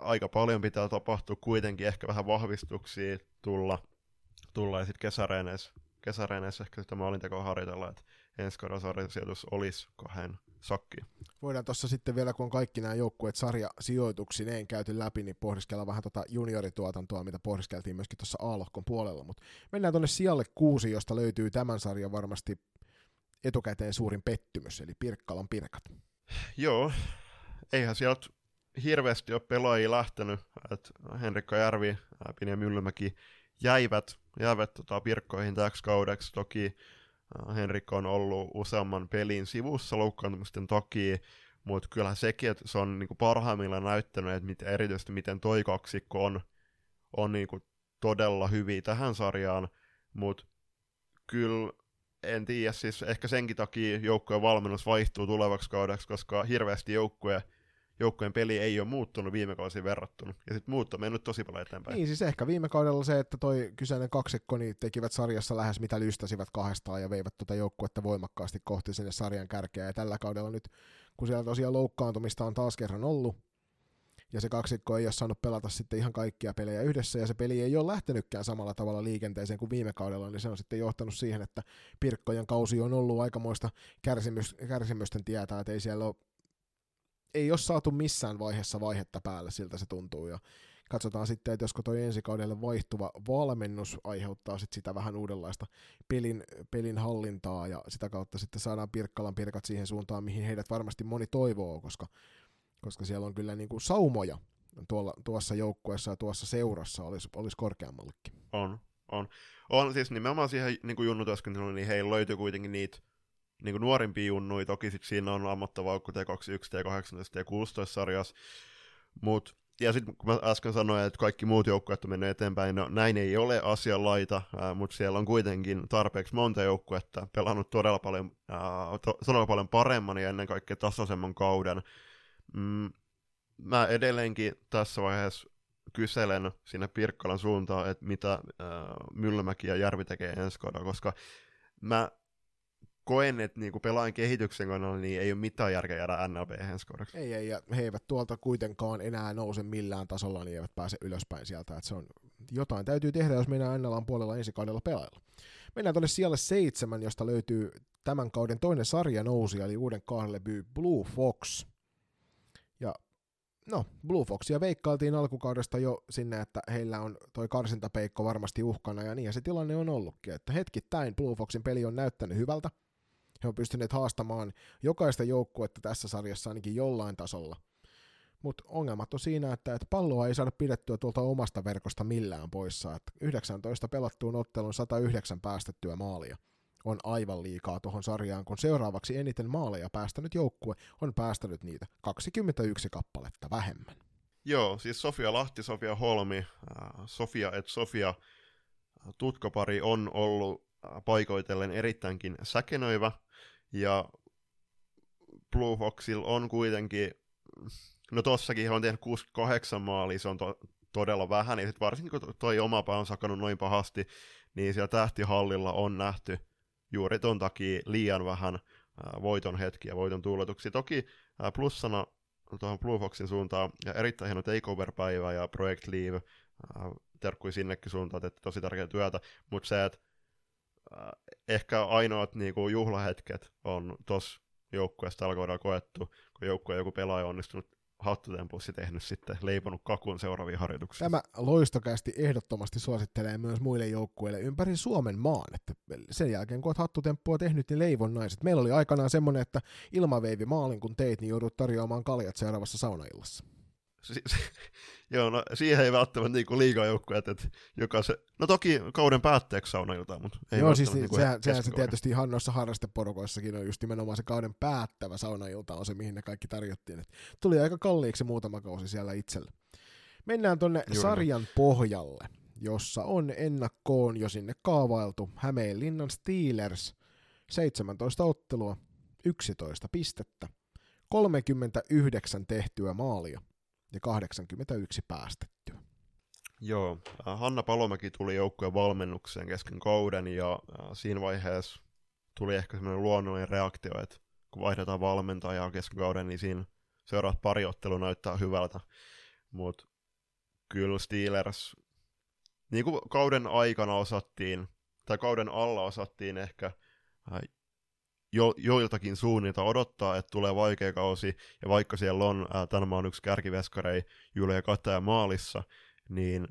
[0.00, 3.78] aika paljon pitää tapahtua kuitenkin, ehkä vähän vahvistuksia tulla,
[4.54, 8.02] tulla ja sitten kesäreeneissä, kesäreeneissä ehkä sitä maalintekoa harjoitella, että
[8.38, 10.96] ensi kauden sarjasijoitus olisi kahden sakki.
[11.42, 16.02] Voidaan tuossa sitten vielä, kun on kaikki nämä joukkueet sarjasijoituksineen käyty läpi, niin pohdiskella vähän
[16.02, 19.24] tuota juniorituotantoa, mitä pohdiskeltiin myöskin tuossa A-lohkon puolella.
[19.24, 22.58] Mutta mennään tuonne sijalle kuusi, josta löytyy tämän sarjan varmasti
[23.44, 25.82] etukäteen suurin pettymys, eli Pirkkalan Pirkat.
[26.56, 26.92] Joo,
[27.72, 28.26] eihän sieltä
[28.84, 31.98] hirveästi ole pelaajia lähtenyt, että Henrikka Järvi,
[32.40, 33.14] Pini ja Myllymäki
[33.62, 36.32] jäivät, jäivät tota, Pirkkoihin täksi kaudeksi.
[36.32, 36.76] Toki
[37.54, 41.16] Henrikko on ollut useamman pelin sivussa loukkaantumisten takia,
[41.64, 46.24] mutta kyllähän sekin, että se on niinku parhaimmillaan näyttänyt, että mit, erityisesti miten toi kaksikko
[46.24, 46.40] on,
[47.16, 47.60] on niinku
[48.00, 49.68] todella hyviä tähän sarjaan,
[50.12, 50.46] mutta
[51.26, 51.72] kyllä
[52.22, 57.42] en tiedä, siis ehkä senkin takia joukkueen valmennus vaihtuu tulevaksi kaudeksi, koska hirveästi joukkue,
[58.00, 60.34] joukkueen peli ei ole muuttunut viime kausiin verrattuna.
[60.46, 61.94] Ja sitten muut on mennyt tosi paljon eteenpäin.
[61.94, 66.00] Niin, siis ehkä viime kaudella se, että toi kyseinen kaksikko niin tekivät sarjassa lähes mitä
[66.00, 69.84] lystäsivät kahdestaan ja veivät tuota joukkuetta voimakkaasti kohti sinne sarjan kärkeä.
[69.84, 70.68] Ja tällä kaudella nyt,
[71.16, 73.36] kun siellä tosiaan loukkaantumista on taas kerran ollut,
[74.32, 77.60] ja se kaksikko ei ole saanut pelata sitten ihan kaikkia pelejä yhdessä, ja se peli
[77.60, 81.42] ei ole lähtenytkään samalla tavalla liikenteeseen kuin viime kaudella, niin se on sitten johtanut siihen,
[81.42, 81.62] että
[82.00, 83.70] Pirkkojen kausi on ollut aikamoista
[84.02, 86.14] kärsimys, kärsimysten tietää, että ei siellä ole,
[87.34, 90.38] ei ole saatu missään vaiheessa vaihetta päälle, siltä se tuntuu, ja
[90.90, 95.66] katsotaan sitten, että josko toi ensi kaudelle vaihtuva valmennus aiheuttaa sit sitä vähän uudenlaista
[96.08, 101.04] pelin, pelin hallintaa, ja sitä kautta sitten saadaan Pirkkalan pirkat siihen suuntaan, mihin heidät varmasti
[101.04, 102.06] moni toivoo, koska
[102.80, 104.38] koska siellä on kyllä niin kuin saumoja
[104.88, 108.32] tuolla, tuossa joukkueessa ja tuossa seurassa olisi, olisi korkeammallekin.
[108.52, 108.78] On,
[109.12, 109.28] on.
[109.70, 112.98] On siis nimenomaan siihen niin kuin junnutyöskentelyyn, niin heillä löytyy kuitenkin niitä
[113.62, 118.34] niin kuin nuorimpia junnuja, toki sit siinä on ammattavaukku T21, T18 ja 16 sarjassa,
[119.20, 122.88] mutta ja sitten kun mä äsken sanoin, että kaikki muut joukkueet on mennyt eteenpäin, no
[122.88, 128.30] näin ei ole asianlaita, äh, mutta siellä on kuitenkin tarpeeksi monta joukkuetta pelannut todella paljon,
[128.50, 128.58] äh,
[129.04, 131.82] to, todella paljon paremman ja ennen kaikkea tasaisemman kauden,
[132.54, 132.92] Mm,
[133.58, 135.48] mä edelleenkin tässä vaiheessa
[135.92, 138.38] kyselen sinne Pirkkalan suuntaan, että mitä äh,
[139.14, 141.12] Myllämäki ja Järvi tekee ensi kaudella, koska
[141.80, 142.10] mä
[143.08, 146.86] koen, että niinku pelaajan kehityksen kannalta niin ei ole mitään järkeä jäädä NLB ensi.
[147.14, 151.46] Ei, ei, ja he eivät tuolta kuitenkaan enää nouse millään tasolla, niin eivät pääse ylöspäin
[151.46, 152.06] sieltä, että se on
[152.52, 155.20] jotain täytyy tehdä, jos mennään NLAn puolella ensi kaudella pelailla.
[155.76, 157.70] Mennään tuonne siellä seitsemän, josta löytyy
[158.04, 160.40] tämän kauden toinen sarja nousi, eli uuden kahdelle
[160.74, 161.64] Blue Fox–
[162.80, 162.94] ja
[163.66, 169.14] no, Blue Foxia veikkailtiin alkukaudesta jo sinne, että heillä on toi karsintapeikko varmasti uhkana, ja
[169.14, 172.70] niin se tilanne on ollutkin, että hetkittäin Blue Foxin peli on näyttänyt hyvältä,
[173.42, 177.56] he on pystyneet haastamaan jokaista joukkuetta tässä sarjassa ainakin jollain tasolla.
[178.42, 182.94] Mutta ongelmat on siinä, että, että palloa ei saada pidettyä tuolta omasta verkosta millään poissa.
[182.94, 186.36] Että 19 pelattuun ottelun 109 päästettyä maalia
[186.84, 192.88] on aivan liikaa tuohon sarjaan, kun seuraavaksi eniten maaleja päästänyt joukkue on päästänyt niitä 21
[192.90, 193.96] kappaletta vähemmän.
[194.44, 196.46] Joo, siis Sofia Lahti, Sofia Holmi, äh,
[197.06, 200.67] Sofia et Sofia äh, tutkapari on ollut
[201.04, 203.12] paikoitellen erittäinkin säkenöivä,
[203.72, 204.08] ja
[205.52, 207.10] Blue Foxilla on kuitenkin,
[208.12, 210.58] no tossakin he on tehnyt 68 maalia, se on to-
[210.92, 214.06] todella vähän, ja sit varsinkin kun toi oma pää on sakannut noin pahasti,
[214.54, 216.38] niin siellä tähtihallilla on nähty
[216.92, 218.58] juuri ton takia liian vähän
[219.22, 220.70] voiton hetkiä, voiton tuuletuksia.
[220.70, 221.06] Toki
[221.54, 222.06] plussana
[222.60, 226.22] tuohon Blue Foxin suuntaan ja erittäin hieno takeover-päivä ja Project Leave,
[227.20, 229.20] terkkui sinnekin suuntaan, että tosi tärkeää työtä,
[229.50, 229.98] mutta se, että
[231.48, 234.40] ehkä ainoat niinku, juhlahetket on tuossa
[234.72, 236.06] joukkueessa tällä kaudella koettu,
[236.38, 237.66] kun joukkue joku pelaaja on onnistunut
[237.98, 241.06] hattutempussi tehnyt sitten, leiponut kakun seuraaviin harjoituksiin.
[241.06, 245.74] Tämä loistokästi ehdottomasti suosittelee myös muille joukkueille ympäri Suomen maan, että
[246.10, 248.42] sen jälkeen kun olet hattutemppua tehnyt, niin leivon naiset.
[248.44, 249.60] Meillä oli aikanaan semmoinen, että
[249.92, 253.44] ilmaveivi maalin kun teit, niin joudut tarjoamaan kaljat seuraavassa saunaillassa.
[254.14, 254.22] Si-
[255.16, 259.70] joo, no siihen ei välttämättä niinku liikaa joukkueet, että joka se, no toki kauden päätteeksi
[259.70, 263.82] saunailtaan, mutta ei Joo, siis niinku sehän, sehän se tietysti ihan noissa harrasteporukoissakin on just
[263.82, 267.00] nimenomaan se kauden päättävä saunailta on se, mihin ne kaikki tarjottiin.
[267.00, 267.08] Et
[267.40, 269.50] tuli aika kalliiksi muutama kausi siellä itselle.
[270.24, 271.00] Mennään tonne Juuri.
[271.00, 272.28] sarjan pohjalle,
[272.60, 276.94] jossa on ennakkoon jo sinne kaavailtu Hämeenlinnan Steelers
[277.50, 278.76] 17 ottelua,
[279.24, 280.48] 11 pistettä,
[281.08, 283.40] 39 tehtyä maalia
[283.92, 285.78] ja 81 päästettyä.
[286.60, 291.82] Joo, äh, Hanna Palomäki tuli joukkueen valmennukseen kesken kauden ja äh, siinä vaiheessa
[292.38, 294.16] tuli ehkä semmoinen luonnollinen reaktio, että
[294.50, 296.64] kun vaihdetaan valmentajaa kesken kauden, niin siinä
[297.04, 298.80] seuraavat pari ottelu näyttää hyvältä.
[299.50, 299.86] Mutta
[300.68, 301.76] kyllä Steelers,
[302.70, 304.68] niin kuin kauden aikana osattiin,
[305.04, 307.40] tai kauden alla osattiin ehkä äh,
[308.32, 313.06] jo, joiltakin suunnilta odottaa, että tulee vaikea kausi, ja vaikka siellä on äh, tämän maan
[313.06, 314.02] yksi kärkiveskarei
[314.34, 315.62] Julia Kataja maalissa,
[316.08, 316.48] niin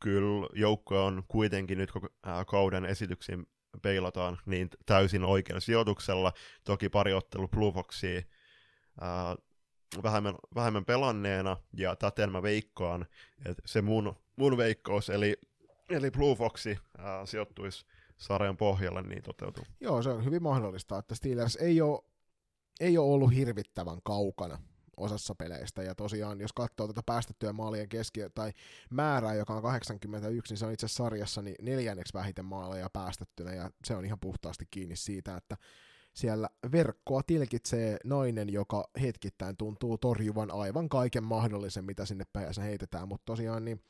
[0.00, 3.46] kyllä joukkue on kuitenkin nyt koko äh, kauden esityksiin
[3.82, 6.32] peilataan niin täysin oikealla sijoituksella.
[6.64, 8.18] Toki pari ottelu Blue Foxia
[9.02, 9.36] äh,
[10.02, 13.06] vähemmän, vähemmän pelanneena, ja täten mä veikkaan,
[13.46, 15.36] että se mun, mun veikkaus, eli,
[15.90, 17.86] eli Blue Foxi ää, sijoittuisi
[18.20, 19.64] sarjan pohjalle, niin toteutuu.
[19.80, 22.00] Joo, se on hyvin mahdollista, että Steelers ei ole,
[22.80, 24.58] ei ole ollut hirvittävän kaukana
[24.96, 25.82] osassa peleistä.
[25.82, 28.52] Ja tosiaan, jos katsoo tätä päästettyä maalien keski- tai
[28.90, 33.70] määrää, joka on 81, niin se on itse sarjassa niin neljänneksi vähiten maaleja päästettynä, ja
[33.84, 35.56] se on ihan puhtaasti kiinni siitä, että
[36.14, 43.08] siellä verkkoa tilkitsee nainen, joka hetkittäin tuntuu torjuvan aivan kaiken mahdollisen, mitä sinne päässä heitetään,
[43.08, 43.82] mutta tosiaan niin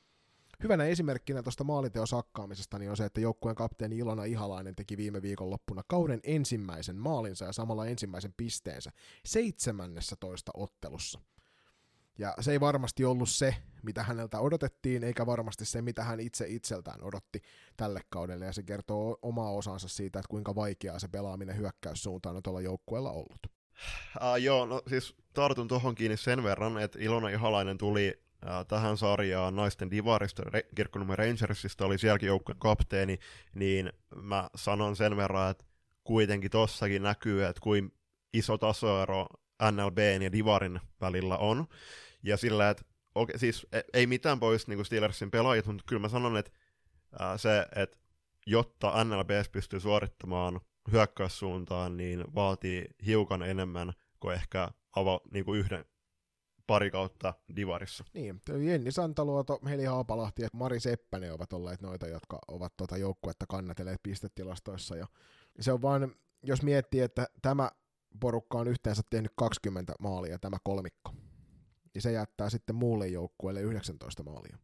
[0.62, 5.22] hyvänä esimerkkinä tuosta maaliteon sakkaamisesta niin on se, että joukkueen kapteeni Ilona Ihalainen teki viime
[5.22, 8.90] viikon loppuna kauden ensimmäisen maalinsa ja samalla ensimmäisen pisteensä
[9.24, 11.20] 17 ottelussa.
[12.18, 16.44] Ja se ei varmasti ollut se, mitä häneltä odotettiin, eikä varmasti se, mitä hän itse
[16.48, 17.42] itseltään odotti
[17.76, 22.42] tälle kaudelle, ja se kertoo omaa osansa siitä, että kuinka vaikeaa se pelaaminen hyökkäyssuuntaan on
[22.42, 23.46] tuolla joukkueella ollut.
[24.16, 28.22] Uh, joo, no siis tartun tuohon kiinni sen verran, että Ilona Ihalainen tuli
[28.68, 30.42] tähän sarjaan naisten divarista,
[30.74, 33.18] Kirkkonummen Rangersista, oli sielläkin joukkueen kapteeni,
[33.54, 35.64] niin mä sanon sen verran, että
[36.04, 37.92] kuitenkin tossakin näkyy, että kuin
[38.32, 39.26] iso tasoero
[39.70, 41.66] NLBn ja Divarin välillä on.
[42.22, 42.84] Ja sillä, että
[43.14, 46.52] okay, siis e, ei mitään pois niin Steelersin pelaajat, mutta kyllä mä sanon, että
[47.18, 47.98] ää, se, että
[48.46, 50.60] jotta NLBS pystyy suorittamaan
[50.92, 55.84] hyökkäyssuuntaan, niin vaatii hiukan enemmän kuin ehkä ava, niin kuin yhden
[56.70, 58.04] pari kautta divarissa.
[58.14, 63.46] Niin, Jenni Santaluoto, Heli Haapalahti ja Mari Seppänen ovat olleet noita, jotka ovat tuota joukkuetta
[63.48, 64.96] kannatelleet pistetilastoissa.
[64.96, 65.06] Ja
[65.60, 67.70] se on vaan, jos miettii, että tämä
[68.20, 71.14] porukka on yhteensä tehnyt 20 maalia, tämä kolmikko,
[71.94, 74.58] niin se jättää sitten muulle joukkueelle 19 maalia.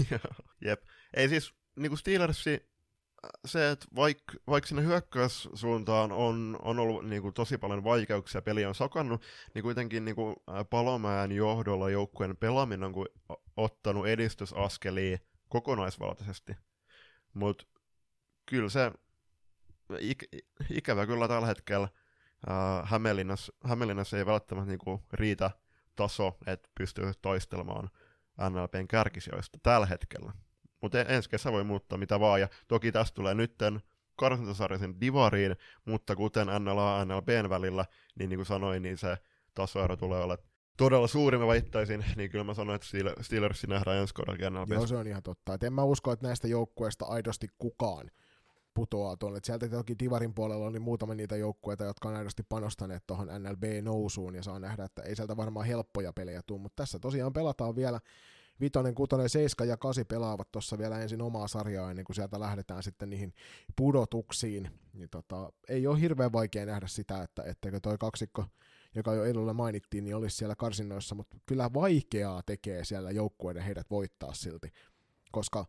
[0.66, 0.82] Jep.
[1.14, 2.69] Ei siis, niin kuin Steelersi,
[3.44, 8.64] se, että vaikka vaik sinne hyökkäyssuuntaan on, on ollut niin kuin, tosi paljon vaikeuksia, peli
[8.64, 9.22] on sakannut,
[9.54, 10.36] niin kuitenkin niin kuin,
[10.70, 13.06] Palomäen johdolla joukkueen pelaaminen on
[13.56, 15.18] ottanut edistysaskelia
[15.48, 16.52] kokonaisvaltaisesti.
[17.34, 17.66] Mutta
[18.46, 18.92] kyllä se,
[19.98, 20.24] ik,
[20.70, 21.88] ikävä kyllä tällä hetkellä,
[22.84, 25.50] Hämeenlinnassa, Hämeenlinnassa ei välttämättä niinku riitä
[25.96, 27.90] taso, että pystyy toistelemaan
[28.50, 30.32] NLPn kärkisijoista tällä hetkellä.
[30.80, 33.80] Mutta ensi kesä voi muuttaa mitä vaan, ja toki tästä tulee nytten
[34.16, 37.84] karsintasarjaisen divariin, mutta kuten NLA ja NLBn välillä,
[38.18, 39.16] niin niin kuin sanoin, niin se
[39.54, 40.38] tasoero tulee olla
[40.76, 42.86] todella suuri, mä väittäisin, niin kyllä mä sanoin, että
[43.20, 44.74] Steelersi nähdään ensi kaudella NLBs.
[44.74, 45.54] Joo, se on ihan totta.
[45.54, 48.10] Et en mä usko, että näistä joukkueista aidosti kukaan
[48.74, 49.36] putoaa tuonne.
[49.36, 53.28] Et sieltä toki Divarin puolella on niin muutama niitä joukkueita, jotka on aidosti panostaneet tuohon
[53.28, 57.76] NLB-nousuun, ja saa nähdä, että ei sieltä varmaan helppoja pelejä tule, mutta tässä tosiaan pelataan
[57.76, 58.00] vielä
[58.60, 62.82] Vitonen, kutonen, seiska ja kasi pelaavat tuossa vielä ensin omaa sarjaa ennen kuin sieltä lähdetään
[62.82, 63.34] sitten niihin
[63.76, 64.70] pudotuksiin.
[64.92, 68.44] Niin tota, ei ole hirveän vaikea nähdä sitä, että etteikö toi kaksikko,
[68.94, 73.90] joka jo edellä mainittiin, niin olisi siellä karsinnoissa, mutta kyllä vaikeaa tekee siellä joukkueiden heidät
[73.90, 74.72] voittaa silti,
[75.32, 75.66] koska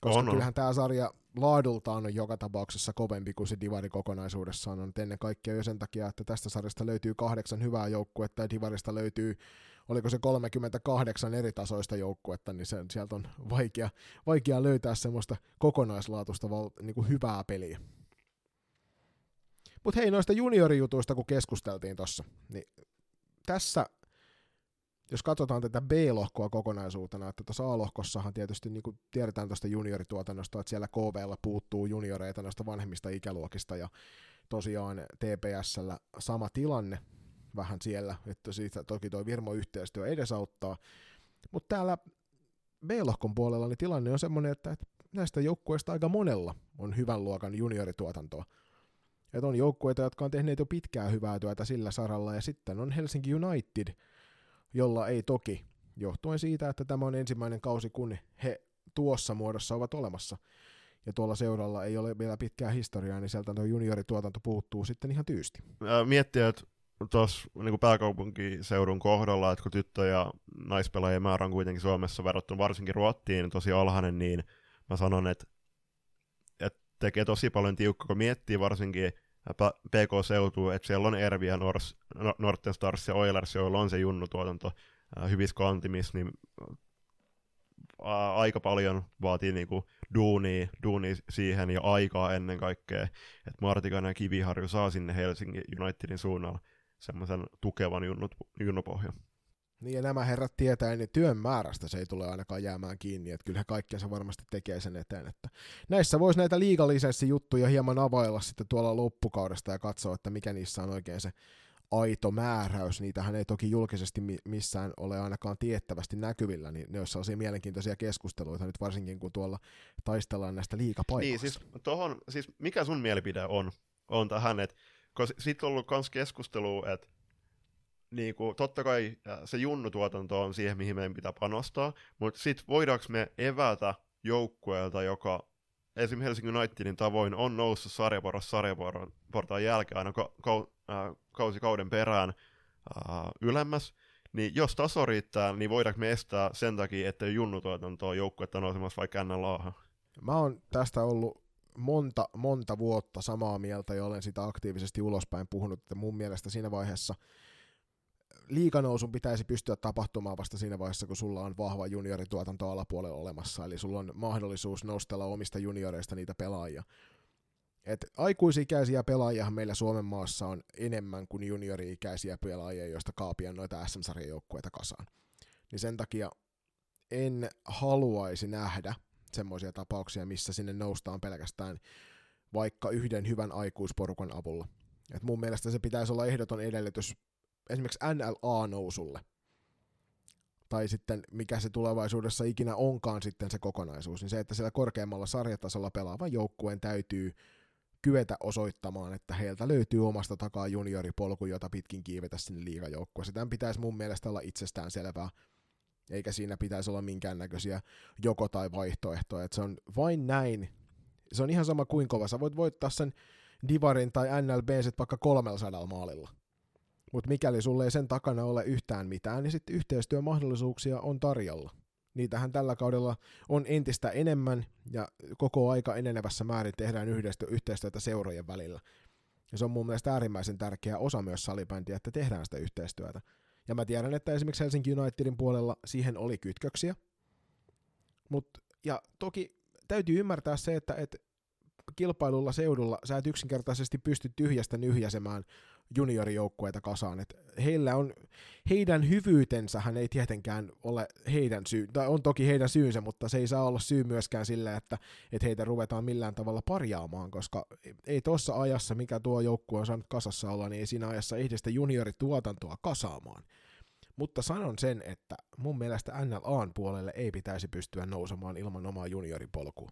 [0.00, 4.92] koska on, kyllähän tämä sarja laadultaan on joka tapauksessa kovempi kuin se Divari kokonaisuudessaan on.
[4.98, 9.36] Ennen kaikkea jo sen takia, että tästä sarjasta löytyy kahdeksan hyvää joukkuetta ja Divarista löytyy,
[9.90, 13.90] oliko se 38 eri tasoista joukkuetta, niin se, sieltä on vaikea,
[14.26, 17.80] vaikea löytää semmoista kokonaislaatuista val, niin kuin hyvää peliä.
[19.84, 22.64] Mutta hei, noista juniorijutuista kun keskusteltiin tuossa, niin
[23.46, 23.86] tässä
[25.10, 30.70] jos katsotaan tätä B-lohkoa kokonaisuutena, että tuossa A-lohkossahan tietysti niin kuin tiedetään tuosta juniorituotannosta, että
[30.70, 33.88] siellä KVlla puuttuu junioreita noista vanhemmista ikäluokista ja
[34.48, 36.98] tosiaan TPSllä sama tilanne
[37.56, 40.76] vähän siellä, että siitä toki tuo Virmo-yhteistyö edesauttaa,
[41.50, 41.98] mutta täällä
[42.86, 44.76] B-lohkon puolella niin tilanne on semmoinen, että,
[45.12, 48.44] näistä joukkueista aika monella on hyvän luokan juniorituotantoa.
[49.32, 52.92] Että on joukkueita, jotka on tehneet jo pitkää hyvää työtä sillä saralla, ja sitten on
[52.92, 53.94] Helsinki United–
[54.74, 55.64] jolla ei toki,
[55.96, 58.60] johtuen siitä, että tämä on ensimmäinen kausi, kun he
[58.94, 60.38] tuossa muodossa ovat olemassa.
[61.06, 65.24] Ja tuolla seuralla ei ole vielä pitkää historiaa, niin sieltä tuo juniorituotanto puuttuu sitten ihan
[65.24, 65.58] tyysti.
[66.04, 66.62] Miettiä, että
[67.10, 70.32] tuossa niin pääkaupunkiseudun kohdalla, että kun tyttö- ja
[70.64, 74.44] naispelaajien määrä on kuitenkin Suomessa verrattuna varsinkin Ruottiin tosi alhainen, niin
[74.90, 75.44] mä sanon, että,
[76.60, 79.12] että tekee tosi paljon tiukkaa, kun miettii varsinkin
[79.90, 81.96] PK-seutua, että siellä on Erviä, Nors,
[82.38, 84.72] Norten Stars ja Oilers, joilla on se junnutuotanto
[85.30, 86.30] hyvissä kantimissa, niin
[88.34, 89.84] aika paljon vaatii niinku
[90.14, 96.18] duunia, duunia siihen ja aikaa ennen kaikkea, että Martikainen ja Kiviharju saa sinne Helsingin Unitedin
[96.18, 96.58] suunnalla
[97.00, 99.12] semmoisen tukevan junnut, junnupohjan.
[99.80, 103.44] Niin ja nämä herrat tietää, niin työn määrästä se ei tule ainakaan jäämään kiinni, että
[103.44, 105.26] kyllä kaikkensa varmasti tekee sen eteen.
[105.26, 105.48] Että
[105.88, 110.82] näissä voisi näitä liigalisenssi juttuja hieman availla sitten tuolla loppukaudesta ja katsoa, että mikä niissä
[110.82, 111.30] on oikein se
[111.90, 117.36] aito määräys, niitähän ei toki julkisesti missään ole ainakaan tiettävästi näkyvillä, niin ne olisi sellaisia
[117.36, 119.58] mielenkiintoisia keskusteluita nyt varsinkin, kun tuolla
[120.04, 121.44] taistellaan näistä liikapaikoista.
[121.44, 123.70] Niin, siis, tohon, siis mikä sun mielipide on,
[124.08, 124.76] on tähän, että
[125.38, 127.06] sitten on ollut myös keskustelua, että
[128.10, 133.04] niin kuin, totta kai se junnutuotanto on siihen, mihin meidän pitää panostaa, mutta sitten voidaanko
[133.08, 133.94] me evätä
[134.24, 135.48] joukkueelta, joka
[135.96, 141.90] esimerkiksi Helsingin Unitedin tavoin on noussut sarjaporras sarjaportaan jälkeen aina ka- ka- äh, kausi kauden
[141.90, 143.94] perään äh, ylemmäs,
[144.32, 149.24] niin jos taso riittää, niin voidaanko me estää sen takia, että junnutuotantoa joukkuetta nousemassa vaikka
[149.24, 149.74] NLAhan?
[150.22, 151.42] Mä oon tästä ollut
[151.78, 156.70] monta, monta vuotta samaa mieltä ja olen sitä aktiivisesti ulospäin puhunut, että mun mielestä siinä
[156.70, 157.14] vaiheessa–
[158.50, 163.78] liikanousun pitäisi pystyä tapahtumaan vasta siinä vaiheessa, kun sulla on vahva juniorituotanto alapuolella olemassa, eli
[163.78, 166.82] sulla on mahdollisuus nostella omista junioreista niitä pelaajia.
[167.84, 174.70] Et aikuisikäisiä pelaajia meillä Suomen maassa on enemmän kuin juniori-ikäisiä pelaajia, joista kaapia noita SM-sarjajoukkueita
[174.72, 175.06] kasaan.
[175.72, 176.30] Niin sen takia
[177.10, 178.94] en haluaisi nähdä
[179.34, 181.78] semmoisia tapauksia, missä sinne noustaan pelkästään
[182.54, 184.68] vaikka yhden hyvän aikuisporukan avulla.
[185.14, 187.16] Et mun mielestä se pitäisi olla ehdoton edellytys
[187.70, 189.20] esimerkiksi NLA-nousulle.
[190.68, 195.26] Tai sitten mikä se tulevaisuudessa ikinä onkaan sitten se kokonaisuus, niin se, että siellä korkeammalla
[195.26, 197.34] sarjatasolla pelaavan joukkueen täytyy
[198.02, 203.34] kyetä osoittamaan, että heiltä löytyy omasta takaa junioripolku, jota pitkin kiivetä sinne liigajoukkueeseen.
[203.34, 205.28] Tämän pitäisi mun mielestä olla itsestään selvää,
[206.10, 207.80] eikä siinä pitäisi olla minkäännäköisiä
[208.24, 209.44] joko- tai vaihtoehtoja.
[209.44, 210.68] Että se on vain näin.
[211.32, 212.28] Se on ihan sama kuin kova.
[212.28, 213.12] Sä voit voittaa sen
[213.68, 216.30] Divarin tai NLB vaikka 300 maalilla.
[217.12, 221.70] Mutta mikäli sulle ei sen takana ole yhtään mitään, niin sitten yhteistyömahdollisuuksia on tarjolla.
[222.14, 223.16] Niitähän tällä kaudella
[223.48, 225.08] on entistä enemmän ja
[225.38, 227.08] koko aika enenevässä määrin tehdään
[227.48, 228.80] yhteistyötä seurojen välillä.
[229.52, 233.20] Ja se on mun mielestä äärimmäisen tärkeä osa myös salibändiä, että tehdään sitä yhteistyötä.
[233.68, 236.94] Ja mä tiedän, että esimerkiksi Helsinki Unitedin puolella siihen oli kytköksiä.
[238.28, 238.48] Mut,
[238.84, 239.56] ja toki
[239.88, 241.18] täytyy ymmärtää se, että, että
[241.96, 245.44] kilpailulla seudulla sä et yksinkertaisesti pysty tyhjästä nyhjäsemään
[245.96, 247.20] juniorijoukkueita kasaan.
[247.20, 248.12] Et heillä on,
[248.70, 253.46] heidän hyvyytensähän ei tietenkään ole heidän syy, tai on toki heidän syynsä, mutta se ei
[253.46, 254.98] saa olla syy myöskään sillä, että,
[255.32, 257.66] että heitä ruvetaan millään tavalla parjaamaan, koska
[258.06, 261.56] ei tuossa ajassa, mikä tuo joukkue on saanut kasassa olla, niin ei siinä ajassa ehdi
[261.56, 263.44] sitä juniorituotantoa kasaamaan.
[264.16, 269.90] Mutta sanon sen, että mun mielestä NLAn puolelle ei pitäisi pystyä nousemaan ilman omaa junioripolkua.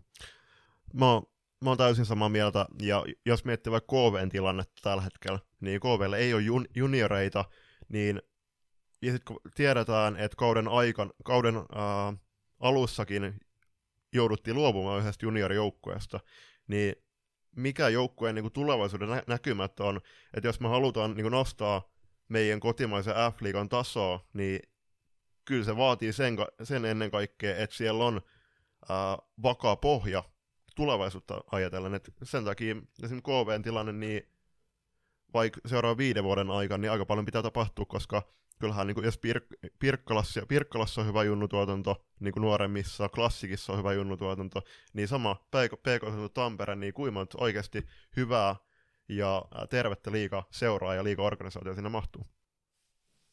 [0.92, 1.22] Mä oon
[1.64, 6.18] mä oon täysin samaa mieltä, ja jos miettii vaikka KVn tilannetta tällä hetkellä, niin KVlle
[6.18, 7.44] ei ole jun- junioreita,
[7.88, 8.22] niin
[9.02, 12.12] ja sitten kun tiedetään, että kauden, aikan, kauden ää,
[12.61, 13.40] alussakin
[14.12, 16.20] jouduttiin luopumaan yhdestä juniorijoukkueesta,
[16.68, 16.94] niin
[17.56, 20.00] mikä joukkueen niin tulevaisuuden nä- näkymät on,
[20.34, 21.82] että jos me halutaan niin nostaa
[22.28, 24.61] meidän kotimaisen F-liigan tasoa, niin
[25.44, 28.20] kyllä se vaatii sen, sen ennen kaikkea, että siellä on
[28.88, 30.24] ää, vakaa pohja
[30.78, 31.94] tulevaisuutta ajatellen.
[31.94, 34.22] Et sen takia esimerkiksi KVn tilanne, niin
[35.34, 38.22] vaikka seuraavan viiden vuoden aikana, niin aika paljon pitää tapahtua, koska
[38.58, 43.78] kyllähän niin kuin, jos Pir- Pirkkalassa, Pirkkalassa on hyvä junnutuotanto, niin kuin nuoremmissa, klassikissa on
[43.78, 44.62] hyvä junnutuotanto,
[44.92, 48.56] niin sama PK Tampere, niin kuinka oikeasti hyvää
[49.08, 52.26] ja tervettä liiga seuraa ja liiga organisaatio siinä mahtuu.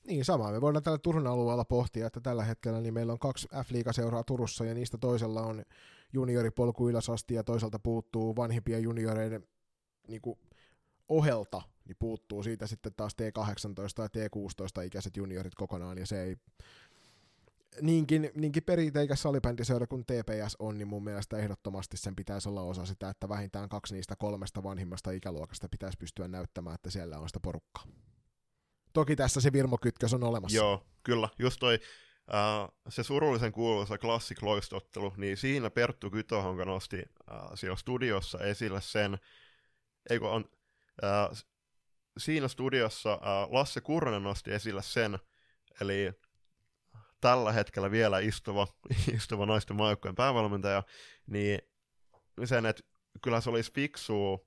[0.07, 0.51] Niin, sama.
[0.51, 4.65] Me voidaan tällä Turun alueella pohtia, että tällä hetkellä niin meillä on kaksi F-liigaseuraa Turussa
[4.65, 5.63] ja niistä toisella on
[6.16, 9.47] junioripolku ylös asti ja toisaalta puuttuu vanhimpia junioreiden
[10.07, 10.39] niin kuin
[11.09, 16.35] ohelta, niin puuttuu siitä sitten taas T18 ja T16 ikäiset juniorit kokonaan ja se ei
[17.81, 22.85] niinkin, niinkin perinteikäs salibändiseura kuin TPS on, niin mun mielestä ehdottomasti sen pitäisi olla osa
[22.85, 27.39] sitä, että vähintään kaksi niistä kolmesta vanhimmasta ikäluokasta pitäisi pystyä näyttämään, että siellä on sitä
[27.39, 27.84] porukkaa.
[28.94, 30.57] Toki tässä se virmokytkös on olemassa.
[30.57, 31.30] Joo, kyllä.
[31.39, 31.80] Just toi
[32.27, 36.97] Uh, se surullisen kuuluisa Classic Loistottelu, niin siinä Perttu Kytohonka nosti
[37.31, 39.18] uh, siellä studiossa esille sen,
[40.10, 40.45] eikö on,
[41.03, 41.38] uh,
[42.18, 45.19] siinä studiossa uh, Lasse Kurronen nosti esille sen,
[45.81, 46.14] eli
[47.22, 48.68] tällä hetkellä vielä istuva,
[49.15, 50.84] istuva naisten maajoukkojen päävalmentaja,
[51.27, 51.60] niin
[52.45, 52.84] sen, että
[53.22, 54.39] kyllä se olisi fiksua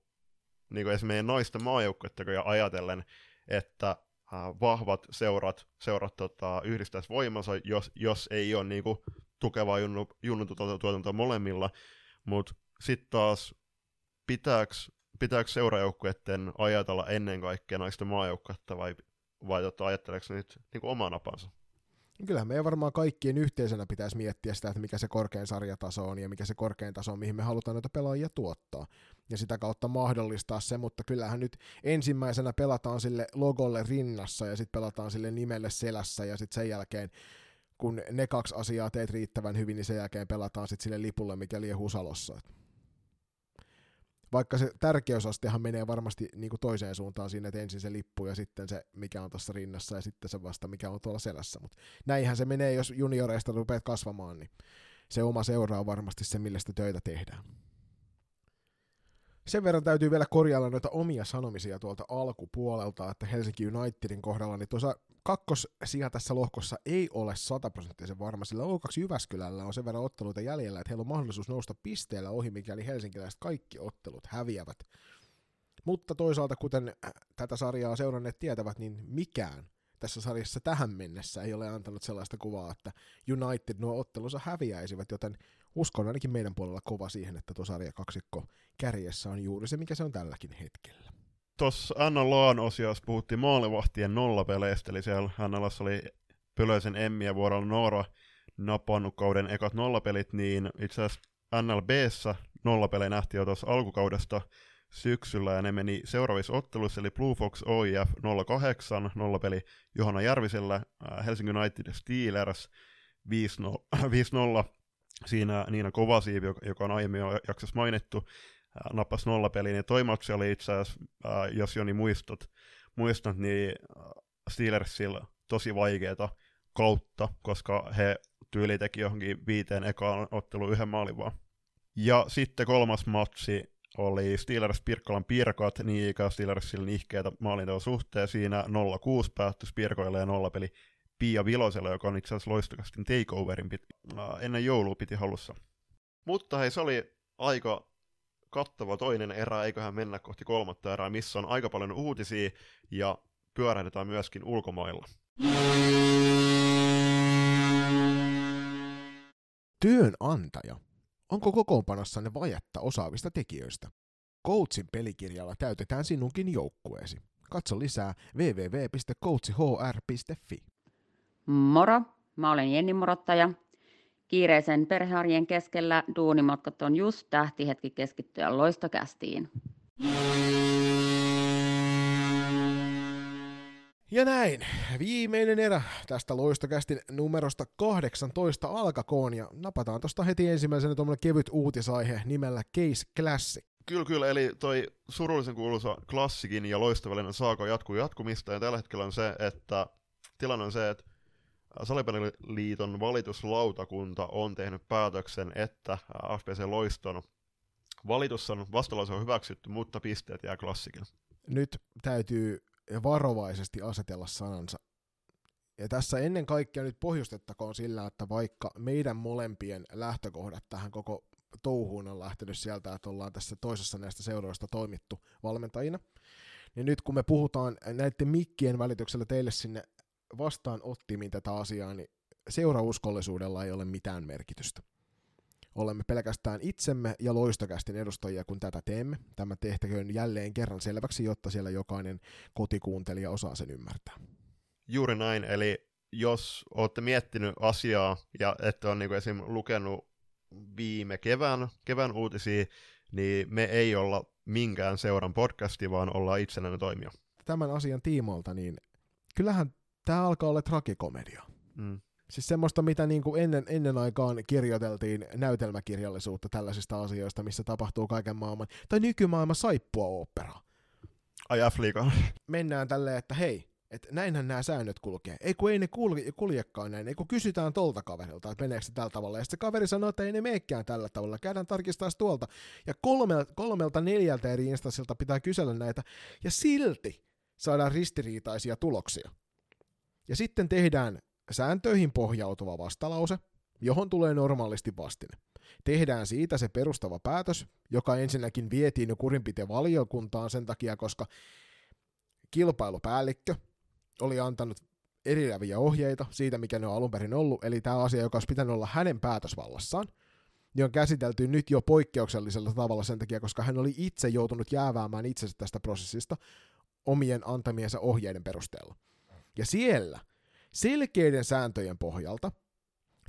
[0.70, 3.05] niin esimerkiksi naisten maajoukkuetta ajatellen,
[3.48, 3.96] että
[4.32, 9.05] vahvat seurat, seurat tota, yhdistäisi voimansa, jos, jos ei ole niinku,
[9.38, 10.09] tukevaa junnu,
[11.12, 11.70] molemmilla,
[12.24, 13.55] mutta sitten taas
[14.26, 14.74] pitääkö,
[15.18, 18.96] pitääkö seurajoukkueiden ajatella ennen kaikkea naisten maajoukkuetta vai,
[19.48, 21.50] vai tota, ajatteleeko nyt niinku oman napansa?
[22.26, 26.28] Kyllähän meidän varmaan kaikkien yhteisenä pitäisi miettiä sitä, että mikä se korkein sarjataso on ja
[26.28, 28.86] mikä se korkein taso on, mihin me halutaan noita pelaajia tuottaa.
[29.30, 34.80] Ja sitä kautta mahdollistaa se, mutta kyllähän nyt ensimmäisenä pelataan sille logolle rinnassa ja sitten
[34.80, 37.10] pelataan sille nimelle selässä ja sitten sen jälkeen
[37.78, 41.60] kun ne kaksi asiaa teet riittävän hyvin, niin sen jälkeen pelataan sitten sille lipulle, mikä
[41.60, 42.40] liehuu salossa.
[44.32, 48.34] Vaikka se tärkeysastehan menee varmasti niin kuin toiseen suuntaan siinä, että ensin se lippu ja
[48.34, 51.60] sitten se, mikä on tuossa rinnassa ja sitten se vasta, mikä on tuolla selässä.
[51.60, 54.50] Mutta näinhän se menee, jos junioreista rupeat kasvamaan, niin
[55.09, 57.44] se oma seura on varmasti se, millä sitä töitä tehdään.
[59.48, 64.68] Sen verran täytyy vielä korjailla noita omia sanomisia tuolta alkupuolelta, että Helsinki Unitedin kohdalla, niin
[64.68, 70.40] tuossa kakkosia tässä lohkossa ei ole sataprosenttisen varma, sillä O2 Jyväskylällä on sen verran otteluita
[70.40, 74.78] jäljellä, että heillä on mahdollisuus nousta pisteellä ohi, mikäli helsinkiläiset kaikki ottelut häviävät.
[75.84, 76.92] Mutta toisaalta, kuten
[77.36, 79.68] tätä sarjaa seuranneet tietävät, niin mikään
[80.00, 82.92] tässä sarjassa tähän mennessä ei ole antanut sellaista kuvaa, että
[83.32, 85.38] United nuo ottelunsa häviäisivät, joten
[85.74, 88.44] uskon ainakin meidän puolella kova siihen, että tuo sarja kaksikko
[88.78, 91.12] kärjessä on juuri se, mikä se on tälläkin hetkellä.
[91.58, 96.02] Tuossa Anna Loan osiossa puhuttiin maalivahtien nollapeleistä, eli siellä Hannalassa oli
[96.54, 98.04] Pölöisen Emmiä vuorolla Noora
[98.56, 102.34] napannut kauden ekat nollapelit, niin itse asiassa NLBssä
[102.64, 104.40] nollapelejä nähtiin jo tuossa alkukaudesta
[104.90, 108.10] syksyllä, ja ne meni seuraavissa otteluissa, eli Blue Fox OIF
[108.46, 109.60] 08, nollapeli
[109.94, 112.68] Johanna Järvisellä, äh, Helsingin United Steelers
[113.28, 113.30] 5-0,
[115.26, 118.28] siinä Niina Kovasiivi, joka on aiemmin jo jaksossa mainittu,
[118.92, 121.00] nappasi nollapeliin, ja toi matsi oli itse asiassa,
[121.52, 122.50] jos Joni muistat,
[122.96, 123.72] muistat niin
[124.50, 126.28] Steelersillä tosi vaikeeta
[126.72, 128.16] kautta, koska he
[128.50, 131.32] tyyli teki johonkin viiteen ekaan ottelu yhden maalin vaan.
[131.96, 133.62] Ja sitten kolmas matsi
[133.98, 138.28] oli Steelers Pirkkolan Pirkat, niin ikään Steelersillä nihkeitä maalinteon suhteen.
[138.28, 138.68] Siinä 0-6
[139.34, 140.68] päättyi Pirkoille ja nollapeli
[141.18, 143.82] Pia Vilosella, joka on itse asiassa loistokastin takeoverin pit,
[144.18, 145.54] äh, ennen joulua piti halussa.
[146.24, 147.86] Mutta hei, se oli aika
[148.50, 152.50] kattava toinen erä, eiköhän mennä kohti kolmatta erää, missä on aika paljon uutisia
[152.90, 153.18] ja
[153.54, 155.06] pyörähdetään myöskin ulkomailla.
[159.80, 160.76] Työnantaja.
[161.28, 163.90] Onko kokoonpanossanne vajetta osaavista tekijöistä?
[164.46, 167.16] Coachin pelikirjalla täytetään sinunkin joukkueesi.
[167.50, 169.38] Katso lisää www.coachhr.fi.
[171.48, 172.00] Moro,
[172.36, 173.50] mä olen Jenni Morottaja.
[174.28, 179.50] Kiireisen perhearjen keskellä duunimatkat on just tähtihetki keskittyä loistokästiin.
[184.10, 184.66] Ja näin,
[184.98, 192.22] viimeinen erä tästä loistokästin numerosta 18 alkakoon ja napataan tosta heti ensimmäisenä tuommoinen kevyt uutisaihe
[192.24, 193.64] nimellä Case Classic.
[193.86, 199.04] Kyllä, kyllä, eli toi surullisen kuuluisa klassikin ja loistavallinen saako jatkuu jatkumista, ja tällä hetkellä
[199.04, 199.86] on se, että
[200.38, 201.04] tilanne on se, että
[201.84, 205.98] Salipeliliiton valituslautakunta on tehnyt päätöksen, että
[206.38, 207.22] FPC Loiston
[208.08, 211.02] valitus on vastalause on hyväksytty, mutta pisteet jää klassikin.
[211.46, 212.64] Nyt täytyy
[213.02, 214.78] varovaisesti asetella sanansa.
[215.78, 221.24] Ja tässä ennen kaikkea nyt pohjustettakoon sillä, että vaikka meidän molempien lähtökohdat tähän koko
[221.62, 225.98] touhuun on lähtenyt sieltä, että ollaan tässä toisessa näistä seuroista toimittu valmentajina,
[226.74, 229.82] niin nyt kun me puhutaan näiden mikkien välityksellä teille sinne
[230.38, 232.10] vastaan ottimiin tätä asiaa, niin
[232.48, 234.82] seurauskollisuudella ei ole mitään merkitystä.
[235.74, 239.18] Olemme pelkästään itsemme ja loistokästin edustajia, kun tätä teemme.
[239.36, 242.20] Tämä tehtäköön jälleen kerran selväksi, jotta siellä jokainen
[242.55, 244.14] kotikuuntelija osaa sen ymmärtää.
[244.88, 249.42] Juuri näin, eli jos olette miettinyt asiaa ja ette ole niin esim.
[249.46, 250.09] lukenut
[250.76, 252.64] viime kevään, kevään uutisia,
[253.12, 257.10] niin me ei olla minkään seuran podcasti, vaan ollaan itsenäinen toimija.
[257.44, 258.76] Tämän asian tiimoilta, niin
[259.34, 259.74] kyllähän
[260.09, 261.43] tämä alkaa olla tragikomedia.
[261.74, 262.01] Mm.
[262.30, 268.36] Siis semmoista, mitä niin kuin ennen, ennen aikaan kirjoiteltiin näytelmäkirjallisuutta tällaisista asioista, missä tapahtuu kaiken
[268.36, 270.52] maailman, tai nykymaailman saippua opera.
[271.48, 271.76] Ai f
[272.47, 275.36] Mennään tälleen, että hei, että näinhän nämä säännöt kulkee.
[275.40, 278.93] Ei kun ei ne kulje, kuljekaan näin, ei kun kysytään tolta kaverilta, että meneekö se
[278.93, 279.39] tällä tavalla.
[279.39, 282.47] Ja sitten se kaveri sanoo, että ei ne meekään tällä tavalla, käydään tarkistaa tuolta.
[282.86, 286.02] Ja kolmelta, kolmelta neljältä eri instanssilta pitää kysellä näitä,
[286.44, 287.24] ja silti
[287.56, 289.30] saadaan ristiriitaisia tuloksia.
[290.28, 291.18] Ja sitten tehdään
[291.50, 293.38] sääntöihin pohjautuva vastalause,
[293.80, 295.38] johon tulee normaalisti vastine.
[295.84, 301.26] Tehdään siitä se perustava päätös, joka ensinnäkin vietiin jo valiokuntaan sen takia, koska
[302.50, 303.55] kilpailupäällikkö
[304.20, 304.78] oli antanut
[305.24, 308.74] eriäviä ohjeita siitä, mikä ne on alun perin ollut, eli tämä asia, joka olisi pitänyt
[308.74, 310.06] olla hänen päätösvallassaan,
[310.74, 315.26] niin on käsitelty nyt jo poikkeuksellisella tavalla sen takia, koska hän oli itse joutunut jääväämään
[315.26, 316.36] itsensä tästä prosessista
[317.06, 318.94] omien antamiensa ohjeiden perusteella.
[319.59, 320.20] Ja siellä
[320.72, 322.52] selkeiden sääntöjen pohjalta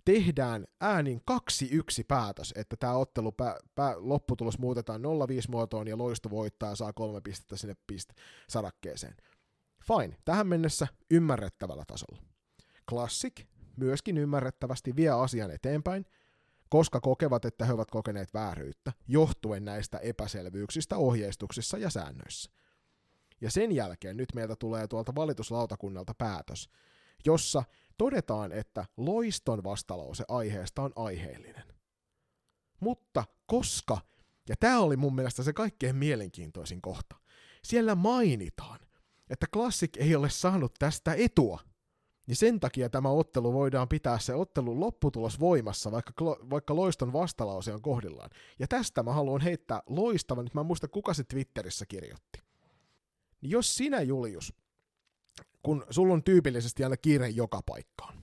[0.05, 1.33] tehdään äänin 2-1
[2.07, 5.03] päätös, että tämä ottelu pää, pää, lopputulos muutetaan 0-5
[5.49, 8.09] muotoon ja loisto voittaa ja saa kolme pistettä sinne pist
[8.49, 9.15] sarakkeeseen.
[9.87, 12.21] Fine, tähän mennessä ymmärrettävällä tasolla.
[12.89, 13.45] Classic
[13.77, 16.05] myöskin ymmärrettävästi vie asian eteenpäin,
[16.69, 22.51] koska kokevat, että he ovat kokeneet vääryyttä, johtuen näistä epäselvyyksistä ohjeistuksissa ja säännöissä.
[23.41, 26.69] Ja sen jälkeen nyt meiltä tulee tuolta valituslautakunnalta päätös,
[27.25, 27.63] jossa
[27.97, 31.63] todetaan, että loiston vastalause aiheesta on aiheellinen.
[32.79, 33.97] Mutta koska,
[34.49, 37.15] ja tämä oli mun mielestä se kaikkein mielenkiintoisin kohta,
[37.63, 38.79] siellä mainitaan,
[39.29, 41.59] että Classic ei ole saanut tästä etua,
[42.27, 46.13] niin sen takia tämä ottelu voidaan pitää se ottelun lopputulos voimassa, vaikka,
[46.49, 48.29] vaikka loiston vastalause on kohdillaan.
[48.59, 52.48] Ja tästä mä haluan heittää loistavan, nyt mä en muista kuka se Twitterissä kirjoitti.
[53.41, 54.53] Niin jos sinä, Julius,
[55.63, 58.19] kun sulla on tyypillisesti aina kiire joka paikkaan,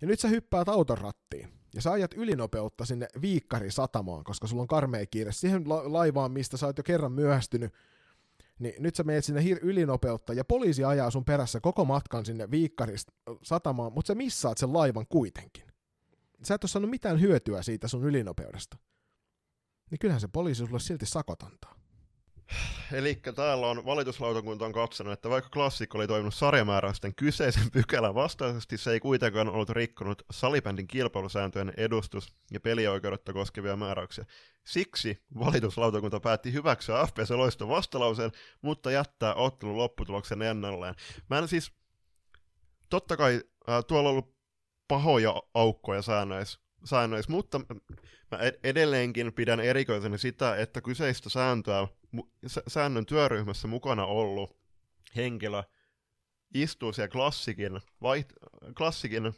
[0.00, 4.62] ja nyt sä hyppäät auton rattiin, ja sä ajat ylinopeutta sinne Viikkari satamaan, koska sulla
[4.62, 7.74] on karmea kiire siihen la- laivaan, mistä sä oot jo kerran myöhästynyt,
[8.58, 12.50] niin nyt sä meet sinne hir- ylinopeutta, ja poliisi ajaa sun perässä koko matkan sinne
[12.50, 13.12] Viikkarista
[13.42, 15.64] satamaan, mutta sä missaat sen laivan kuitenkin.
[16.42, 18.76] Sä et ole saanut mitään hyötyä siitä sun ylinopeudesta.
[19.90, 21.74] Niin kyllähän se poliisi sulle silti sakot antaa.
[22.92, 28.78] Eli täällä on valituslautakunta on katsonut, että vaikka klassikko oli toiminut sarjamääräysten kyseisen pykälän vastaisesti,
[28.78, 34.24] se ei kuitenkaan ollut rikkonut salibändin kilpailusääntöjen edustus- ja pelioikeudetta koskevia määräyksiä.
[34.64, 38.32] Siksi valituslautakunta päätti hyväksyä FPC Loiston vastalauseen,
[38.62, 40.94] mutta jättää ottelun lopputuloksen ennalleen.
[41.30, 41.72] Mä en siis,
[42.90, 44.36] totta kai äh, tuolla on ollut
[44.88, 47.60] pahoja aukkoja säännöissä, säännöissä, mutta
[48.30, 51.88] mä edelleenkin pidän erikoisena sitä, että kyseistä sääntöä,
[52.68, 54.56] säännön työryhmässä mukana ollut
[55.16, 55.62] henkilö
[56.54, 58.32] istuu siellä klassikin, vaiht,
[58.76, 59.32] klassikin äh,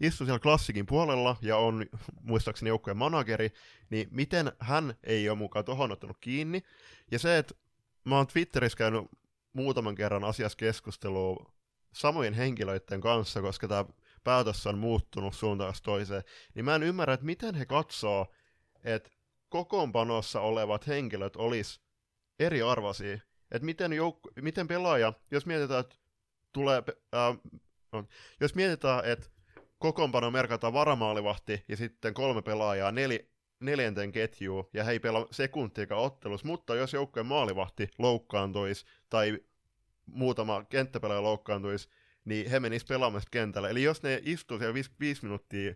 [0.00, 1.86] istuu siellä klassikin puolella ja on
[2.20, 3.52] muistaakseni joukkueen manageri,
[3.90, 6.62] niin miten hän ei ole mukaan tuohon ottanut kiinni.
[7.10, 7.54] Ja se, että
[8.04, 9.04] mä oon Twitterissä käynyt
[9.52, 11.52] muutaman kerran asiassa keskustelua
[11.92, 13.84] samojen henkilöiden kanssa, koska tämä
[14.24, 16.22] päätös on muuttunut suuntaan toiseen,
[16.54, 18.26] niin mä en ymmärrä, että miten he katsoo,
[18.84, 19.10] että
[19.48, 21.80] kokoonpanossa olevat henkilöt olis
[22.38, 23.18] eriarvoisia.
[23.50, 25.96] Että miten, jouk- miten pelaaja, jos mietitään, että
[26.52, 26.82] tulee,
[27.14, 27.38] äh,
[28.40, 29.26] jos mietitään, että
[29.78, 33.18] kokoonpano merkataan varamaalivahti ja sitten kolme pelaajaa nel,
[33.60, 39.38] neljänten ketjuun ja he ei pelaa sekuntiikaan ottelussa, mutta jos joukkueen maalivahti loukkaantuisi tai
[40.06, 41.88] muutama kenttäpelaaja loukkaantuisi,
[42.24, 43.68] niin he menisivät pelaamaan kentällä.
[43.68, 45.74] Eli jos ne istuu siellä viisi, viisi minuuttia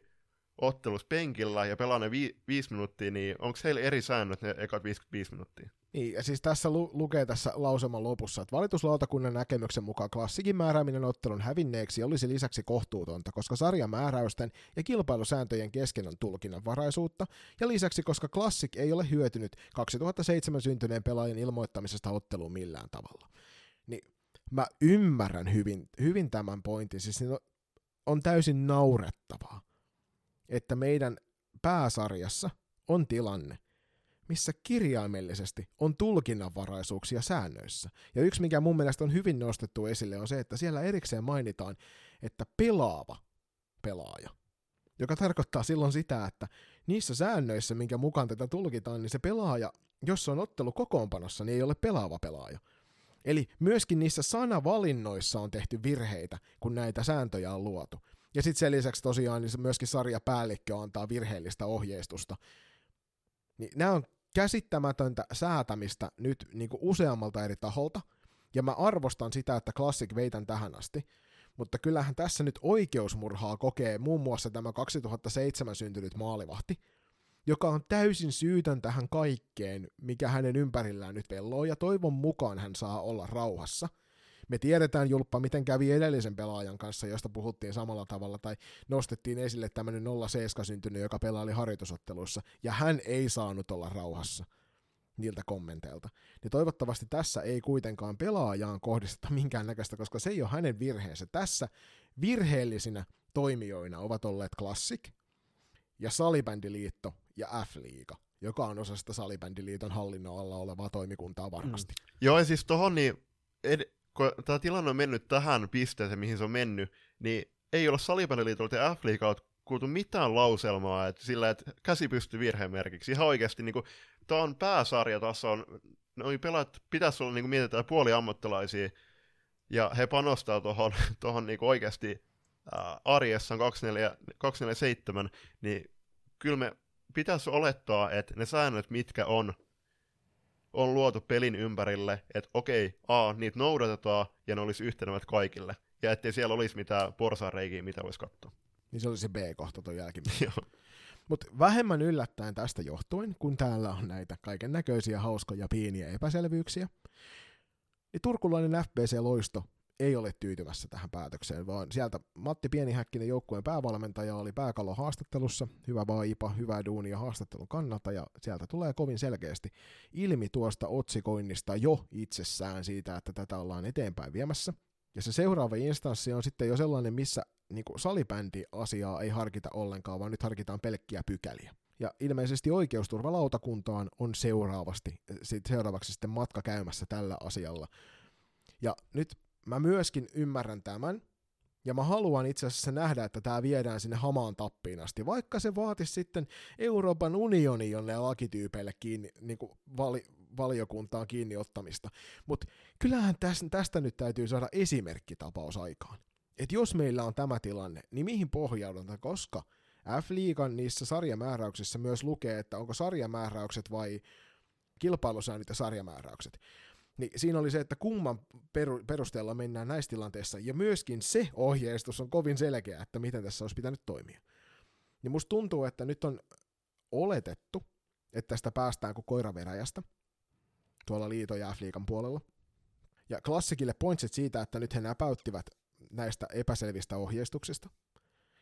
[0.60, 4.84] ottelussa penkillä ja pelaa ne vi, viisi minuuttia, niin onko heillä eri säännöt ne ekat
[4.84, 5.70] 55 minuuttia?
[5.92, 11.04] Niin, ja siis tässä lu- lukee tässä lauseman lopussa, että valituslautakunnan näkemyksen mukaan klassikin määrääminen
[11.04, 17.26] ottelun hävinneeksi olisi lisäksi kohtuutonta, koska sarjamääräysten ja kilpailusääntöjen kesken on tulkinnanvaraisuutta,
[17.60, 23.28] ja lisäksi koska klassik ei ole hyötynyt 2007 syntyneen pelaajan ilmoittamisesta otteluun millään tavalla.
[23.86, 24.04] Niin
[24.50, 27.38] mä ymmärrän hyvin, hyvin tämän pointin, siis on,
[28.06, 29.60] on täysin naurettavaa,
[30.48, 31.16] että meidän
[31.62, 32.50] pääsarjassa
[32.88, 33.58] on tilanne,
[34.28, 37.90] missä kirjaimellisesti on tulkinnanvaraisuuksia säännöissä.
[38.14, 41.76] Ja yksi, mikä mun mielestä on hyvin nostettu esille, on se, että siellä erikseen mainitaan,
[42.22, 43.16] että pelaava
[43.82, 44.30] pelaaja.
[44.98, 46.48] Joka tarkoittaa silloin sitä, että
[46.86, 49.72] niissä säännöissä, minkä mukaan tätä tulkitaan, niin se pelaaja,
[50.06, 52.58] jos se on ottelu kokoonpanossa, niin ei ole pelaava pelaaja.
[53.26, 57.98] Eli myöskin niissä sanavalinnoissa on tehty virheitä, kun näitä sääntöjä on luotu.
[58.34, 62.36] Ja sitten sen lisäksi tosiaan niin myöskin sarjapäällikkö antaa virheellistä ohjeistusta.
[63.58, 64.04] Niin nämä on
[64.34, 68.00] käsittämätöntä säätämistä nyt niin kuin useammalta eri taholta,
[68.54, 71.06] ja mä arvostan sitä, että Classic veitän tähän asti,
[71.56, 76.80] mutta kyllähän tässä nyt oikeusmurhaa kokee muun muassa tämä 2007 syntynyt maalivahti,
[77.46, 82.74] joka on täysin syytön tähän kaikkeen, mikä hänen ympärillään nyt velloo, ja toivon mukaan hän
[82.74, 83.88] saa olla rauhassa–
[84.48, 88.56] me tiedetään, Julppa, miten kävi edellisen pelaajan kanssa, josta puhuttiin samalla tavalla, tai
[88.88, 94.44] nostettiin esille tämmöinen 07 syntynyt, joka pelaili harjoitusotteluissa, ja hän ei saanut olla rauhassa
[95.16, 96.08] niiltä kommenteilta.
[96.42, 101.26] Niin toivottavasti tässä ei kuitenkaan pelaajaan kohdisteta minkäännäköistä, koska se ei ole hänen virheensä.
[101.32, 101.68] Tässä
[102.20, 103.04] virheellisinä
[103.34, 105.08] toimijoina ovat olleet Classic
[105.98, 111.94] ja Salibändiliitto ja F-liiga, joka on osa sitä Salibändiliiton hallinnon alla olevaa toimikuntaa varmasti.
[112.02, 112.18] Mm.
[112.20, 113.26] Joo, ja siis tohon niin
[113.64, 117.98] ed- kun tämä tilanne on mennyt tähän pisteeseen, mihin se on mennyt, niin ei ole
[117.98, 123.12] Salibändiliitolta ja F-liigalta kuultu mitään lauselmaa, että sillä, että käsi pystyy virhemerkiksi.
[123.12, 123.74] Ihan oikeasti, niin
[124.26, 125.64] tämä on pääsarjatason,
[126.16, 128.88] noi pelaat pitäisi olla, niin kuin mietitään, puoli ammattilaisia,
[129.70, 132.24] Ja he panostaa tuohon tohon niinku oikeasti
[132.72, 133.56] ää, arjessa
[134.38, 135.30] 247,
[135.60, 135.90] niin
[136.38, 136.76] kyllä me
[137.16, 139.54] pitäisi olettaa, että ne säännöt, mitkä on,
[140.72, 145.76] on luotu pelin ympärille, että okei, A, niitä noudatetaan ja ne olisi yhtenevät kaikille.
[146.02, 148.52] Ja ettei siellä olisi mitään porsareikiä, mitä voisi katsoa.
[148.90, 150.52] Niin se oli se B-kohta tuon jälkimmäinen.
[151.28, 156.88] Mutta vähemmän yllättäen tästä johtuen, kun täällä on näitä kaiken näköisiä hauskoja pieniä epäselvyyksiä,
[158.12, 159.64] niin turkulainen FBC-loisto
[160.00, 166.04] ei ole tyytyvässä tähän päätökseen, vaan sieltä Matti Pienihäkkinen joukkueen päävalmentaja oli pääkalo haastattelussa, hyvä
[166.08, 169.68] vaipa, hyvä duunia haastattelun kannalta, ja sieltä tulee kovin selkeästi
[170.12, 174.72] ilmi tuosta otsikoinnista jo itsessään siitä, että tätä ollaan eteenpäin viemässä.
[175.14, 177.42] Ja se seuraava instanssi on sitten jo sellainen, missä
[177.72, 181.74] niin salibändi-asiaa ei harkita ollenkaan, vaan nyt harkitaan pelkkiä pykäliä.
[181.98, 185.14] Ja ilmeisesti oikeusturvalautakuntaan on seuraavasti,
[185.68, 187.86] seuraavaksi sitten matka käymässä tällä asialla.
[188.82, 191.22] Ja nyt mä myöskin ymmärrän tämän,
[191.84, 195.74] ja mä haluan itse asiassa nähdä, että tämä viedään sinne hamaan tappiin asti, vaikka se
[195.74, 196.46] vaatisi sitten
[196.78, 200.24] Euroopan unioni jonne lakityypeille kiinni, niin kuin vali,
[200.56, 202.08] valiokuntaan kiinni ottamista.
[202.46, 202.66] Mutta
[202.98, 206.18] kyllähän tästä, tästä nyt täytyy saada esimerkkitapaus aikaan.
[206.58, 209.62] Et jos meillä on tämä tilanne, niin mihin pohjaudutaan, koska
[210.06, 214.20] F-liigan niissä sarjamääräyksissä myös lukee, että onko sarjamääräykset vai
[214.98, 216.58] kilpailusäännöt ja sarjamääräykset
[217.16, 218.40] niin siinä oli se, että kumman
[219.06, 223.74] perusteella mennään näissä tilanteissa, ja myöskin se ohjeistus on kovin selkeä, että miten tässä olisi
[223.74, 224.40] pitänyt toimia.
[225.22, 226.40] Niin musta tuntuu, että nyt on
[227.12, 227.86] oletettu,
[228.32, 230.02] että tästä päästään kuin koiraveräjästä
[231.06, 231.74] tuolla liito- ja
[232.06, 232.40] puolella.
[233.28, 235.66] Ja klassikille pointsit siitä, että nyt he näpäyttivät
[236.10, 237.90] näistä epäselvistä ohjeistuksista,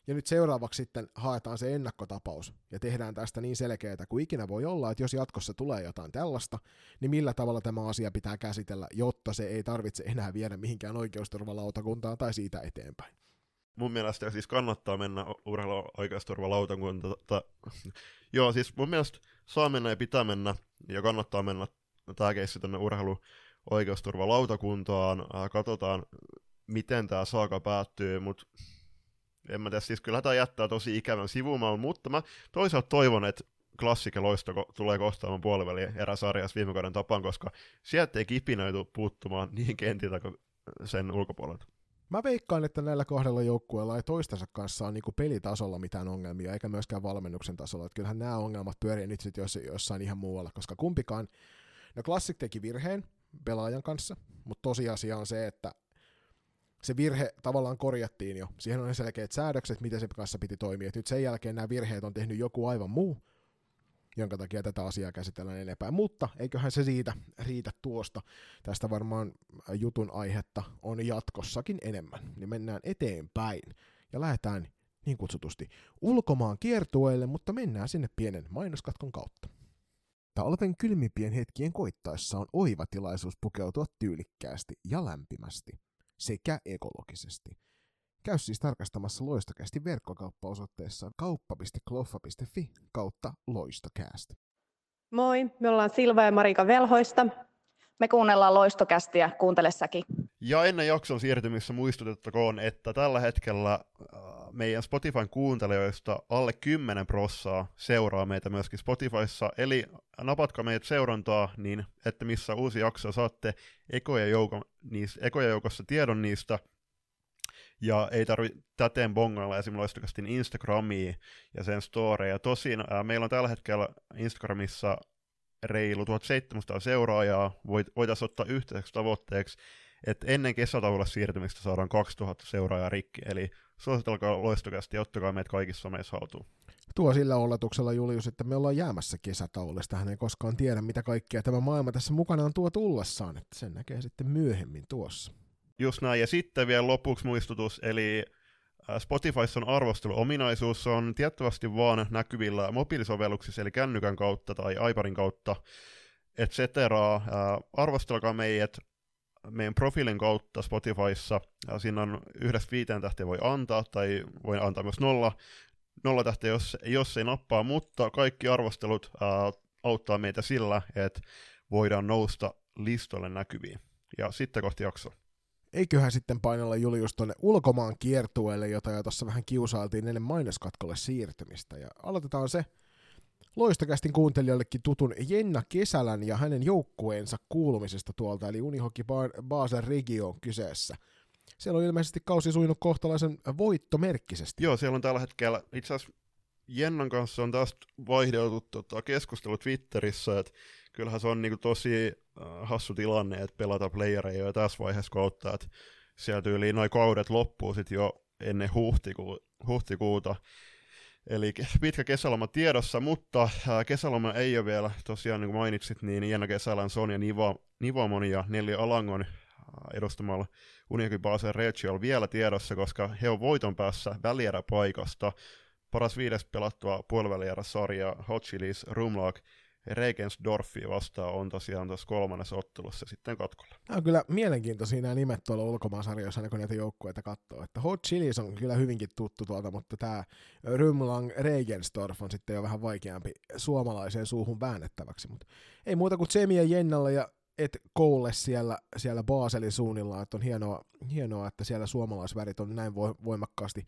[0.06, 4.64] ja nyt seuraavaksi sitten haetaan se ennakkotapaus ja tehdään tästä niin selkeää kuin ikinä voi
[4.64, 6.58] olla, että jos jatkossa tulee jotain tällaista,
[7.00, 12.18] niin millä tavalla tämä asia pitää käsitellä, jotta se ei tarvitse enää viedä mihinkään oikeusturvalautakuntaan
[12.18, 13.14] tai siitä eteenpäin.
[13.76, 17.42] Mun mielestä siis kannattaa mennä urheiluoikeusturvalautakuntaan.
[18.32, 20.54] Joo, siis mun mielestä saa mennä ja pitää mennä
[20.88, 21.66] ja kannattaa mennä
[22.16, 25.26] tämä keissi tänne urheiluoikeusturvalautakuntaan.
[25.52, 26.02] Katsotaan,
[26.66, 28.46] miten tämä saaka päättyy, mutta
[29.48, 32.22] en mä tiedä, siis kyllä tämä jättää tosi ikävän sivumaan, mutta mä
[32.52, 33.44] toisaalta toivon, että
[33.80, 37.50] klassike loisto tulee kohtaamaan puoliväliin eräsarjassa viime kauden tapaan, koska
[37.82, 40.36] sieltä ei kipinöitu puuttumaan niin kentiltä kuin
[40.84, 41.66] sen ulkopuolelta.
[42.08, 46.68] Mä veikkaan, että näillä kahdella joukkueella ei toistensa kanssa ole niinku pelitasolla mitään ongelmia, eikä
[46.68, 47.86] myöskään valmennuksen tasolla.
[47.86, 51.28] Että kyllähän nämä ongelmat pyörii nyt sitten jossain ihan muualla, koska kumpikaan,
[51.96, 53.04] no Classic teki virheen
[53.44, 55.72] pelaajan kanssa, mutta tosiasia on se, että
[56.84, 58.48] se virhe tavallaan korjattiin jo.
[58.58, 60.88] Siihen on selkeät säädökset, miten se kanssa piti toimia.
[60.88, 63.16] Et nyt sen jälkeen nämä virheet on tehnyt joku aivan muu,
[64.16, 65.90] jonka takia tätä asiaa käsitellään enempää.
[65.90, 68.20] Mutta eiköhän se siitä riitä tuosta.
[68.62, 69.32] Tästä varmaan
[69.72, 72.20] jutun aihetta on jatkossakin enemmän.
[72.36, 73.62] Niin mennään eteenpäin
[74.12, 74.68] ja lähdetään
[75.06, 75.68] niin kutsutusti
[76.00, 79.48] ulkomaan kiertueelle, mutta mennään sinne pienen mainoskatkon kautta.
[80.34, 85.72] Talven kylmimpien hetkien koittaessa on oiva tilaisuus pukeutua tyylikkäästi ja lämpimästi
[86.18, 87.50] sekä ekologisesti.
[88.24, 94.32] Käy siis tarkastamassa Loistokästi verkkokauppaosoitteessa kauppa.kloffa.fi kautta loistokääst.
[95.10, 97.26] Moi, me ollaan Silva ja Marika Velhoista.
[97.98, 100.04] Me kuunnellaan Loistokästiä, kuuntele säkin.
[100.40, 104.20] Ja ennen jakson siirtymistä muistutettakoon, että tällä hetkellä äh,
[104.52, 109.84] meidän Spotifyn kuuntelijoista alle 10 prossaa seuraa meitä myöskin Spotifyssa, eli
[110.20, 113.54] napatka meidät seurantaa, niin että missä uusi jakso saatte
[113.90, 116.58] ekoja, joukon, niis, ekoja joukossa tiedon niistä,
[117.80, 121.16] ja ei tarvi täten bongailla esimerkiksi Instagramiin
[121.56, 122.38] ja sen storeja.
[122.38, 124.98] Tosin ää, äh, meillä on tällä hetkellä Instagramissa
[125.64, 129.58] reilu 1700 seuraajaa, Voit, voitaisiin ottaa yhteiseksi tavoitteeksi,
[130.06, 135.82] että ennen kesätauolle siirtymistä saadaan 2000 seuraajaa rikki, eli suositelkaa loistokästi ja ottakaa meitä kaikissa
[135.82, 136.46] someissa haltuun.
[136.94, 139.80] Tuo sillä oletuksella, Julius, että me ollaan jäämässä kesätauolle.
[139.92, 143.74] Hän ei koskaan tiedä, mitä kaikkea tämä maailma tässä mukana on tuo tullessaan, että sen
[143.74, 145.32] näkee sitten myöhemmin tuossa.
[145.78, 148.24] Just näin, ja sitten vielä lopuksi muistutus, eli
[148.98, 155.56] Spotifyssa on arvosteluominaisuus, on tiettävästi vaan näkyvillä mobiilisovelluksissa, eli kännykän kautta tai iPadin kautta,
[156.38, 157.14] et cetera.
[157.16, 157.22] Äh,
[157.72, 158.78] arvostelkaa meidät
[159.50, 164.82] meidän profiilin kautta Spotifyssa, ja siinä on yhdestä viiteen tähteä voi antaa, tai voi antaa
[164.82, 165.32] myös nolla,
[166.04, 169.52] nolla tähteä, jos, jos ei nappaa, mutta kaikki arvostelut ää,
[169.82, 171.20] auttaa meitä sillä, että
[171.70, 173.78] voidaan nousta listolle näkyviin.
[174.18, 175.12] Ja sitten kohti jakso.
[175.74, 181.76] Eiköhän sitten painella Julius tuonne ulkomaan kiertueelle, jota jo tuossa vähän kiusailtiin ennen mainoskatkolle siirtymistä.
[181.76, 182.64] Ja aloitetaan se
[183.56, 189.04] loistokästin kuuntelijoillekin tutun Jenna Kesälän ja hänen joukkueensa kuulumisesta tuolta, eli Unihockey
[189.42, 190.96] Basel Regio on kyseessä.
[191.58, 194.64] Siellä on ilmeisesti kausi sujunut kohtalaisen voittomerkkisesti.
[194.64, 196.14] Joo, siellä on tällä hetkellä, itse asiassa
[196.68, 197.76] Jennan kanssa on taas
[198.08, 200.52] vaihdeltu tota, keskustelu Twitterissä, että
[200.94, 205.54] kyllähän se on niinku tosi äh, hassu tilanne, että pelata playereja jo tässä vaiheessa kautta,
[205.54, 205.66] että
[206.16, 210.36] sieltä yli noin kaudet loppuu sitten jo ennen huhtiku- huhtikuuta.
[211.26, 216.24] Eli pitkä kesäloma tiedossa, mutta äh, kesäloma ei ole vielä, tosiaan niin kuin mainitsit, niin
[216.24, 219.28] Jenna Kesälän, Sonja Niva, Nivamon ja Nelli Alangon äh,
[219.94, 220.46] edustamalla
[220.90, 225.32] Uniakin Basel Regio vielä tiedossa, koska he on voiton päässä välieräpaikasta.
[225.90, 229.36] Paras viides pelattua puolivälierä-sarja Hot Chilis Rumlag
[229.86, 233.76] Regensdorfi vastaan on tosiaan tuossa kolmannessa ottelussa sitten katkolla.
[233.88, 237.62] Nämä on kyllä mielenkiintoisia nämä nimet tuolla ulkomaansarjoissa, kun näitä joukkueita katsoo.
[237.62, 240.24] Että Hot Chilis on kyllä hyvinkin tuttu tuolta, mutta tämä
[240.64, 245.28] Rumlang Regensdorf on sitten jo vähän vaikeampi suomalaiseen suuhun väännettäväksi.
[245.28, 245.46] Mutta
[245.86, 247.28] ei muuta kuin Tsemi ja Jennalla ja
[247.58, 252.94] et Koulle siellä, siellä Baselin suunnilla, että on hienoa, hienoa, että siellä suomalaisvärit on näin
[252.94, 253.86] voimakkaasti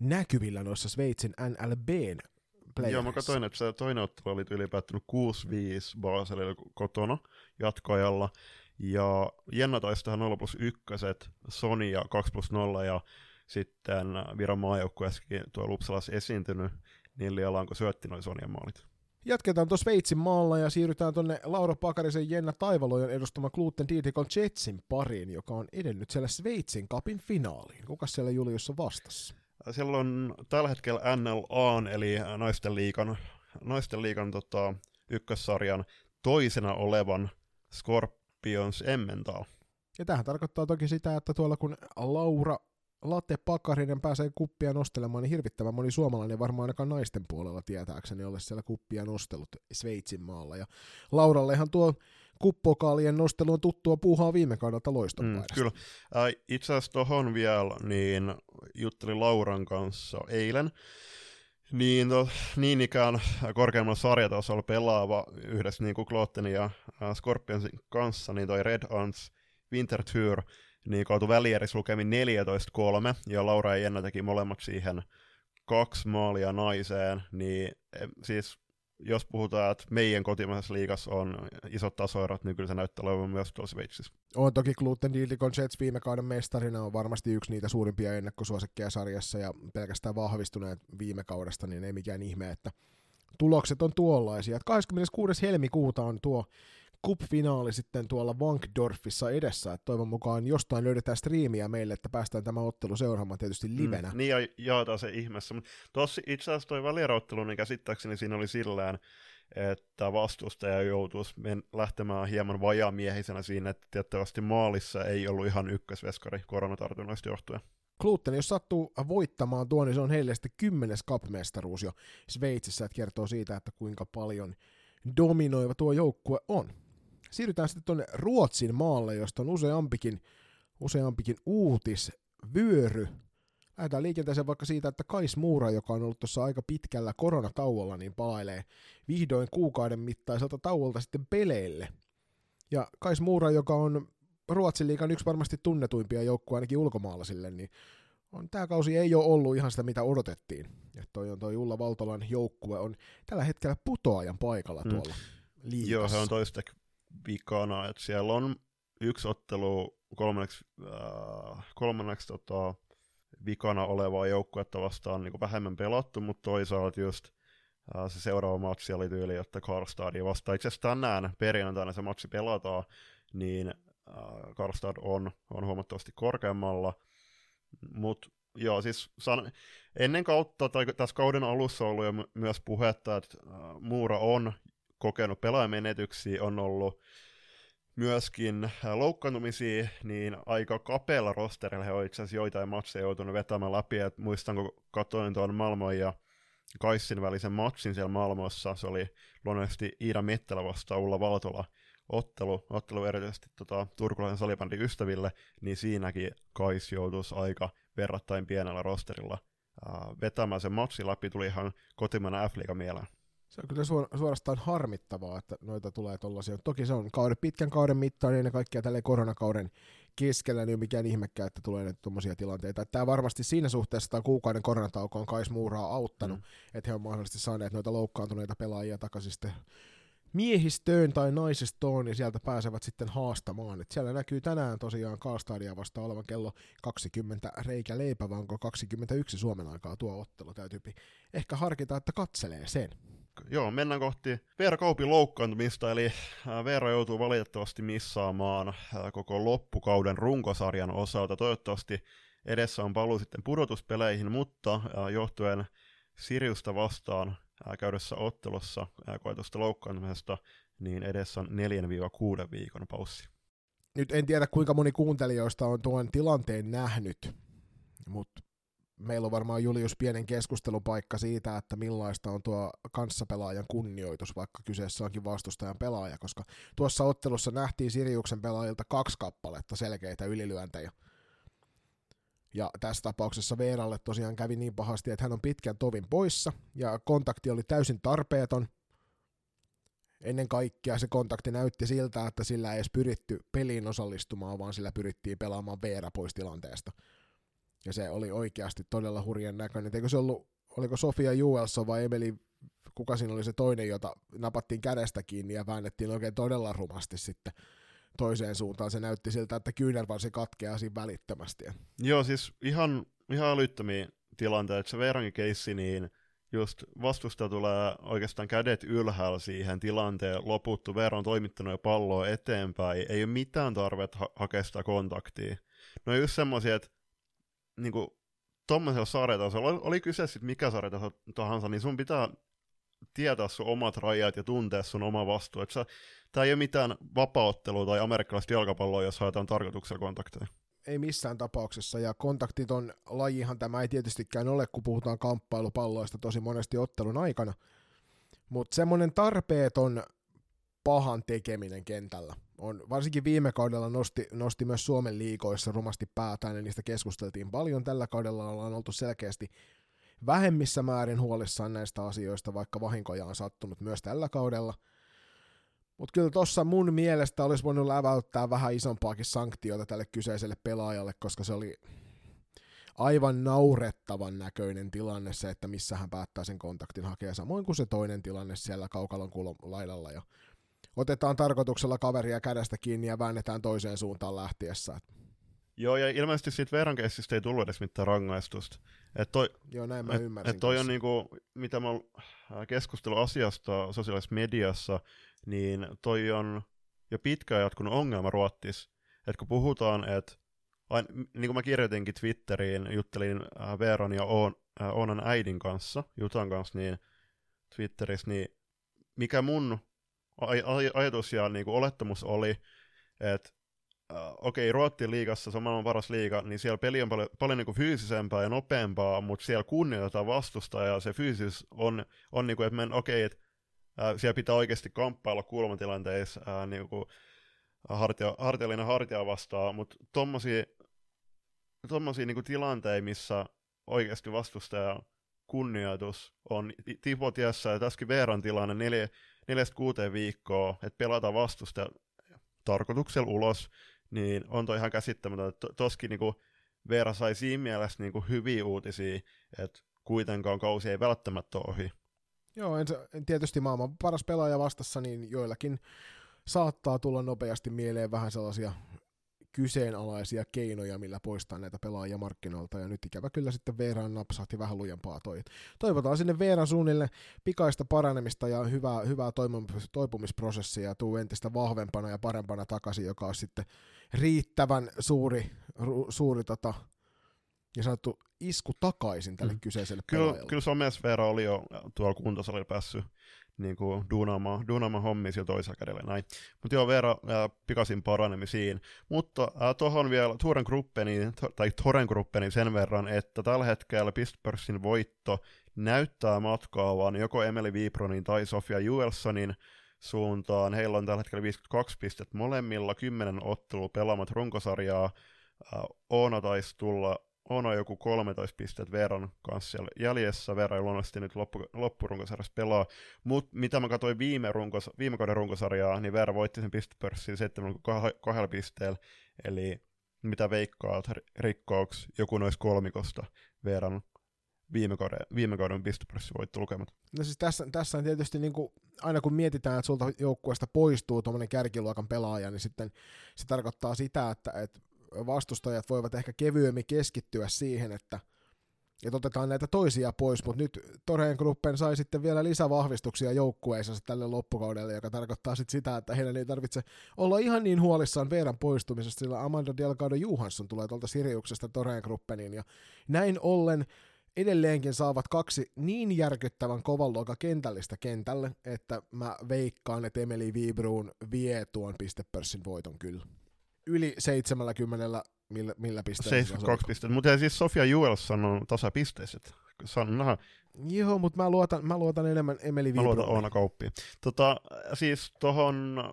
[0.00, 2.18] näkyvillä noissa Sveitsin NLBn
[2.90, 5.02] Joo, mä katsoin, että se toinen ottelu oli yli päättynyt
[5.96, 7.18] 6-5 Baselilla kotona
[7.58, 8.28] jatkoajalla.
[8.78, 10.82] Ja Jenna taisi tähän 0 plus 1,
[11.48, 13.00] Sony ja 2 plus 0 ja
[13.46, 14.06] sitten
[14.38, 16.72] Viron maajoukkueessakin tuo Lupsalas esiintynyt,
[17.16, 18.86] niin Lialanko syötti noin Sonjan maalit.
[19.24, 24.82] Jatketaan tuossa Sveitsin maalla ja siirrytään tuonne Laura Pakarisen Jenna Taivalojen edustama Gluten Dietikon Jetsin
[24.88, 27.84] pariin, joka on edennyt siellä Sveitsin kapin finaaliin.
[27.86, 29.34] Kuka siellä Julius on vastassa?
[29.70, 33.16] Siellä on tällä hetkellä NLA, eli naisten liikan,
[33.64, 34.74] naisten liikan tota,
[35.10, 35.84] ykkössarjan
[36.22, 37.30] toisena olevan
[37.72, 39.44] Scorpions Emmental.
[39.98, 42.58] Ja tähän tarkoittaa toki sitä, että tuolla kun Laura
[43.04, 48.40] Latte Pakarinen pääsee kuppia nostelemaan, niin hirvittävän moni suomalainen varmaan ainakaan naisten puolella tietääkseni ole
[48.40, 50.56] siellä kuppia nostellut Sveitsin maalla.
[50.56, 50.66] Ja
[51.12, 51.94] Laurallehan tuo
[52.44, 55.70] kuppokaalien nostelu on tuttua puuhaa viime kaudelta loiston mm, Kyllä.
[56.16, 58.34] Äh, itse asiassa tuohon vielä, niin
[58.74, 60.70] juttelin Lauran kanssa eilen,
[61.72, 63.20] niin, to, niin ikään
[63.54, 66.64] korkeammalla sarjatasolla pelaava yhdessä niin kuin Klottenin ja
[67.02, 69.32] äh, Scorpionsin kanssa, niin toi Red Ants
[69.72, 70.42] Winter Tour,
[70.88, 75.02] niin kautui välieris lukemin 14-3, ja Laura ja Jenna teki molemmat siihen
[75.64, 77.72] kaksi maalia naiseen, niin
[78.22, 78.58] siis
[79.04, 81.36] jos puhutaan, että meidän kotimaisessa liigassa on
[81.70, 84.12] isot tasoerot, niin kyllä se näyttää olevan myös tuolla Sveitsissä.
[84.36, 89.38] On toki Gluten Dielikon Jets viime kauden mestarina on varmasti yksi niitä suurimpia ennakkosuosikkeja sarjassa
[89.38, 92.70] ja pelkästään vahvistuneet viime kaudesta, niin ei mikään ihme, että
[93.38, 94.58] tulokset on tuollaisia.
[94.66, 95.42] 26.
[95.42, 96.44] helmikuuta on tuo
[97.06, 102.60] Cup-finaali sitten tuolla Wankdorfissa edessä, että toivon mukaan jostain löydetään striimiä meille, että päästään tämä
[102.60, 104.10] ottelu seuraamaan tietysti mm, livenä.
[104.10, 105.54] Mm, niin ja jaetaan se ihmeessä.
[105.92, 108.98] Tuossa itse asiassa toi välierottelu, niin käsittääkseni siinä oli sillään,
[109.56, 116.42] että vastustaja joutuisi men- lähtemään hieman vajaamiehisenä siinä, että tiettävästi maalissa ei ollut ihan ykkösveskari
[116.46, 117.60] koronatartunnoista johtuen.
[118.00, 121.92] Gluten, jos sattuu voittamaan tuo, niin se on heille sitten kymmenes kapmestaruus jo
[122.28, 124.54] Sveitsissä, että kertoo siitä, että kuinka paljon
[125.16, 126.72] dominoiva tuo joukkue on
[127.34, 130.20] siirrytään sitten tuonne Ruotsin maalle, josta on useampikin,
[130.80, 133.08] useampikin uutisvyöry.
[133.78, 138.14] Lähdetään liikenteeseen vaikka siitä, että Kais Muura, joka on ollut tuossa aika pitkällä koronatauolla, niin
[138.14, 138.64] palailee
[139.08, 141.88] vihdoin kuukauden mittaiselta tauolta sitten peleille.
[142.70, 144.08] Ja Kais Muura, joka on
[144.48, 147.70] Ruotsin liikan yksi varmasti tunnetuimpia joukkuja ainakin ulkomaalaisille, niin
[148.32, 150.66] on, tämä kausi ei ole ollut ihan sitä, mitä odotettiin.
[150.94, 152.94] Ja toi on toi Ulla Valtolan joukkue on
[153.26, 154.90] tällä hetkellä putoajan paikalla mm.
[154.90, 155.70] tuolla mm.
[155.70, 155.92] liikassa.
[155.92, 156.83] Joo, he on toistaiseksi
[157.26, 158.56] vikana, että siellä on
[159.00, 162.74] yksi ottelu kolmanneksi, äh, kolmanneksi tota,
[163.46, 167.28] vikana olevaa joukkuetta vastaan niin vähemmän pelattu, mutta toisaalta just
[167.96, 170.56] äh, se seuraava matsi oli tyyli, että Karlstadia vastaan.
[170.56, 172.84] Itse asiassa tänään perjantaina se matsi pelataan,
[173.32, 176.94] niin äh, Karlstad on, on huomattavasti korkeammalla,
[177.94, 179.52] mutta joo, siis san-
[179.98, 184.52] ennen kautta, tai tässä kauden alussa on ollut jo myös puhetta, että äh, Muura on
[185.04, 187.00] kokenut pelaajamenetyksiä, on ollut
[187.96, 193.72] myöskin äh, loukkaantumisia, niin aika kapealla rosterilla he on itse asiassa joitain matseja joutunut vetämään
[193.72, 196.12] läpi, että muistan, kun katsoin tuon Malmo ja
[196.80, 199.06] Kaissin välisen matsin siellä Malmossa, se oli
[199.44, 201.64] luonnollisesti Iida Mettelä vastaan Ulla Valtola
[202.08, 209.38] ottelu, ottelu erityisesti tota, turkulaisen salibändin ystäville, niin siinäkin Kais joutuisi aika verrattain pienellä rosterilla
[209.88, 213.06] äh, vetämään sen matsi läpi, tuli ihan kotimainen f mieleen.
[213.48, 213.84] Se on kyllä
[214.18, 216.58] suorastaan harmittavaa, että noita tulee tollaisia.
[216.58, 219.70] Toki se on kauden, pitkän kauden mittainen ja kaikkia tälle koronakauden
[220.16, 222.86] keskellä, niin on mikään ihmekään, että tulee näitä tuommoisia tilanteita.
[222.86, 226.44] Tämä varmasti siinä suhteessa tämä kuukauden koronatauko on Kais Muuraa auttanut, mm.
[226.74, 229.52] että he on mahdollisesti saaneet noita loukkaantuneita pelaajia takaisin sitten
[230.34, 233.80] miehistöön tai naisistoon ja sieltä pääsevät sitten haastamaan.
[233.80, 236.52] Et siellä näkyy tänään tosiaan Kaastadia vasta olevan kello
[236.82, 240.54] 20 reikä leipä, vai onko 21 Suomen aikaa tuo ottelu.
[240.54, 240.80] Täytyy
[241.34, 242.90] ehkä harkita, että katselee sen.
[243.50, 246.12] Joo, mennään kohti Veera Kaupin loukkaantumista, eli
[246.64, 248.74] Veera joutuu valitettavasti missaamaan
[249.12, 251.36] koko loppukauden runkosarjan osalta.
[251.36, 252.02] Toivottavasti
[252.44, 254.80] edessä on paluu sitten pudotuspeleihin, mutta
[255.12, 255.64] johtuen
[256.18, 257.36] Siriusta vastaan
[257.78, 258.86] käydessä ottelussa
[259.22, 260.38] koetusta loukkaantumisesta,
[260.78, 263.28] niin edessä on 4-6 viikon paussi.
[263.96, 267.34] Nyt en tiedä kuinka moni kuuntelijoista on tuon tilanteen nähnyt,
[268.06, 268.42] mutta
[268.98, 275.04] meillä on varmaan Julius pienen keskustelupaikka siitä, että millaista on tuo kanssapelaajan kunnioitus, vaikka kyseessä
[275.04, 276.44] onkin vastustajan pelaaja, koska
[276.76, 280.92] tuossa ottelussa nähtiin Siriuksen pelaajilta kaksi kappaletta selkeitä ylilyöntejä.
[282.54, 286.98] Ja tässä tapauksessa Veeralle tosiaan kävi niin pahasti, että hän on pitkän tovin poissa, ja
[286.98, 288.68] kontakti oli täysin tarpeeton.
[290.20, 294.92] Ennen kaikkea se kontakti näytti siltä, että sillä ei edes pyritty peliin osallistumaan, vaan sillä
[294.92, 296.92] pyrittiin pelaamaan Veera pois tilanteesta.
[297.86, 299.94] Ja se oli oikeasti todella hurjan näköinen.
[299.94, 302.34] Eikö se ollut, oliko Sofia Juelson vai Emeli,
[302.94, 307.52] kuka siinä oli se toinen, jota napattiin kädestä kiinni ja väännettiin oikein todella rumasti sitten
[308.18, 308.90] toiseen suuntaan.
[308.90, 311.64] Se näytti siltä, että kyynärvarsi katkeaa siinä välittömästi.
[312.00, 314.90] Joo, siis ihan, ihan älyttömiä tilanteita.
[314.90, 316.10] Se Veerankin keissi, niin
[316.52, 320.94] just vastusta tulee oikeastaan kädet ylhäällä siihen tilanteen loputtu.
[320.94, 323.06] Veera on toimittanut jo palloa eteenpäin.
[323.08, 325.56] Ei ole mitään tarvetta ha- hakea sitä kontaktia.
[326.06, 326.88] No just semmoisia, että
[327.80, 328.16] niinku,
[328.66, 332.28] tuommoisella sarjatasolla, oli, kyse sitten mikä sarjataso tahansa, niin sun pitää
[333.14, 335.62] tietää sun omat rajat ja tuntea sun oma vastuu.
[335.62, 335.86] Että
[336.32, 340.46] tämä ei ole mitään vapauttelua tai amerikkalaista jalkapalloa, jos haetaan tarkoituksella kontakteja.
[340.86, 346.78] Ei missään tapauksessa, ja kontaktiton lajihan tämä ei tietystikään ole, kun puhutaan kamppailupalloista tosi monesti
[346.78, 347.52] ottelun aikana.
[348.48, 350.02] Mutta semmoinen tarpeeton
[350.84, 356.62] pahan tekeminen kentällä on, varsinkin viime kaudella nosti, nosti myös Suomen liikoissa rumasti päätään, ja
[356.62, 357.84] niistä keskusteltiin paljon.
[357.84, 359.48] Tällä kaudella ollaan oltu selkeästi
[360.26, 364.74] vähemmissä määrin huolissaan näistä asioista, vaikka vahinkoja on sattunut myös tällä kaudella.
[365.98, 371.44] Mutta kyllä tuossa mun mielestä olisi voinut läväyttää vähän isompaakin sanktiota tälle kyseiselle pelaajalle, koska
[371.44, 371.74] se oli
[372.98, 377.86] aivan naurettavan näköinen tilanne se, että missä hän päättää sen kontaktin hakea, samoin kuin se
[377.86, 379.30] toinen tilanne siellä kaukalon
[379.62, 380.10] laidalla.
[380.10, 380.22] Ja
[380.96, 385.00] otetaan tarkoituksella kaveria kädestä kiinni ja väännetään toiseen suuntaan lähtiessä.
[385.76, 386.96] Joo, ja ilmeisesti siitä Veeran
[387.32, 388.78] ei tullut edes mitään rangaistusta.
[389.16, 390.54] Et toi, Joo, näin mä et, ymmärsin.
[390.54, 391.88] Et toi on niinku, mitä mä
[392.68, 395.00] keskustellut asiasta sosiaalisessa mediassa,
[395.46, 396.62] niin toi on
[397.10, 398.90] jo pitkään jatkunut ongelma Ruottis.
[399.18, 400.36] Että kun puhutaan, että
[401.12, 406.50] niin kuin mä kirjoitinkin Twitteriin, juttelin äh, Veeran ja Oon, äh, Oonan äidin kanssa, Jutan
[406.50, 406.98] kanssa, niin
[407.76, 408.48] Twitterissä, niin
[409.16, 409.78] mikä mun
[410.40, 412.56] aj- aj- ajatus ja niin kuin olettamus oli,
[413.20, 413.50] että
[414.12, 417.28] äh, okei, okay, Ruotsin liigassa, se on maailman paras liiga, niin siellä peli on paljon,
[417.38, 422.46] paljon niin kuin fyysisempää ja nopeampaa, mutta siellä kunnioitetaan vastusta ja se fyysis on, on
[422.46, 423.48] niin kuin, että okei, okay, että
[424.02, 427.04] äh, siellä pitää oikeasti kamppailla kulmatilanteissa äh, niin kuin
[427.88, 430.64] hartia, hartiallinen hartia vastaan, mutta tommosia,
[431.88, 433.46] tommosia niin kuin tilanteita, missä
[433.86, 435.00] oikeasti vastustaja
[435.46, 439.08] kunnioitus on tipotiessa ja tässäkin Veeran tilanne neljä,
[439.48, 441.86] neljästä kuuteen viikkoa, että pelata vastusta
[442.64, 443.70] tarkoituksella ulos,
[444.10, 445.66] niin on toi ihan käsittämätöntä.
[445.76, 446.34] Toskin niinku
[446.88, 449.20] Veera sai siinä mielessä niinku hyviä uutisia,
[449.58, 451.90] että kuitenkaan kausi ei välttämättä ohi.
[452.56, 452.78] Joo,
[453.14, 455.80] en tietysti maailman paras pelaaja vastassa, niin joillakin
[456.46, 458.72] saattaa tulla nopeasti mieleen vähän sellaisia
[459.54, 464.78] kyseenalaisia keinoja, millä poistaa näitä pelaajia markkinoilta, ja nyt ikävä kyllä sitten Veeraan napsahti vähän
[464.78, 465.40] lujempaa toi.
[465.78, 467.08] Toivotaan sinne Veeran suunnille
[467.44, 469.30] pikaista paranemista ja hyvää, hyvää
[469.92, 473.64] toipumisprosessia ja tuu entistä vahvempana ja parempana takaisin, joka on sitten
[474.14, 476.74] riittävän suuri, ru, suuri tota,
[477.76, 479.60] ja sanottu isku takaisin tälle mm.
[479.60, 480.48] kyseiselle kyllä, pelaajalle.
[480.48, 481.62] Kyllä somessa Veera oli jo
[481.94, 483.04] tuolla kuntosalilla päässyt
[483.58, 486.24] niin kuin duunaamaan, duunaamaan hommia sillä toisella kädellä näin.
[486.62, 488.80] Mutta joo, Veera ää, pikaisin paranemisiin.
[489.08, 489.48] Mutta
[489.78, 491.18] tuohon vielä Toren Gruppeni,
[491.56, 495.38] tai Toren Gruppeni sen verran, että tällä hetkellä Pistpörssin voitto
[495.76, 499.54] näyttää matkaavan joko Emeli Viipronin tai Sofia Juelsonin
[500.00, 500.74] suuntaan.
[500.74, 505.10] Heillä on tällä hetkellä 52 pistettä molemmilla, 10 ottelua pelaamat runkosarjaa.
[506.10, 507.18] Oona taisi tulla
[507.48, 510.56] on joku 13 pistettä Veeran kanssa siellä jäljessä.
[510.56, 512.86] Veera ei luonnollisesti nyt loppu, loppurunkosarjassa pelaa.
[513.24, 518.48] Mutta mitä mä katsoin viime, runkos, viime kauden runkosarjaa, niin Veera voitti sen pistepörssin 72
[518.50, 518.98] pisteellä.
[519.44, 519.82] Eli
[520.22, 521.04] mitä veikkaat
[521.38, 523.24] rikkooksi joku noista kolmikosta
[523.64, 524.02] verran
[524.72, 525.82] viime kauden, viime kauden
[526.56, 526.94] lukemat?
[527.18, 528.72] No siis tässä, tässä on tietysti niin kuin,
[529.02, 532.90] aina kun mietitään, että sulta joukkueesta poistuu tuommoinen kärkiluokan pelaaja, niin sitten
[533.36, 534.80] se tarkoittaa sitä, että, että
[535.26, 538.20] vastustajat voivat ehkä kevyemmin keskittyä siihen, että
[539.06, 544.26] että otetaan näitä toisia pois, mutta nyt Toreen Gruppen sai sitten vielä lisävahvistuksia joukkueissa tälle
[544.26, 546.82] loppukaudelle, joka tarkoittaa sitten sitä, että heidän ei tarvitse
[547.16, 552.54] olla ihan niin huolissaan Veeran poistumisesta, sillä Amanda Delgado Johansson tulee tuolta Siriuksesta Toreen Gruppeniin,
[552.54, 552.62] ja
[553.08, 553.86] näin ollen
[554.36, 561.10] edelleenkin saavat kaksi niin järkyttävän kovan luokan kentällistä kentälle, että mä veikkaan, että Emeli Vibruun
[561.30, 563.26] vie tuon pistepörssin voiton kyllä.
[563.86, 566.30] Yli 70 millä, millä pisteellä?
[566.30, 569.54] 72 pistettä, mutta siis Sofia Juels on tasapisteiset.
[569.84, 570.36] Sanna.
[570.88, 572.92] Joo, mutta mä luotan, mä luotan enemmän Emeli.
[572.92, 573.92] Mä luotan Oona Kauppiin.
[574.20, 574.56] Tota,
[574.94, 576.04] siis tohon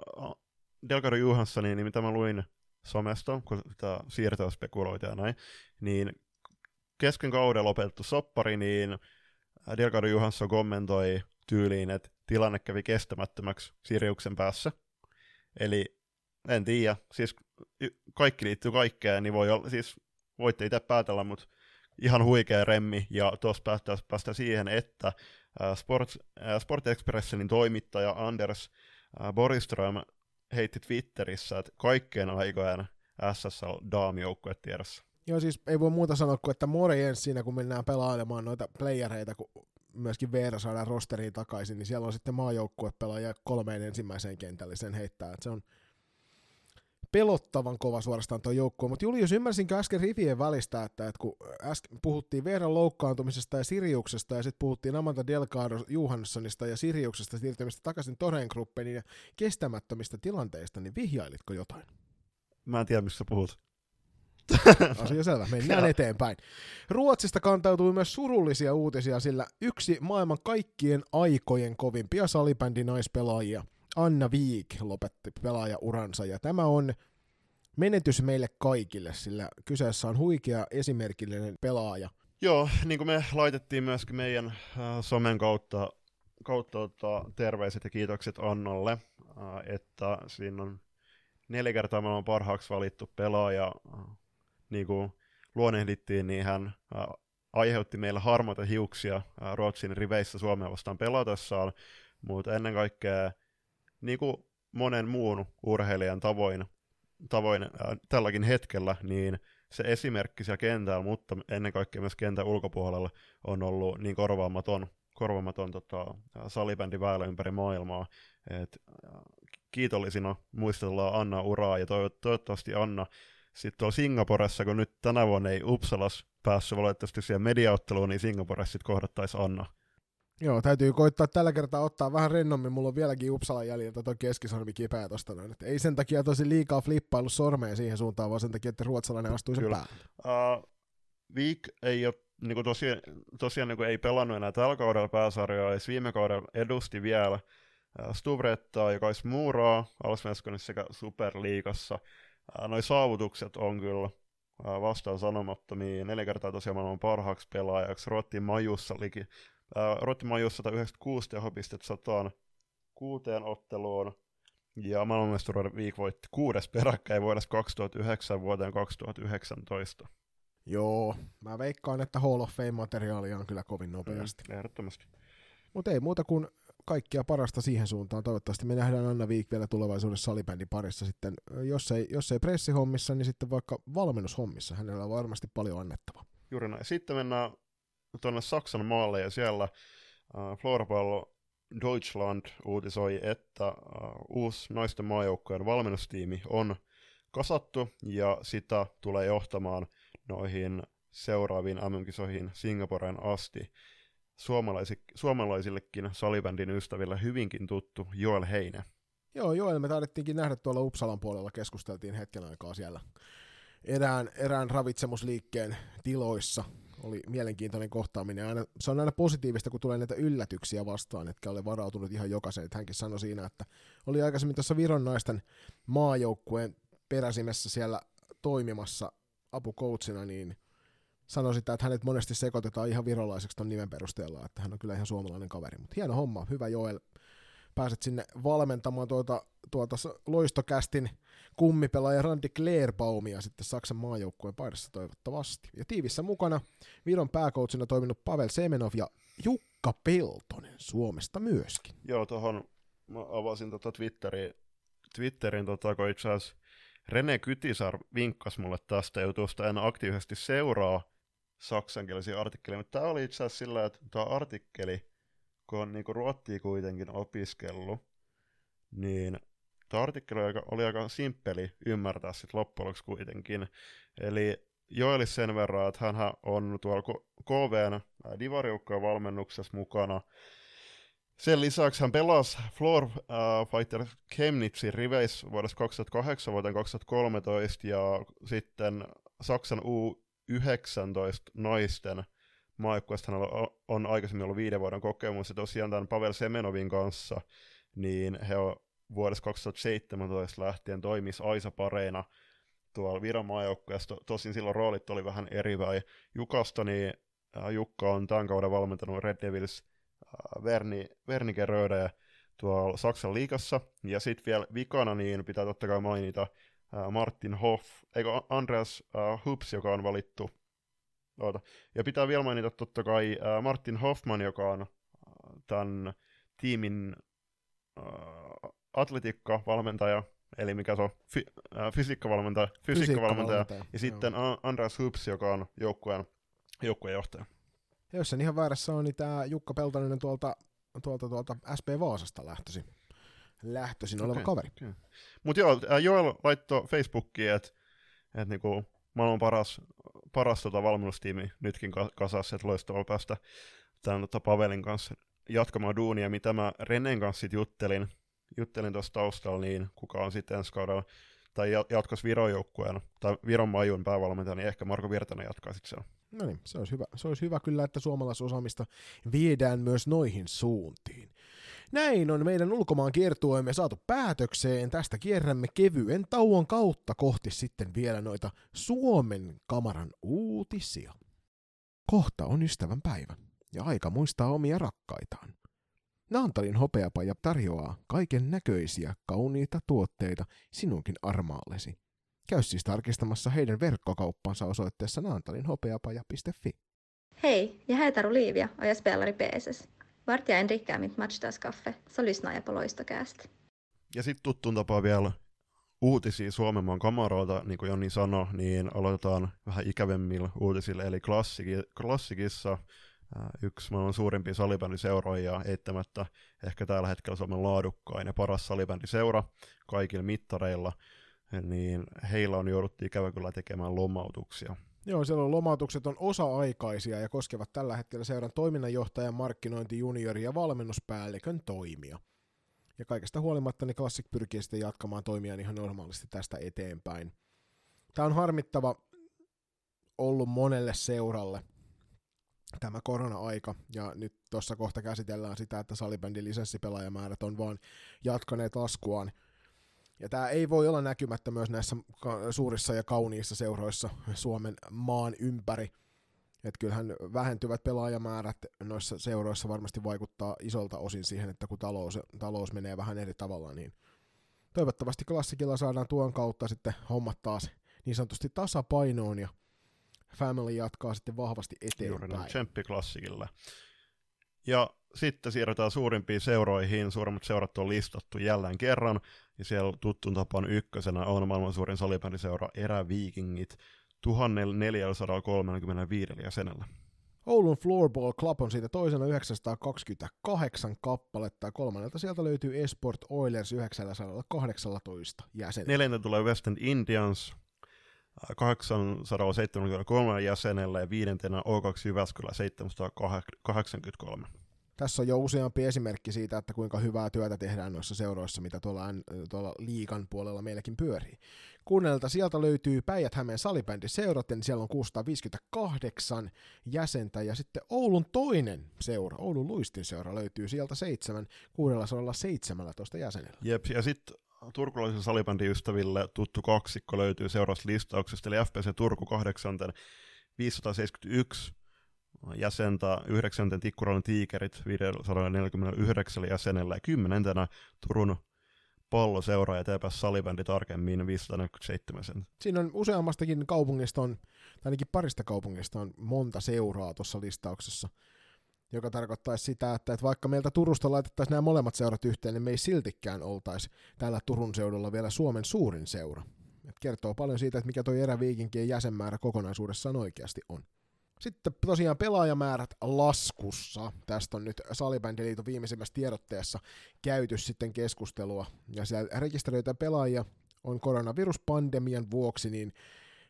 [0.89, 2.43] Delgado Johanssoniin, niin mitä mä luin
[2.85, 5.35] somesta, kun sitä siirtoa spekuloita ja näin,
[5.81, 6.11] niin
[6.98, 8.98] kesken kauden lopetettu soppari, niin
[9.77, 14.72] Delgado Johansson kommentoi tyyliin, että tilanne kävi kestämättömäksi Siriuksen päässä.
[15.60, 15.85] Eli
[16.48, 17.35] en tiedä, siis
[18.14, 19.96] kaikki liittyy kaikkeen, niin voi olla, siis
[20.40, 21.46] voitte itse päätellä, mutta
[22.02, 25.14] ihan huikea remmi, ja tuossa päästä, päästä siihen, että
[25.76, 26.18] Sport,
[26.60, 28.70] Sport Expressenin toimittaja Anders
[29.34, 29.96] Boriström
[30.56, 32.86] heitti Twitterissä, että kaikkeen aikojen
[33.34, 35.04] SSL daamijoukkue tiedossa.
[35.28, 39.36] Joo, siis ei voi muuta sanoa kuin, että morjens siinä, kun mennään pelailemaan noita playereita,
[39.36, 39.50] kun
[39.94, 45.34] myöskin Veera saadaan rosteriin takaisin, niin siellä on sitten maajoukkuepelaaja kolmeen ensimmäiseen kentälle sen heittää.
[45.34, 45.62] Että se on
[47.12, 48.90] pelottavan kova suorastaan tuo joukkue.
[48.90, 54.36] Mutta Julius, ymmärsinkö äsken rivien välistä, että, että kun äsken puhuttiin Veeran loukkaantumisesta ja Siriuksesta
[54.36, 59.02] ja sitten puhuttiin Amanda Delgado Johanssonista ja Siriuksesta siirtymistä takaisin Toreen Gruppeniin ja
[59.36, 61.84] kestämättömistä tilanteista, niin vihjailitko jotain?
[62.66, 63.60] Mä en tiedä, missä puhut.
[65.04, 66.38] Asia selvä, mennään eteenpäin.
[66.90, 73.64] Ruotsista kantautui myös surullisia uutisia, sillä yksi maailman kaikkien aikojen kovimpia salibändi naispelaajia,
[73.95, 76.93] Anna Viik, lopetti pelaajauransa, ja tämä on
[77.77, 82.09] menetys meille kaikille, sillä kyseessä on huikea esimerkillinen pelaaja.
[82.41, 84.53] Joo, niin kuin me laitettiin myöskin meidän äh,
[85.01, 85.89] somen kautta,
[86.43, 90.80] kautta tota, terveiset ja kiitokset Annalle, äh, että siinä on
[91.47, 94.18] neljä kertaa maailman parhaaksi valittu pelaaja, äh,
[94.69, 95.11] niin kuin
[95.55, 96.73] luonnehdittiin, niin hän
[97.53, 99.22] aiheutti meille harmaita hiuksia
[99.55, 101.72] Ruotsin riveissä Suomea vastaan pelatessaan,
[102.22, 103.31] mutta ennen kaikkea
[104.02, 104.36] niin kuin
[104.72, 106.65] monen muun urheilijan tavoin,
[107.30, 107.69] tavoin äh,
[108.10, 109.40] tälläkin hetkellä, niin
[109.72, 113.10] se esimerkki siellä kentällä, mutta ennen kaikkea myös kentän ulkopuolella
[113.44, 116.06] on ollut niin korvaamaton, korvaamaton tota,
[116.48, 118.06] salibändi väylä ympäri maailmaa.
[118.49, 118.82] Et,
[119.72, 123.06] kiitollisina muistellaan Anna uraa ja toivottavasti Anna
[123.53, 128.72] sitten tuolla Singaporessa, kun nyt tänä vuonna ei Uppsalas päässyt valitettavasti siihen mediaotteluun, niin Singaporessa
[128.72, 129.65] sitten kohdattaisi Anna.
[130.41, 132.72] Joo, täytyy koittaa tällä kertaa ottaa vähän rennommin.
[132.72, 135.55] Mulla on vieläkin Uppsalan jäljiltä tuo keskisormi kipeä tosta noin.
[135.63, 139.55] ei sen takia tosi liikaa flippailu sormeen siihen suuntaan, vaan sen takia, että ruotsalainen astui
[139.55, 139.88] sen päälle.
[140.26, 140.69] Uh,
[141.35, 143.01] Viik ei ole niin kuin tosiaan,
[143.39, 147.39] tosiaan niin kuin ei pelannut enää tällä kaudella pääsarjaa, ja viime kaudella edusti vielä
[147.99, 151.99] uh, Stuvrettaa ja Kais Muuraa Alsvenskonissa sekä Superliigassa.
[152.59, 156.05] Uh, noi saavutukset on kyllä uh, vastaan sanomattomia.
[156.05, 158.09] Neljä kertaa tosiaan maailman parhaaksi pelaajaksi.
[158.09, 159.19] Ruottiin Majussa liki
[160.02, 162.31] Rotti Majus 196 tehopistettä sataan
[162.95, 164.14] kuuteen otteluun.
[164.76, 170.07] Ja maailmanmestaruuden viik voitti kuudes peräkkäin vuodesta 2009 vuoteen 2019.
[170.65, 174.43] Joo, mä veikkaan, että Hall of Fame-materiaalia on kyllä kovin nopeasti.
[174.49, 175.06] Mm, ehdottomasti.
[175.73, 176.48] Mutta ei muuta kuin
[176.85, 178.23] kaikkia parasta siihen suuntaan.
[178.23, 181.34] Toivottavasti me nähdään Anna Viik vielä tulevaisuudessa salibändin parissa sitten.
[181.64, 184.76] Jos ei, jos ei pressihommissa, niin sitten vaikka valmennushommissa.
[184.76, 186.26] Hänellä on varmasti paljon annettavaa.
[186.52, 186.85] Juuri näin.
[186.85, 187.52] Sitten mennään
[188.22, 191.24] tuonne Saksan maalle ja siellä uh, Floorball
[191.82, 196.76] Deutschland uutisoi, että uh, uusi naisten maajoukkojen valmennustiimi on
[197.32, 199.88] kasattu ja sitä tulee johtamaan
[200.30, 203.72] noihin seuraaviin MM-kisoihin Singaporeen asti.
[204.36, 208.84] Suomalaisi, suomalaisillekin salibändin ystäville hyvinkin tuttu Joel Heine.
[209.36, 213.00] Joo, Joel me taidettiinkin nähdä tuolla Uppsalan puolella, keskusteltiin hetken aikaa siellä
[213.84, 216.64] erään, erään ravitsemusliikkeen tiloissa
[217.03, 218.48] oli mielenkiintoinen kohtaaminen.
[218.48, 222.64] Aina, se on aina positiivista, kun tulee näitä yllätyksiä vastaan, etkä ole varautunut ihan jokaisen.
[222.64, 223.65] Että hänkin sanoi siinä, että
[224.07, 225.41] oli aikaisemmin tuossa Viron naisten
[225.86, 226.76] maajoukkueen
[227.10, 228.02] peräsimessä siellä
[228.41, 229.11] toimimassa
[229.52, 230.56] apukoutsina, niin
[231.28, 234.94] sanoi sitä, että hänet monesti sekoitetaan ihan virolaiseksi ton nimen perusteella, että hän on kyllä
[234.94, 235.78] ihan suomalainen kaveri.
[235.78, 236.99] Mutta hieno homma, hyvä Joel.
[237.76, 239.95] Pääset sinne valmentamaan tuota, tuota
[240.27, 241.10] loistokästin
[241.56, 245.69] kummipelaaja Randy Clairbaumia sitten Saksan maajoukkueen paidassa toivottavasti.
[245.77, 246.61] Ja tiivissä mukana
[247.06, 249.07] Viron pääkoutsina toiminut Pavel Semenov ja
[249.45, 251.95] Jukka Peltonen Suomesta myöskin.
[252.06, 252.64] Joo, tuohon
[253.07, 254.53] mä avasin tota Twitterin,
[255.15, 256.56] Twitterin tota, kun itse asiassa
[257.10, 261.02] Rene Kytisar vinkkasi mulle tästä jutusta, en aktiivisesti seuraa
[261.57, 265.06] saksankielisiä artikkeleja, mutta tämä oli itse asiassa sillä, että tämä artikkeli,
[265.72, 267.99] kun on niinku ruottia kuitenkin opiskellut,
[268.91, 269.39] niin
[269.89, 273.68] tämä artikkeli oli aika, oli aika simppeli ymmärtää sitten loppujen lopuksi kuitenkin.
[274.22, 277.02] Eli Joelis sen verran, että hän on tuolla
[277.45, 278.02] KVn
[278.39, 280.22] divariukkojen valmennuksessa mukana.
[281.39, 283.11] Sen lisäksi hän pelasi Floor uh,
[283.72, 289.03] Fighter Chemnitzin riveissä vuodesta 2008 vuoteen 2013 ja sitten
[289.41, 292.23] Saksan U19 naisten
[292.82, 293.32] maajoukkueesta
[293.88, 297.41] on aikaisemmin ollut viiden vuoden kokemus ja tosiaan tämän Pavel Semenovin kanssa
[297.95, 298.76] niin he on
[299.16, 302.24] vuodesta 2017 lähtien toimis Aisa pareina
[302.94, 304.18] tuolla Viron maajoukkueessa.
[304.26, 306.02] Tosin silloin roolit oli vähän eri vai
[306.36, 307.14] Jukasta, niin
[307.58, 309.84] äh, Jukka on tämän kauden valmentanut Red Devils
[310.24, 312.12] äh, Verni, Verniken Röde
[312.58, 313.82] tuolla Saksan liigassa.
[314.03, 317.86] Ja sitten vielä vikana niin pitää totta kai mainita äh, Martin Hoff,
[318.16, 319.03] eikö Andreas
[319.45, 320.49] Hups, joka on valittu.
[321.40, 321.60] Oota.
[321.95, 324.88] Ja pitää vielä mainita totta kai äh, Martin Hoffman, joka on äh,
[325.68, 326.14] tämän
[326.58, 327.16] tiimin
[327.99, 330.24] äh, atletiikka-valmentaja,
[330.58, 334.58] eli mikä se on, Fy- äh, fysiikkavalmentaja, fysiikkavalmentaja, ja sitten joo.
[334.64, 336.26] Andreas Hoops, joka on joukkueen,
[336.82, 337.45] joukkueen johtaja.
[338.12, 340.56] Ja jos sen ihan väärässä on, niin tämä Jukka Peltonen tuolta,
[341.03, 342.86] tuolta, tuolta SP Vaasasta lähtöisin,
[343.64, 344.70] lähtöisin okay, oleva kaveri.
[344.78, 344.94] Okay.
[345.44, 347.70] Mutta joo, Joel laittoi Facebookiin, että
[348.36, 349.82] et niinku, maailman paras,
[350.32, 353.38] paras tota valmennustiimi nytkin kasassa, että loistavaa päästä
[354.02, 355.16] tämän tota Pavelin kanssa
[355.50, 358.08] jatkamaan duunia, mitä mä Renen kanssa juttelin,
[358.58, 361.04] juttelin tuossa taustalla, niin kuka on sitten ensi kaudella,
[361.54, 366.06] tai jatkossa Viron joukkueen, tai Viron majun päävalmentaja, niin ehkä Marko Virtanen jatkaa sitten siellä.
[366.32, 367.06] No niin, se olisi hyvä.
[367.16, 368.86] Se olisi hyvä kyllä, että suomalaisosaamista
[369.32, 371.30] viedään myös noihin suuntiin.
[371.91, 374.89] Näin on meidän ulkomaan kiertueemme saatu päätökseen.
[374.89, 381.13] Tästä kierrämme kevyen tauon kautta kohti sitten vielä noita Suomen kamaran uutisia.
[382.11, 383.35] Kohta on ystävän päivä
[383.76, 385.53] ja aika muistaa omia rakkaitaan.
[386.30, 391.95] Naantalin hopeapaja tarjoaa kaiken näköisiä kauniita tuotteita sinunkin armaallesi.
[392.47, 396.72] Käy siis tarkistamassa heidän verkkokauppansa osoitteessa naantalinhopeapaja.fi.
[397.43, 399.34] Hej, jag heter Olivia och jag spelar i
[400.32, 400.40] PSS.
[400.40, 402.84] Vart jag än dricker mitt matchdagskaffe så lyssnar jag på.
[404.16, 405.32] Ja sitten tuttuun tapaa vielä
[406.02, 411.20] uutisia Suomenmaan kamaroilta, niin kuin Jonni sanoi, niin aloitetaan vähän ikävemmillä uutisilla, eli
[412.02, 412.78] klassikissa
[413.62, 416.26] yksi maailman suurimpia salibändiseuroja ja eittämättä
[416.68, 419.44] ehkä tällä hetkellä Suomen laadukkain ja paras salibändiseura
[419.88, 420.94] kaikilla mittareilla,
[421.62, 424.76] niin heillä on jouduttu ikävä kyllä tekemään lomautuksia.
[425.06, 430.53] Joo, siellä on lomautukset on osa-aikaisia ja koskevat tällä hetkellä seuran toiminnanjohtajan, markkinointi, juniori ja
[430.53, 432.19] valmennuspäällikön toimia.
[432.99, 437.34] Ja kaikesta huolimatta niin Classic pyrkii sitten jatkamaan toimia ihan normaalisti tästä eteenpäin.
[438.14, 438.95] Tämä on harmittava
[440.18, 441.64] ollut monelle seuralle,
[442.80, 447.80] tämä korona-aika, ja nyt tuossa kohta käsitellään sitä, että salibändin lisenssipelaajamäärät on vaan
[448.23, 449.32] jatkaneet laskuaan.
[450.22, 451.95] Ja tämä ei voi olla näkymättä myös näissä
[452.52, 455.91] suurissa ja kauniissa seuroissa Suomen maan ympäri.
[456.64, 462.73] Että kyllähän vähentyvät pelaajamäärät noissa seuroissa varmasti vaikuttaa isolta osin siihen, että kun talous, talous
[462.73, 463.93] menee vähän eri tavalla, niin
[464.73, 467.72] toivottavasti klassikilla saadaan tuon kautta sitten hommat taas
[468.06, 469.49] niin sanotusti tasapainoon ja
[470.35, 472.31] Family jatkaa sitten vahvasti eteenpäin.
[472.31, 473.48] Juuri tsemppi klassikilla.
[474.68, 477.11] Ja sitten siirrytään suurimpiin seuroihin.
[477.11, 479.19] Suurimmat seurat on listattu jälleen kerran.
[479.62, 483.78] Ja siellä tuttun tapaan ykkösenä on maailman suurin salibändiseura Eräviikingit
[484.22, 486.86] 1435 jäsenellä.
[487.46, 495.44] Oulun Floorball Club on siitä toisena 928 kappaletta ja kolmannelta sieltä löytyy Esport Oilers 918
[495.54, 495.94] jäsenellä.
[495.94, 497.56] Neljäntä tulee West End Indians
[498.58, 501.62] 873 jäsenellä ja viidentenä O2
[502.06, 504.48] Jyväskylä 783.
[505.02, 509.06] Tässä on jo useampi esimerkki siitä, että kuinka hyvää työtä tehdään noissa seuroissa, mitä tuolla,
[509.49, 511.38] tuolla liikan puolella meilläkin pyörii.
[511.86, 516.52] Kuunnelta sieltä löytyy Päijät-Hämeen salibändi seuraten, niin siellä on 658
[516.86, 523.57] jäsentä, ja sitten Oulun toinen seura, Oulun luistin seura, löytyy sieltä 7, 617 jäsenellä.
[523.61, 524.38] Jep, ja sitten
[524.73, 529.78] turkulaisen salibändiystäville tuttu kaksikko löytyy seuraavasta listauksesta, eli FPC Turku 8.
[530.57, 531.81] 571
[532.55, 537.68] jäsentä, yhdeksänten Tikkuran tiikerit 549 jäsenellä ja kymmenentenä
[538.07, 538.35] Turun
[539.09, 542.47] palloseura ja TPS salibändi tarkemmin 547 sen.
[542.61, 548.09] Siinä on useammastakin kaupungista, on, tai ainakin parista kaupungista on monta seuraa tuossa listauksessa,
[548.91, 552.72] joka tarkoittaisi sitä, että, että vaikka meiltä Turusta laitettaisiin nämä molemmat seurat yhteen, niin me
[552.72, 556.43] ei siltikään oltaisi täällä Turun seudulla vielä Suomen suurin seura.
[556.89, 560.84] Et kertoo paljon siitä, että mikä tuo eräviikinkien jäsenmäärä kokonaisuudessaan oikeasti on.
[561.41, 564.11] Sitten tosiaan pelaajamäärät laskussa.
[564.26, 566.80] Tästä on nyt Salibändiliiton viimeisimmässä tiedotteessa
[567.22, 568.65] käyty sitten keskustelua.
[568.88, 570.45] Ja siellä rekisteröitä pelaajia
[570.84, 572.93] on koronaviruspandemian vuoksi, niin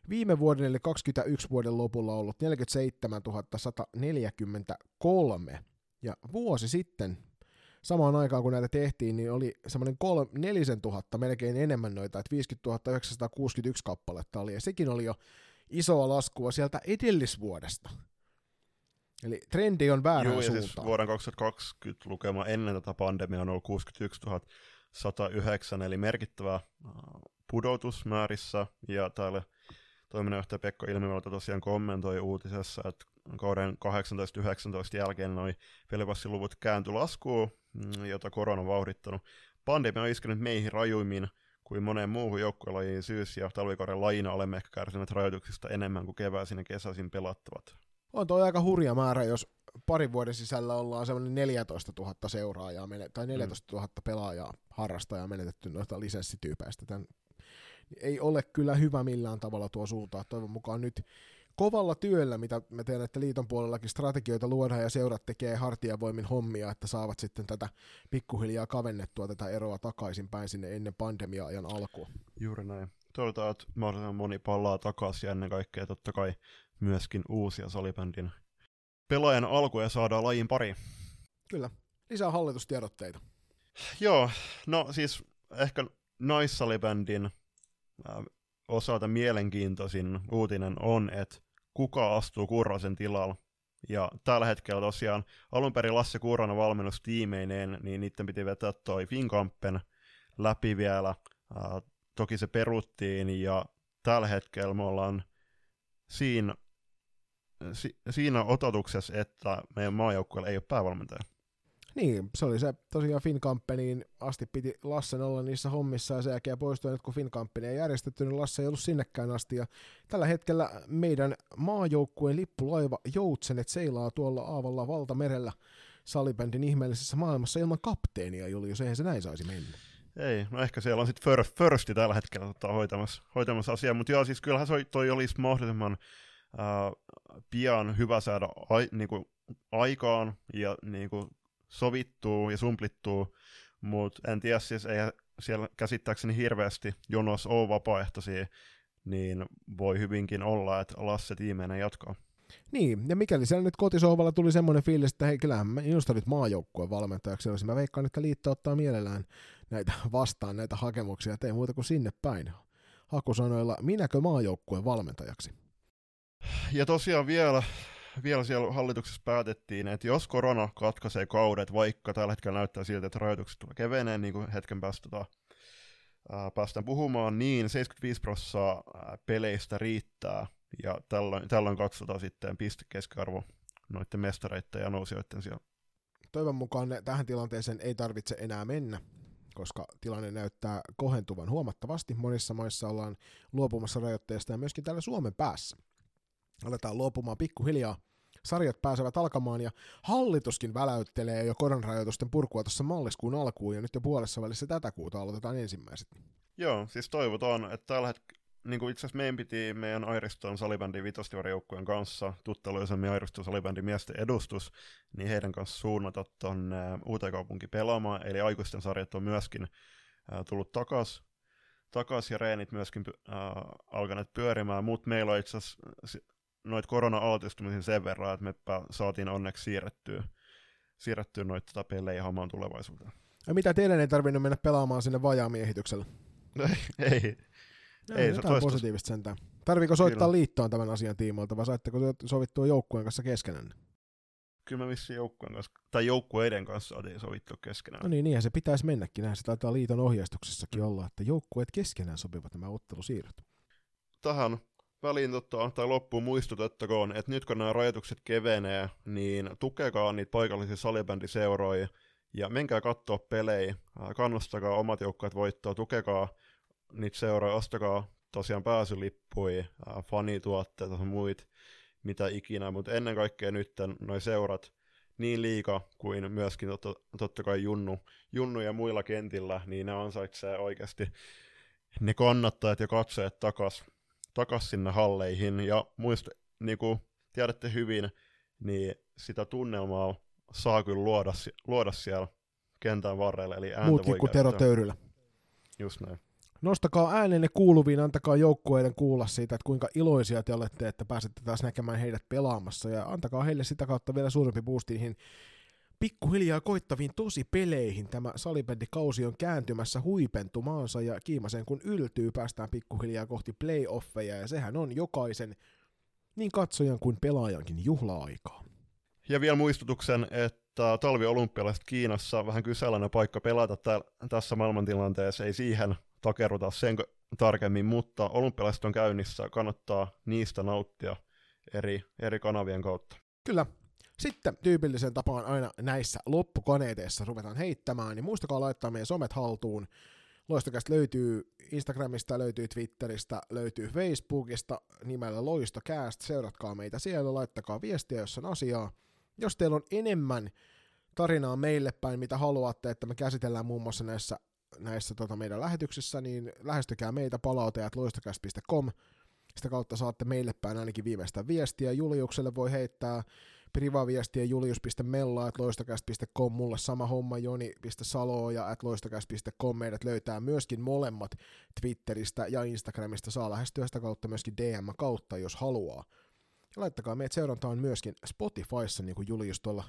[0.08, 3.22] viime vuoden eli 21 vuoden lopulla ollut 47
[3.56, 5.64] 143.
[6.02, 7.18] Ja vuosi sitten,
[7.82, 9.96] samaan aikaan kun näitä tehtiin, niin oli semmoinen
[10.32, 15.14] 4 000 melkein enemmän noita, että 50 961 kappaletta oli, ja sekin oli jo
[15.72, 17.90] isoa laskua sieltä edellisvuodesta.
[19.22, 20.62] Eli trendi on Joo, ja suuntaan.
[20.62, 24.20] siis vuoden 2020 lukema ennen tätä pandemiaa on ollut 61
[24.92, 26.60] 109, eli merkittävä äh,
[27.50, 29.42] pudotus määrissä, ja täällä
[30.08, 33.78] toiminnanjohtaja Pekka Ilmivalta tosiaan kommentoi uutisessa, että kauden
[34.94, 35.54] 18-19 jälkeen noi
[35.90, 39.22] pelipassiluvut kääntyi laskuun, mm, jota korona on vauhdittanut.
[39.64, 41.28] Pandemia on iskenyt meihin rajuimmin
[41.72, 46.58] kuin moneen muuhun joukkuelajiin syys- ja talvikauden lajina olemme ehkä kärsineet rajoituksista enemmän kuin keväisin
[46.58, 47.76] ja kesäisin pelattavat.
[48.12, 49.46] On toi aika hurja määrä, jos
[49.86, 56.00] parin vuoden sisällä ollaan semmoinen 14 000 seuraajaa tai 14 000 pelaajaa, harrastajaa menetetty noista
[56.00, 56.86] lisenssityypeistä.
[56.86, 57.04] Tän
[58.00, 60.24] ei ole kyllä hyvä millään tavalla tuo suuntaan.
[60.28, 61.06] Toivon mukaan nyt
[61.56, 66.70] kovalla työllä, mitä me teemme, että liiton puolellakin strategioita luodaan ja seurat tekee hartiavoimin hommia,
[66.70, 67.68] että saavat sitten tätä
[68.10, 72.08] pikkuhiljaa kavennettua tätä eroa takaisin päin sinne ennen pandemia-ajan alkua.
[72.40, 72.88] Juuri näin.
[73.12, 76.34] Toivotaan, että mahdollisimman moni palaa takaisin ja ennen kaikkea totta kai
[76.80, 78.30] myöskin uusia salibändin
[79.08, 80.74] pelaajan alkuja saadaan lajin pari.
[81.48, 81.70] Kyllä.
[82.10, 83.20] Lisää hallitustiedotteita.
[84.00, 84.30] Joo,
[84.66, 85.24] no siis
[85.56, 85.84] ehkä
[86.18, 87.30] naissalibändin
[88.68, 91.36] osalta mielenkiintoisin uutinen on, että
[91.74, 93.36] kuka astuu Kurrosen tilalla.
[93.88, 99.80] Ja tällä hetkellä tosiaan alun perin Lasse Kurronen valmennustiimeineen, niin niiden piti vetää toi Finkampen
[100.38, 101.08] läpi vielä.
[101.08, 101.82] Äh,
[102.14, 103.64] toki se peruttiin ja
[104.02, 105.24] tällä hetkellä me ollaan
[106.08, 106.54] siinä,
[107.72, 111.31] si, siinä ototuksessa, että meidän maajoukkueella ei ole päävalmentaja.
[111.94, 116.58] Niin, se oli se tosiaan Finkampeniin asti piti Lassen olla niissä hommissa ja sen jälkeen
[116.58, 119.56] poistui, että kun Finkampeni ei järjestetty, niin Lasse ei ollut sinnekään asti.
[119.56, 119.66] Ja
[120.08, 125.52] tällä hetkellä meidän maajoukkueen lippulaiva Joutsenet seilaa tuolla aavalla valtamerellä
[126.04, 129.76] salibändin ihmeellisessä maailmassa ilman kapteenia, Julius, eihän se näin saisi mennä.
[130.16, 134.12] Ei, no ehkä siellä on sitten first, Firsti tällä hetkellä tota, hoitamassa, hoitamassa asiaa, mutta
[134.12, 135.96] joo, siis kyllähän se, toi olisi mahdollisimman
[136.58, 136.92] ää,
[137.50, 139.30] pian hyvä saada ai, niinku,
[139.72, 141.30] aikaan ja niinku,
[141.72, 143.36] sovittuu ja sumplittuu,
[143.80, 144.98] mutta en tiedä, siis ei
[145.40, 148.46] siellä käsittääkseni hirveästi jonos ole vapaaehtoisia,
[149.04, 149.44] niin
[149.78, 152.14] voi hyvinkin olla, että Lasse tiimeenä jatkaa.
[152.72, 156.90] Niin, ja mikäli siellä nyt kotisohvalla tuli semmoinen fiilis, että hei, kyllähän minusta nyt maajoukkueen
[156.90, 157.64] valmentajaksi olisi.
[157.64, 159.24] Mä veikkaan, että liitto ottaa mielellään
[159.70, 162.52] näitä vastaan näitä hakemuksia, ei muuta kuin sinne päin.
[163.06, 165.50] Hakusanoilla, minäkö maajoukkueen valmentajaksi?
[166.72, 167.62] Ja tosiaan vielä,
[168.22, 173.18] vielä siellä hallituksessa päätettiin, että jos korona katkaisee kaudet, vaikka tällä hetkellä näyttää siltä, että
[173.18, 175.24] rajoitukset tulee keveneen, niin kuin hetken päästä tota,
[176.32, 178.82] ää, päästään puhumaan, niin 75 prosenttia
[179.26, 180.46] peleistä riittää,
[180.82, 183.42] ja tällöin, tällöin katsotaan sitten pistekeskiarvo
[183.88, 185.60] noiden mestareiden ja nousijoiden siellä.
[186.32, 189.00] Toivon mukaan ne, tähän tilanteeseen ei tarvitse enää mennä,
[189.54, 192.14] koska tilanne näyttää kohentuvan huomattavasti.
[192.14, 193.16] Monissa maissa ollaan
[193.52, 195.76] luopumassa rajoitteista ja myöskin täällä Suomen päässä.
[196.64, 197.96] Aletaan luopumaan pikkuhiljaa.
[198.44, 199.70] Sarjat pääsevät alkamaan ja
[200.02, 205.20] hallituskin väläyttelee jo koronarajoitusten purkua tuossa maaliskuun alkuun ja nyt jo puolessa välissä tätä kuuta
[205.20, 206.08] aloitetaan ensimmäiset.
[206.56, 211.04] Joo, siis toivotaan, että tällä hetkellä niin kuin itse asiassa meidän piti meidän Airiston salibändin
[211.04, 214.72] vitostivarjoukkueen kanssa, tutteluisemmin Airiston salibändin miesten edustus,
[215.16, 216.76] niin heidän kanssa suunnata tuonne
[217.06, 221.22] Uuteenkaupunki pelaamaan, eli aikuisten sarjat on myöskin äh, tullut takas,
[221.90, 223.36] takas ja reenit myöskin äh,
[223.92, 226.18] alkaneet pyörimään, mutta meillä on itse asiassa
[226.64, 228.54] noita korona-altistumisia sen verran, että me
[228.90, 230.24] saatiin onneksi siirrettyä,
[230.98, 233.12] siirrettyä noita tota pelejä hamaan tulevaisuuteen.
[233.46, 236.04] Ja mitä teidän ei tarvinnut mennä pelaamaan sinne vajaamiehityksellä?
[236.98, 237.36] ei, ei.
[238.10, 238.72] No, ei, jotain toistus...
[238.72, 239.36] positiivista sentään.
[239.64, 240.32] Tarviiko soittaa Kyllä.
[240.32, 243.70] liittoon tämän asian tiimoilta, vai saitteko sovittua joukkueen kanssa keskenään?
[244.64, 248.02] Kyllä me vissiin joukkueen kanssa, tai joukkueiden kanssa saatiin sovittua keskenään.
[248.02, 249.24] No niin, niinhän se pitäisi mennäkin.
[249.24, 253.36] Näin se taitaa liiton ohjeistuksessakin olla, että joukkueet keskenään sopivat nämä ottelusiirrot.
[254.22, 254.58] Tähän
[255.02, 260.76] väliin tota, tai loppuun muistutettakoon, että nyt kun nämä rajoitukset kevenee, niin tukekaa niitä paikallisia
[260.76, 261.88] salibändiseuroja
[262.34, 263.74] ja menkää katsoa pelejä,
[264.16, 266.28] kannustakaa omat joukkueet voittoa, tukekaa
[266.92, 269.64] niitä seuroja, ostakaa tosiaan pääsylippuja,
[270.10, 271.44] fanituotteita ja muita,
[272.02, 274.72] mitä ikinä, mutta ennen kaikkea nyt noin seurat,
[275.18, 277.98] niin liika kuin myöskin totta, totta kai Junnu,
[278.32, 281.06] Junnu ja muilla kentillä, niin ne ansaitsee oikeasti
[282.00, 283.84] ne kannattajat ja katsojat takas,
[284.34, 285.60] takas sinne halleihin.
[285.60, 286.30] Ja muista,
[286.60, 286.98] niin kuin
[287.32, 288.10] tiedätte hyvin,
[288.60, 290.14] niin sitä tunnelmaa
[290.52, 291.32] saa kyllä luoda,
[291.66, 292.28] luoda siellä
[292.80, 293.56] kentän varrella.
[293.56, 294.52] Eli ääntä Muutkin voi kuin Tero.
[294.52, 294.94] Töyrylä.
[295.78, 296.20] Just näin.
[296.62, 301.62] Nostakaa äänenne kuuluviin, antakaa joukkueiden kuulla siitä, että kuinka iloisia te olette, että pääsette taas
[301.62, 305.16] näkemään heidät pelaamassa, ja antakaa heille sitä kautta vielä suurempi boosti niihin
[306.02, 308.08] pikkuhiljaa koittaviin tosi peleihin.
[308.08, 314.76] Tämä salibändikausi on kääntymässä huipentumaansa, ja Kiimasen kun yltyy, päästään pikkuhiljaa kohti playoffeja, ja sehän
[314.76, 315.56] on jokaisen
[316.36, 318.64] niin katsojan kuin pelaajankin juhla-aikaa.
[319.28, 325.52] Ja vielä muistutuksen, että talviolympialaiset Kiinassa on vähän kyseenalainen paikka pelata täällä, tässä maailmantilanteessa, ei
[325.52, 326.96] siihen takerruta sen
[327.38, 331.16] tarkemmin, mutta olympialaiset on käynnissä, kannattaa niistä nauttia
[331.74, 333.16] eri, eri kanavien kautta.
[333.44, 333.66] Kyllä.
[334.18, 339.86] Sitten tyypillisen tapaan aina näissä loppukaneeteissa ruvetaan heittämään, niin muistakaa laittaa meidän somet haltuun.
[340.48, 346.20] Loistokästä löytyy Instagramista, löytyy Twitteristä, löytyy Facebookista nimellä Loistocast.
[346.20, 348.92] Seuratkaa meitä siellä, laittakaa viestiä, jos on asiaa.
[349.38, 350.50] Jos teillä on enemmän
[351.14, 354.38] tarinaa meille päin, mitä haluatte, että me käsitellään muun muassa näissä,
[354.78, 358.88] näissä tota meidän lähetyksissä, niin lähestykää meitä palautajat loistocast.com.
[359.56, 361.92] Sitä kautta saatte meille päin ainakin viimeistä viestiä.
[361.92, 363.22] Juliukselle voi heittää
[363.72, 371.30] privaviestiä julius.mella.loistokäst.com, mulle sama homma joni.salo ja at loistokäst.com, meidät löytää myöskin molemmat
[371.80, 376.04] Twitteristä ja Instagramista, saa lähestyä sitä kautta myöskin DM kautta, jos haluaa.
[376.76, 379.84] Ja laittakaa meidät seurantaan myöskin Spotifyssa, niin kuin Julius tuolla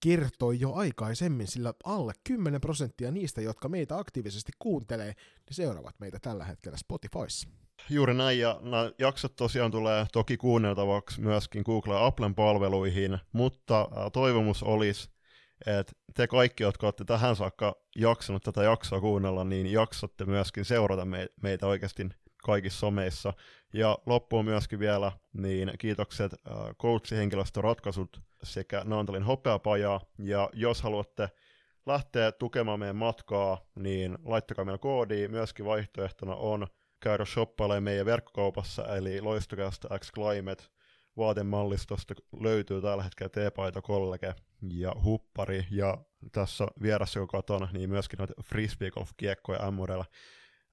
[0.00, 6.18] kertoi jo aikaisemmin, sillä alle 10 prosenttia niistä, jotka meitä aktiivisesti kuuntelee, niin seuraavat meitä
[6.22, 7.48] tällä hetkellä Spotifyssa.
[7.90, 13.88] Juuri näin, ja nämä jaksot tosiaan tulee toki kuunneltavaksi myöskin Google ja Applen palveluihin, mutta
[14.12, 15.10] toivomus olisi,
[15.66, 21.06] että te kaikki, jotka olette tähän saakka jaksanut tätä jaksoa kuunnella, niin jaksatte myöskin seurata
[21.42, 22.08] meitä oikeasti
[22.42, 23.32] kaikissa someissa.
[23.72, 30.00] Ja loppuun myöskin vielä niin kiitokset äh, coachihenkilöstöratkaisut sekä Naantalin hopeapajaa.
[30.18, 31.28] Ja jos haluatte
[31.86, 35.28] lähteä tukemaan meidän matkaa, niin laittakaa meillä koodi.
[35.28, 36.66] Myöskin vaihtoehtona on
[37.00, 40.64] käydä shoppailemaan meidän verkkokaupassa, eli Loistokästä X Climate
[41.16, 44.34] vaatemallistosta löytyy tällä hetkellä T-paita, kollege
[44.70, 45.98] ja huppari, ja
[46.32, 49.10] tässä vieressä kun katon, niin myöskin noita frisbee golf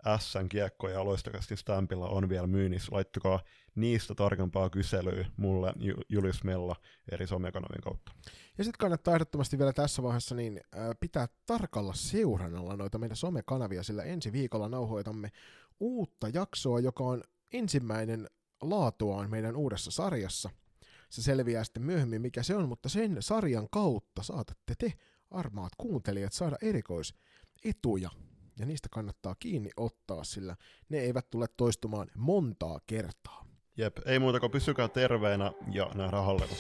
[0.04, 2.88] kiekkoja m SN kiekkoja Loistokästin stampilla on vielä myynnissä.
[2.92, 3.40] Laittakaa
[3.76, 5.74] niistä tarkempaa kyselyä mulle
[6.10, 6.76] Julius Mella
[7.12, 8.12] eri somekanavien kautta.
[8.58, 10.62] Ja sitten kannattaa ehdottomasti vielä tässä vaiheessa niin
[11.00, 15.32] pitää tarkalla seurannalla noita meidän somekanavia, sillä ensi viikolla nauhoitamme
[15.80, 18.30] uutta jaksoa, joka on ensimmäinen
[18.62, 20.50] laatuaan meidän uudessa sarjassa.
[21.10, 24.94] Se selviää sitten myöhemmin, mikä se on, mutta sen sarjan kautta saatatte te,
[25.32, 28.10] armaat kuuntelijat, saada erikoisetuja.
[28.60, 30.56] Ja niistä kannattaa kiinni ottaa, sillä
[30.90, 33.46] ne eivät tule toistumaan montaa kertaa.
[33.78, 36.56] Jep, ei muuta kuin pysykää terveenä ja nähdään hallella.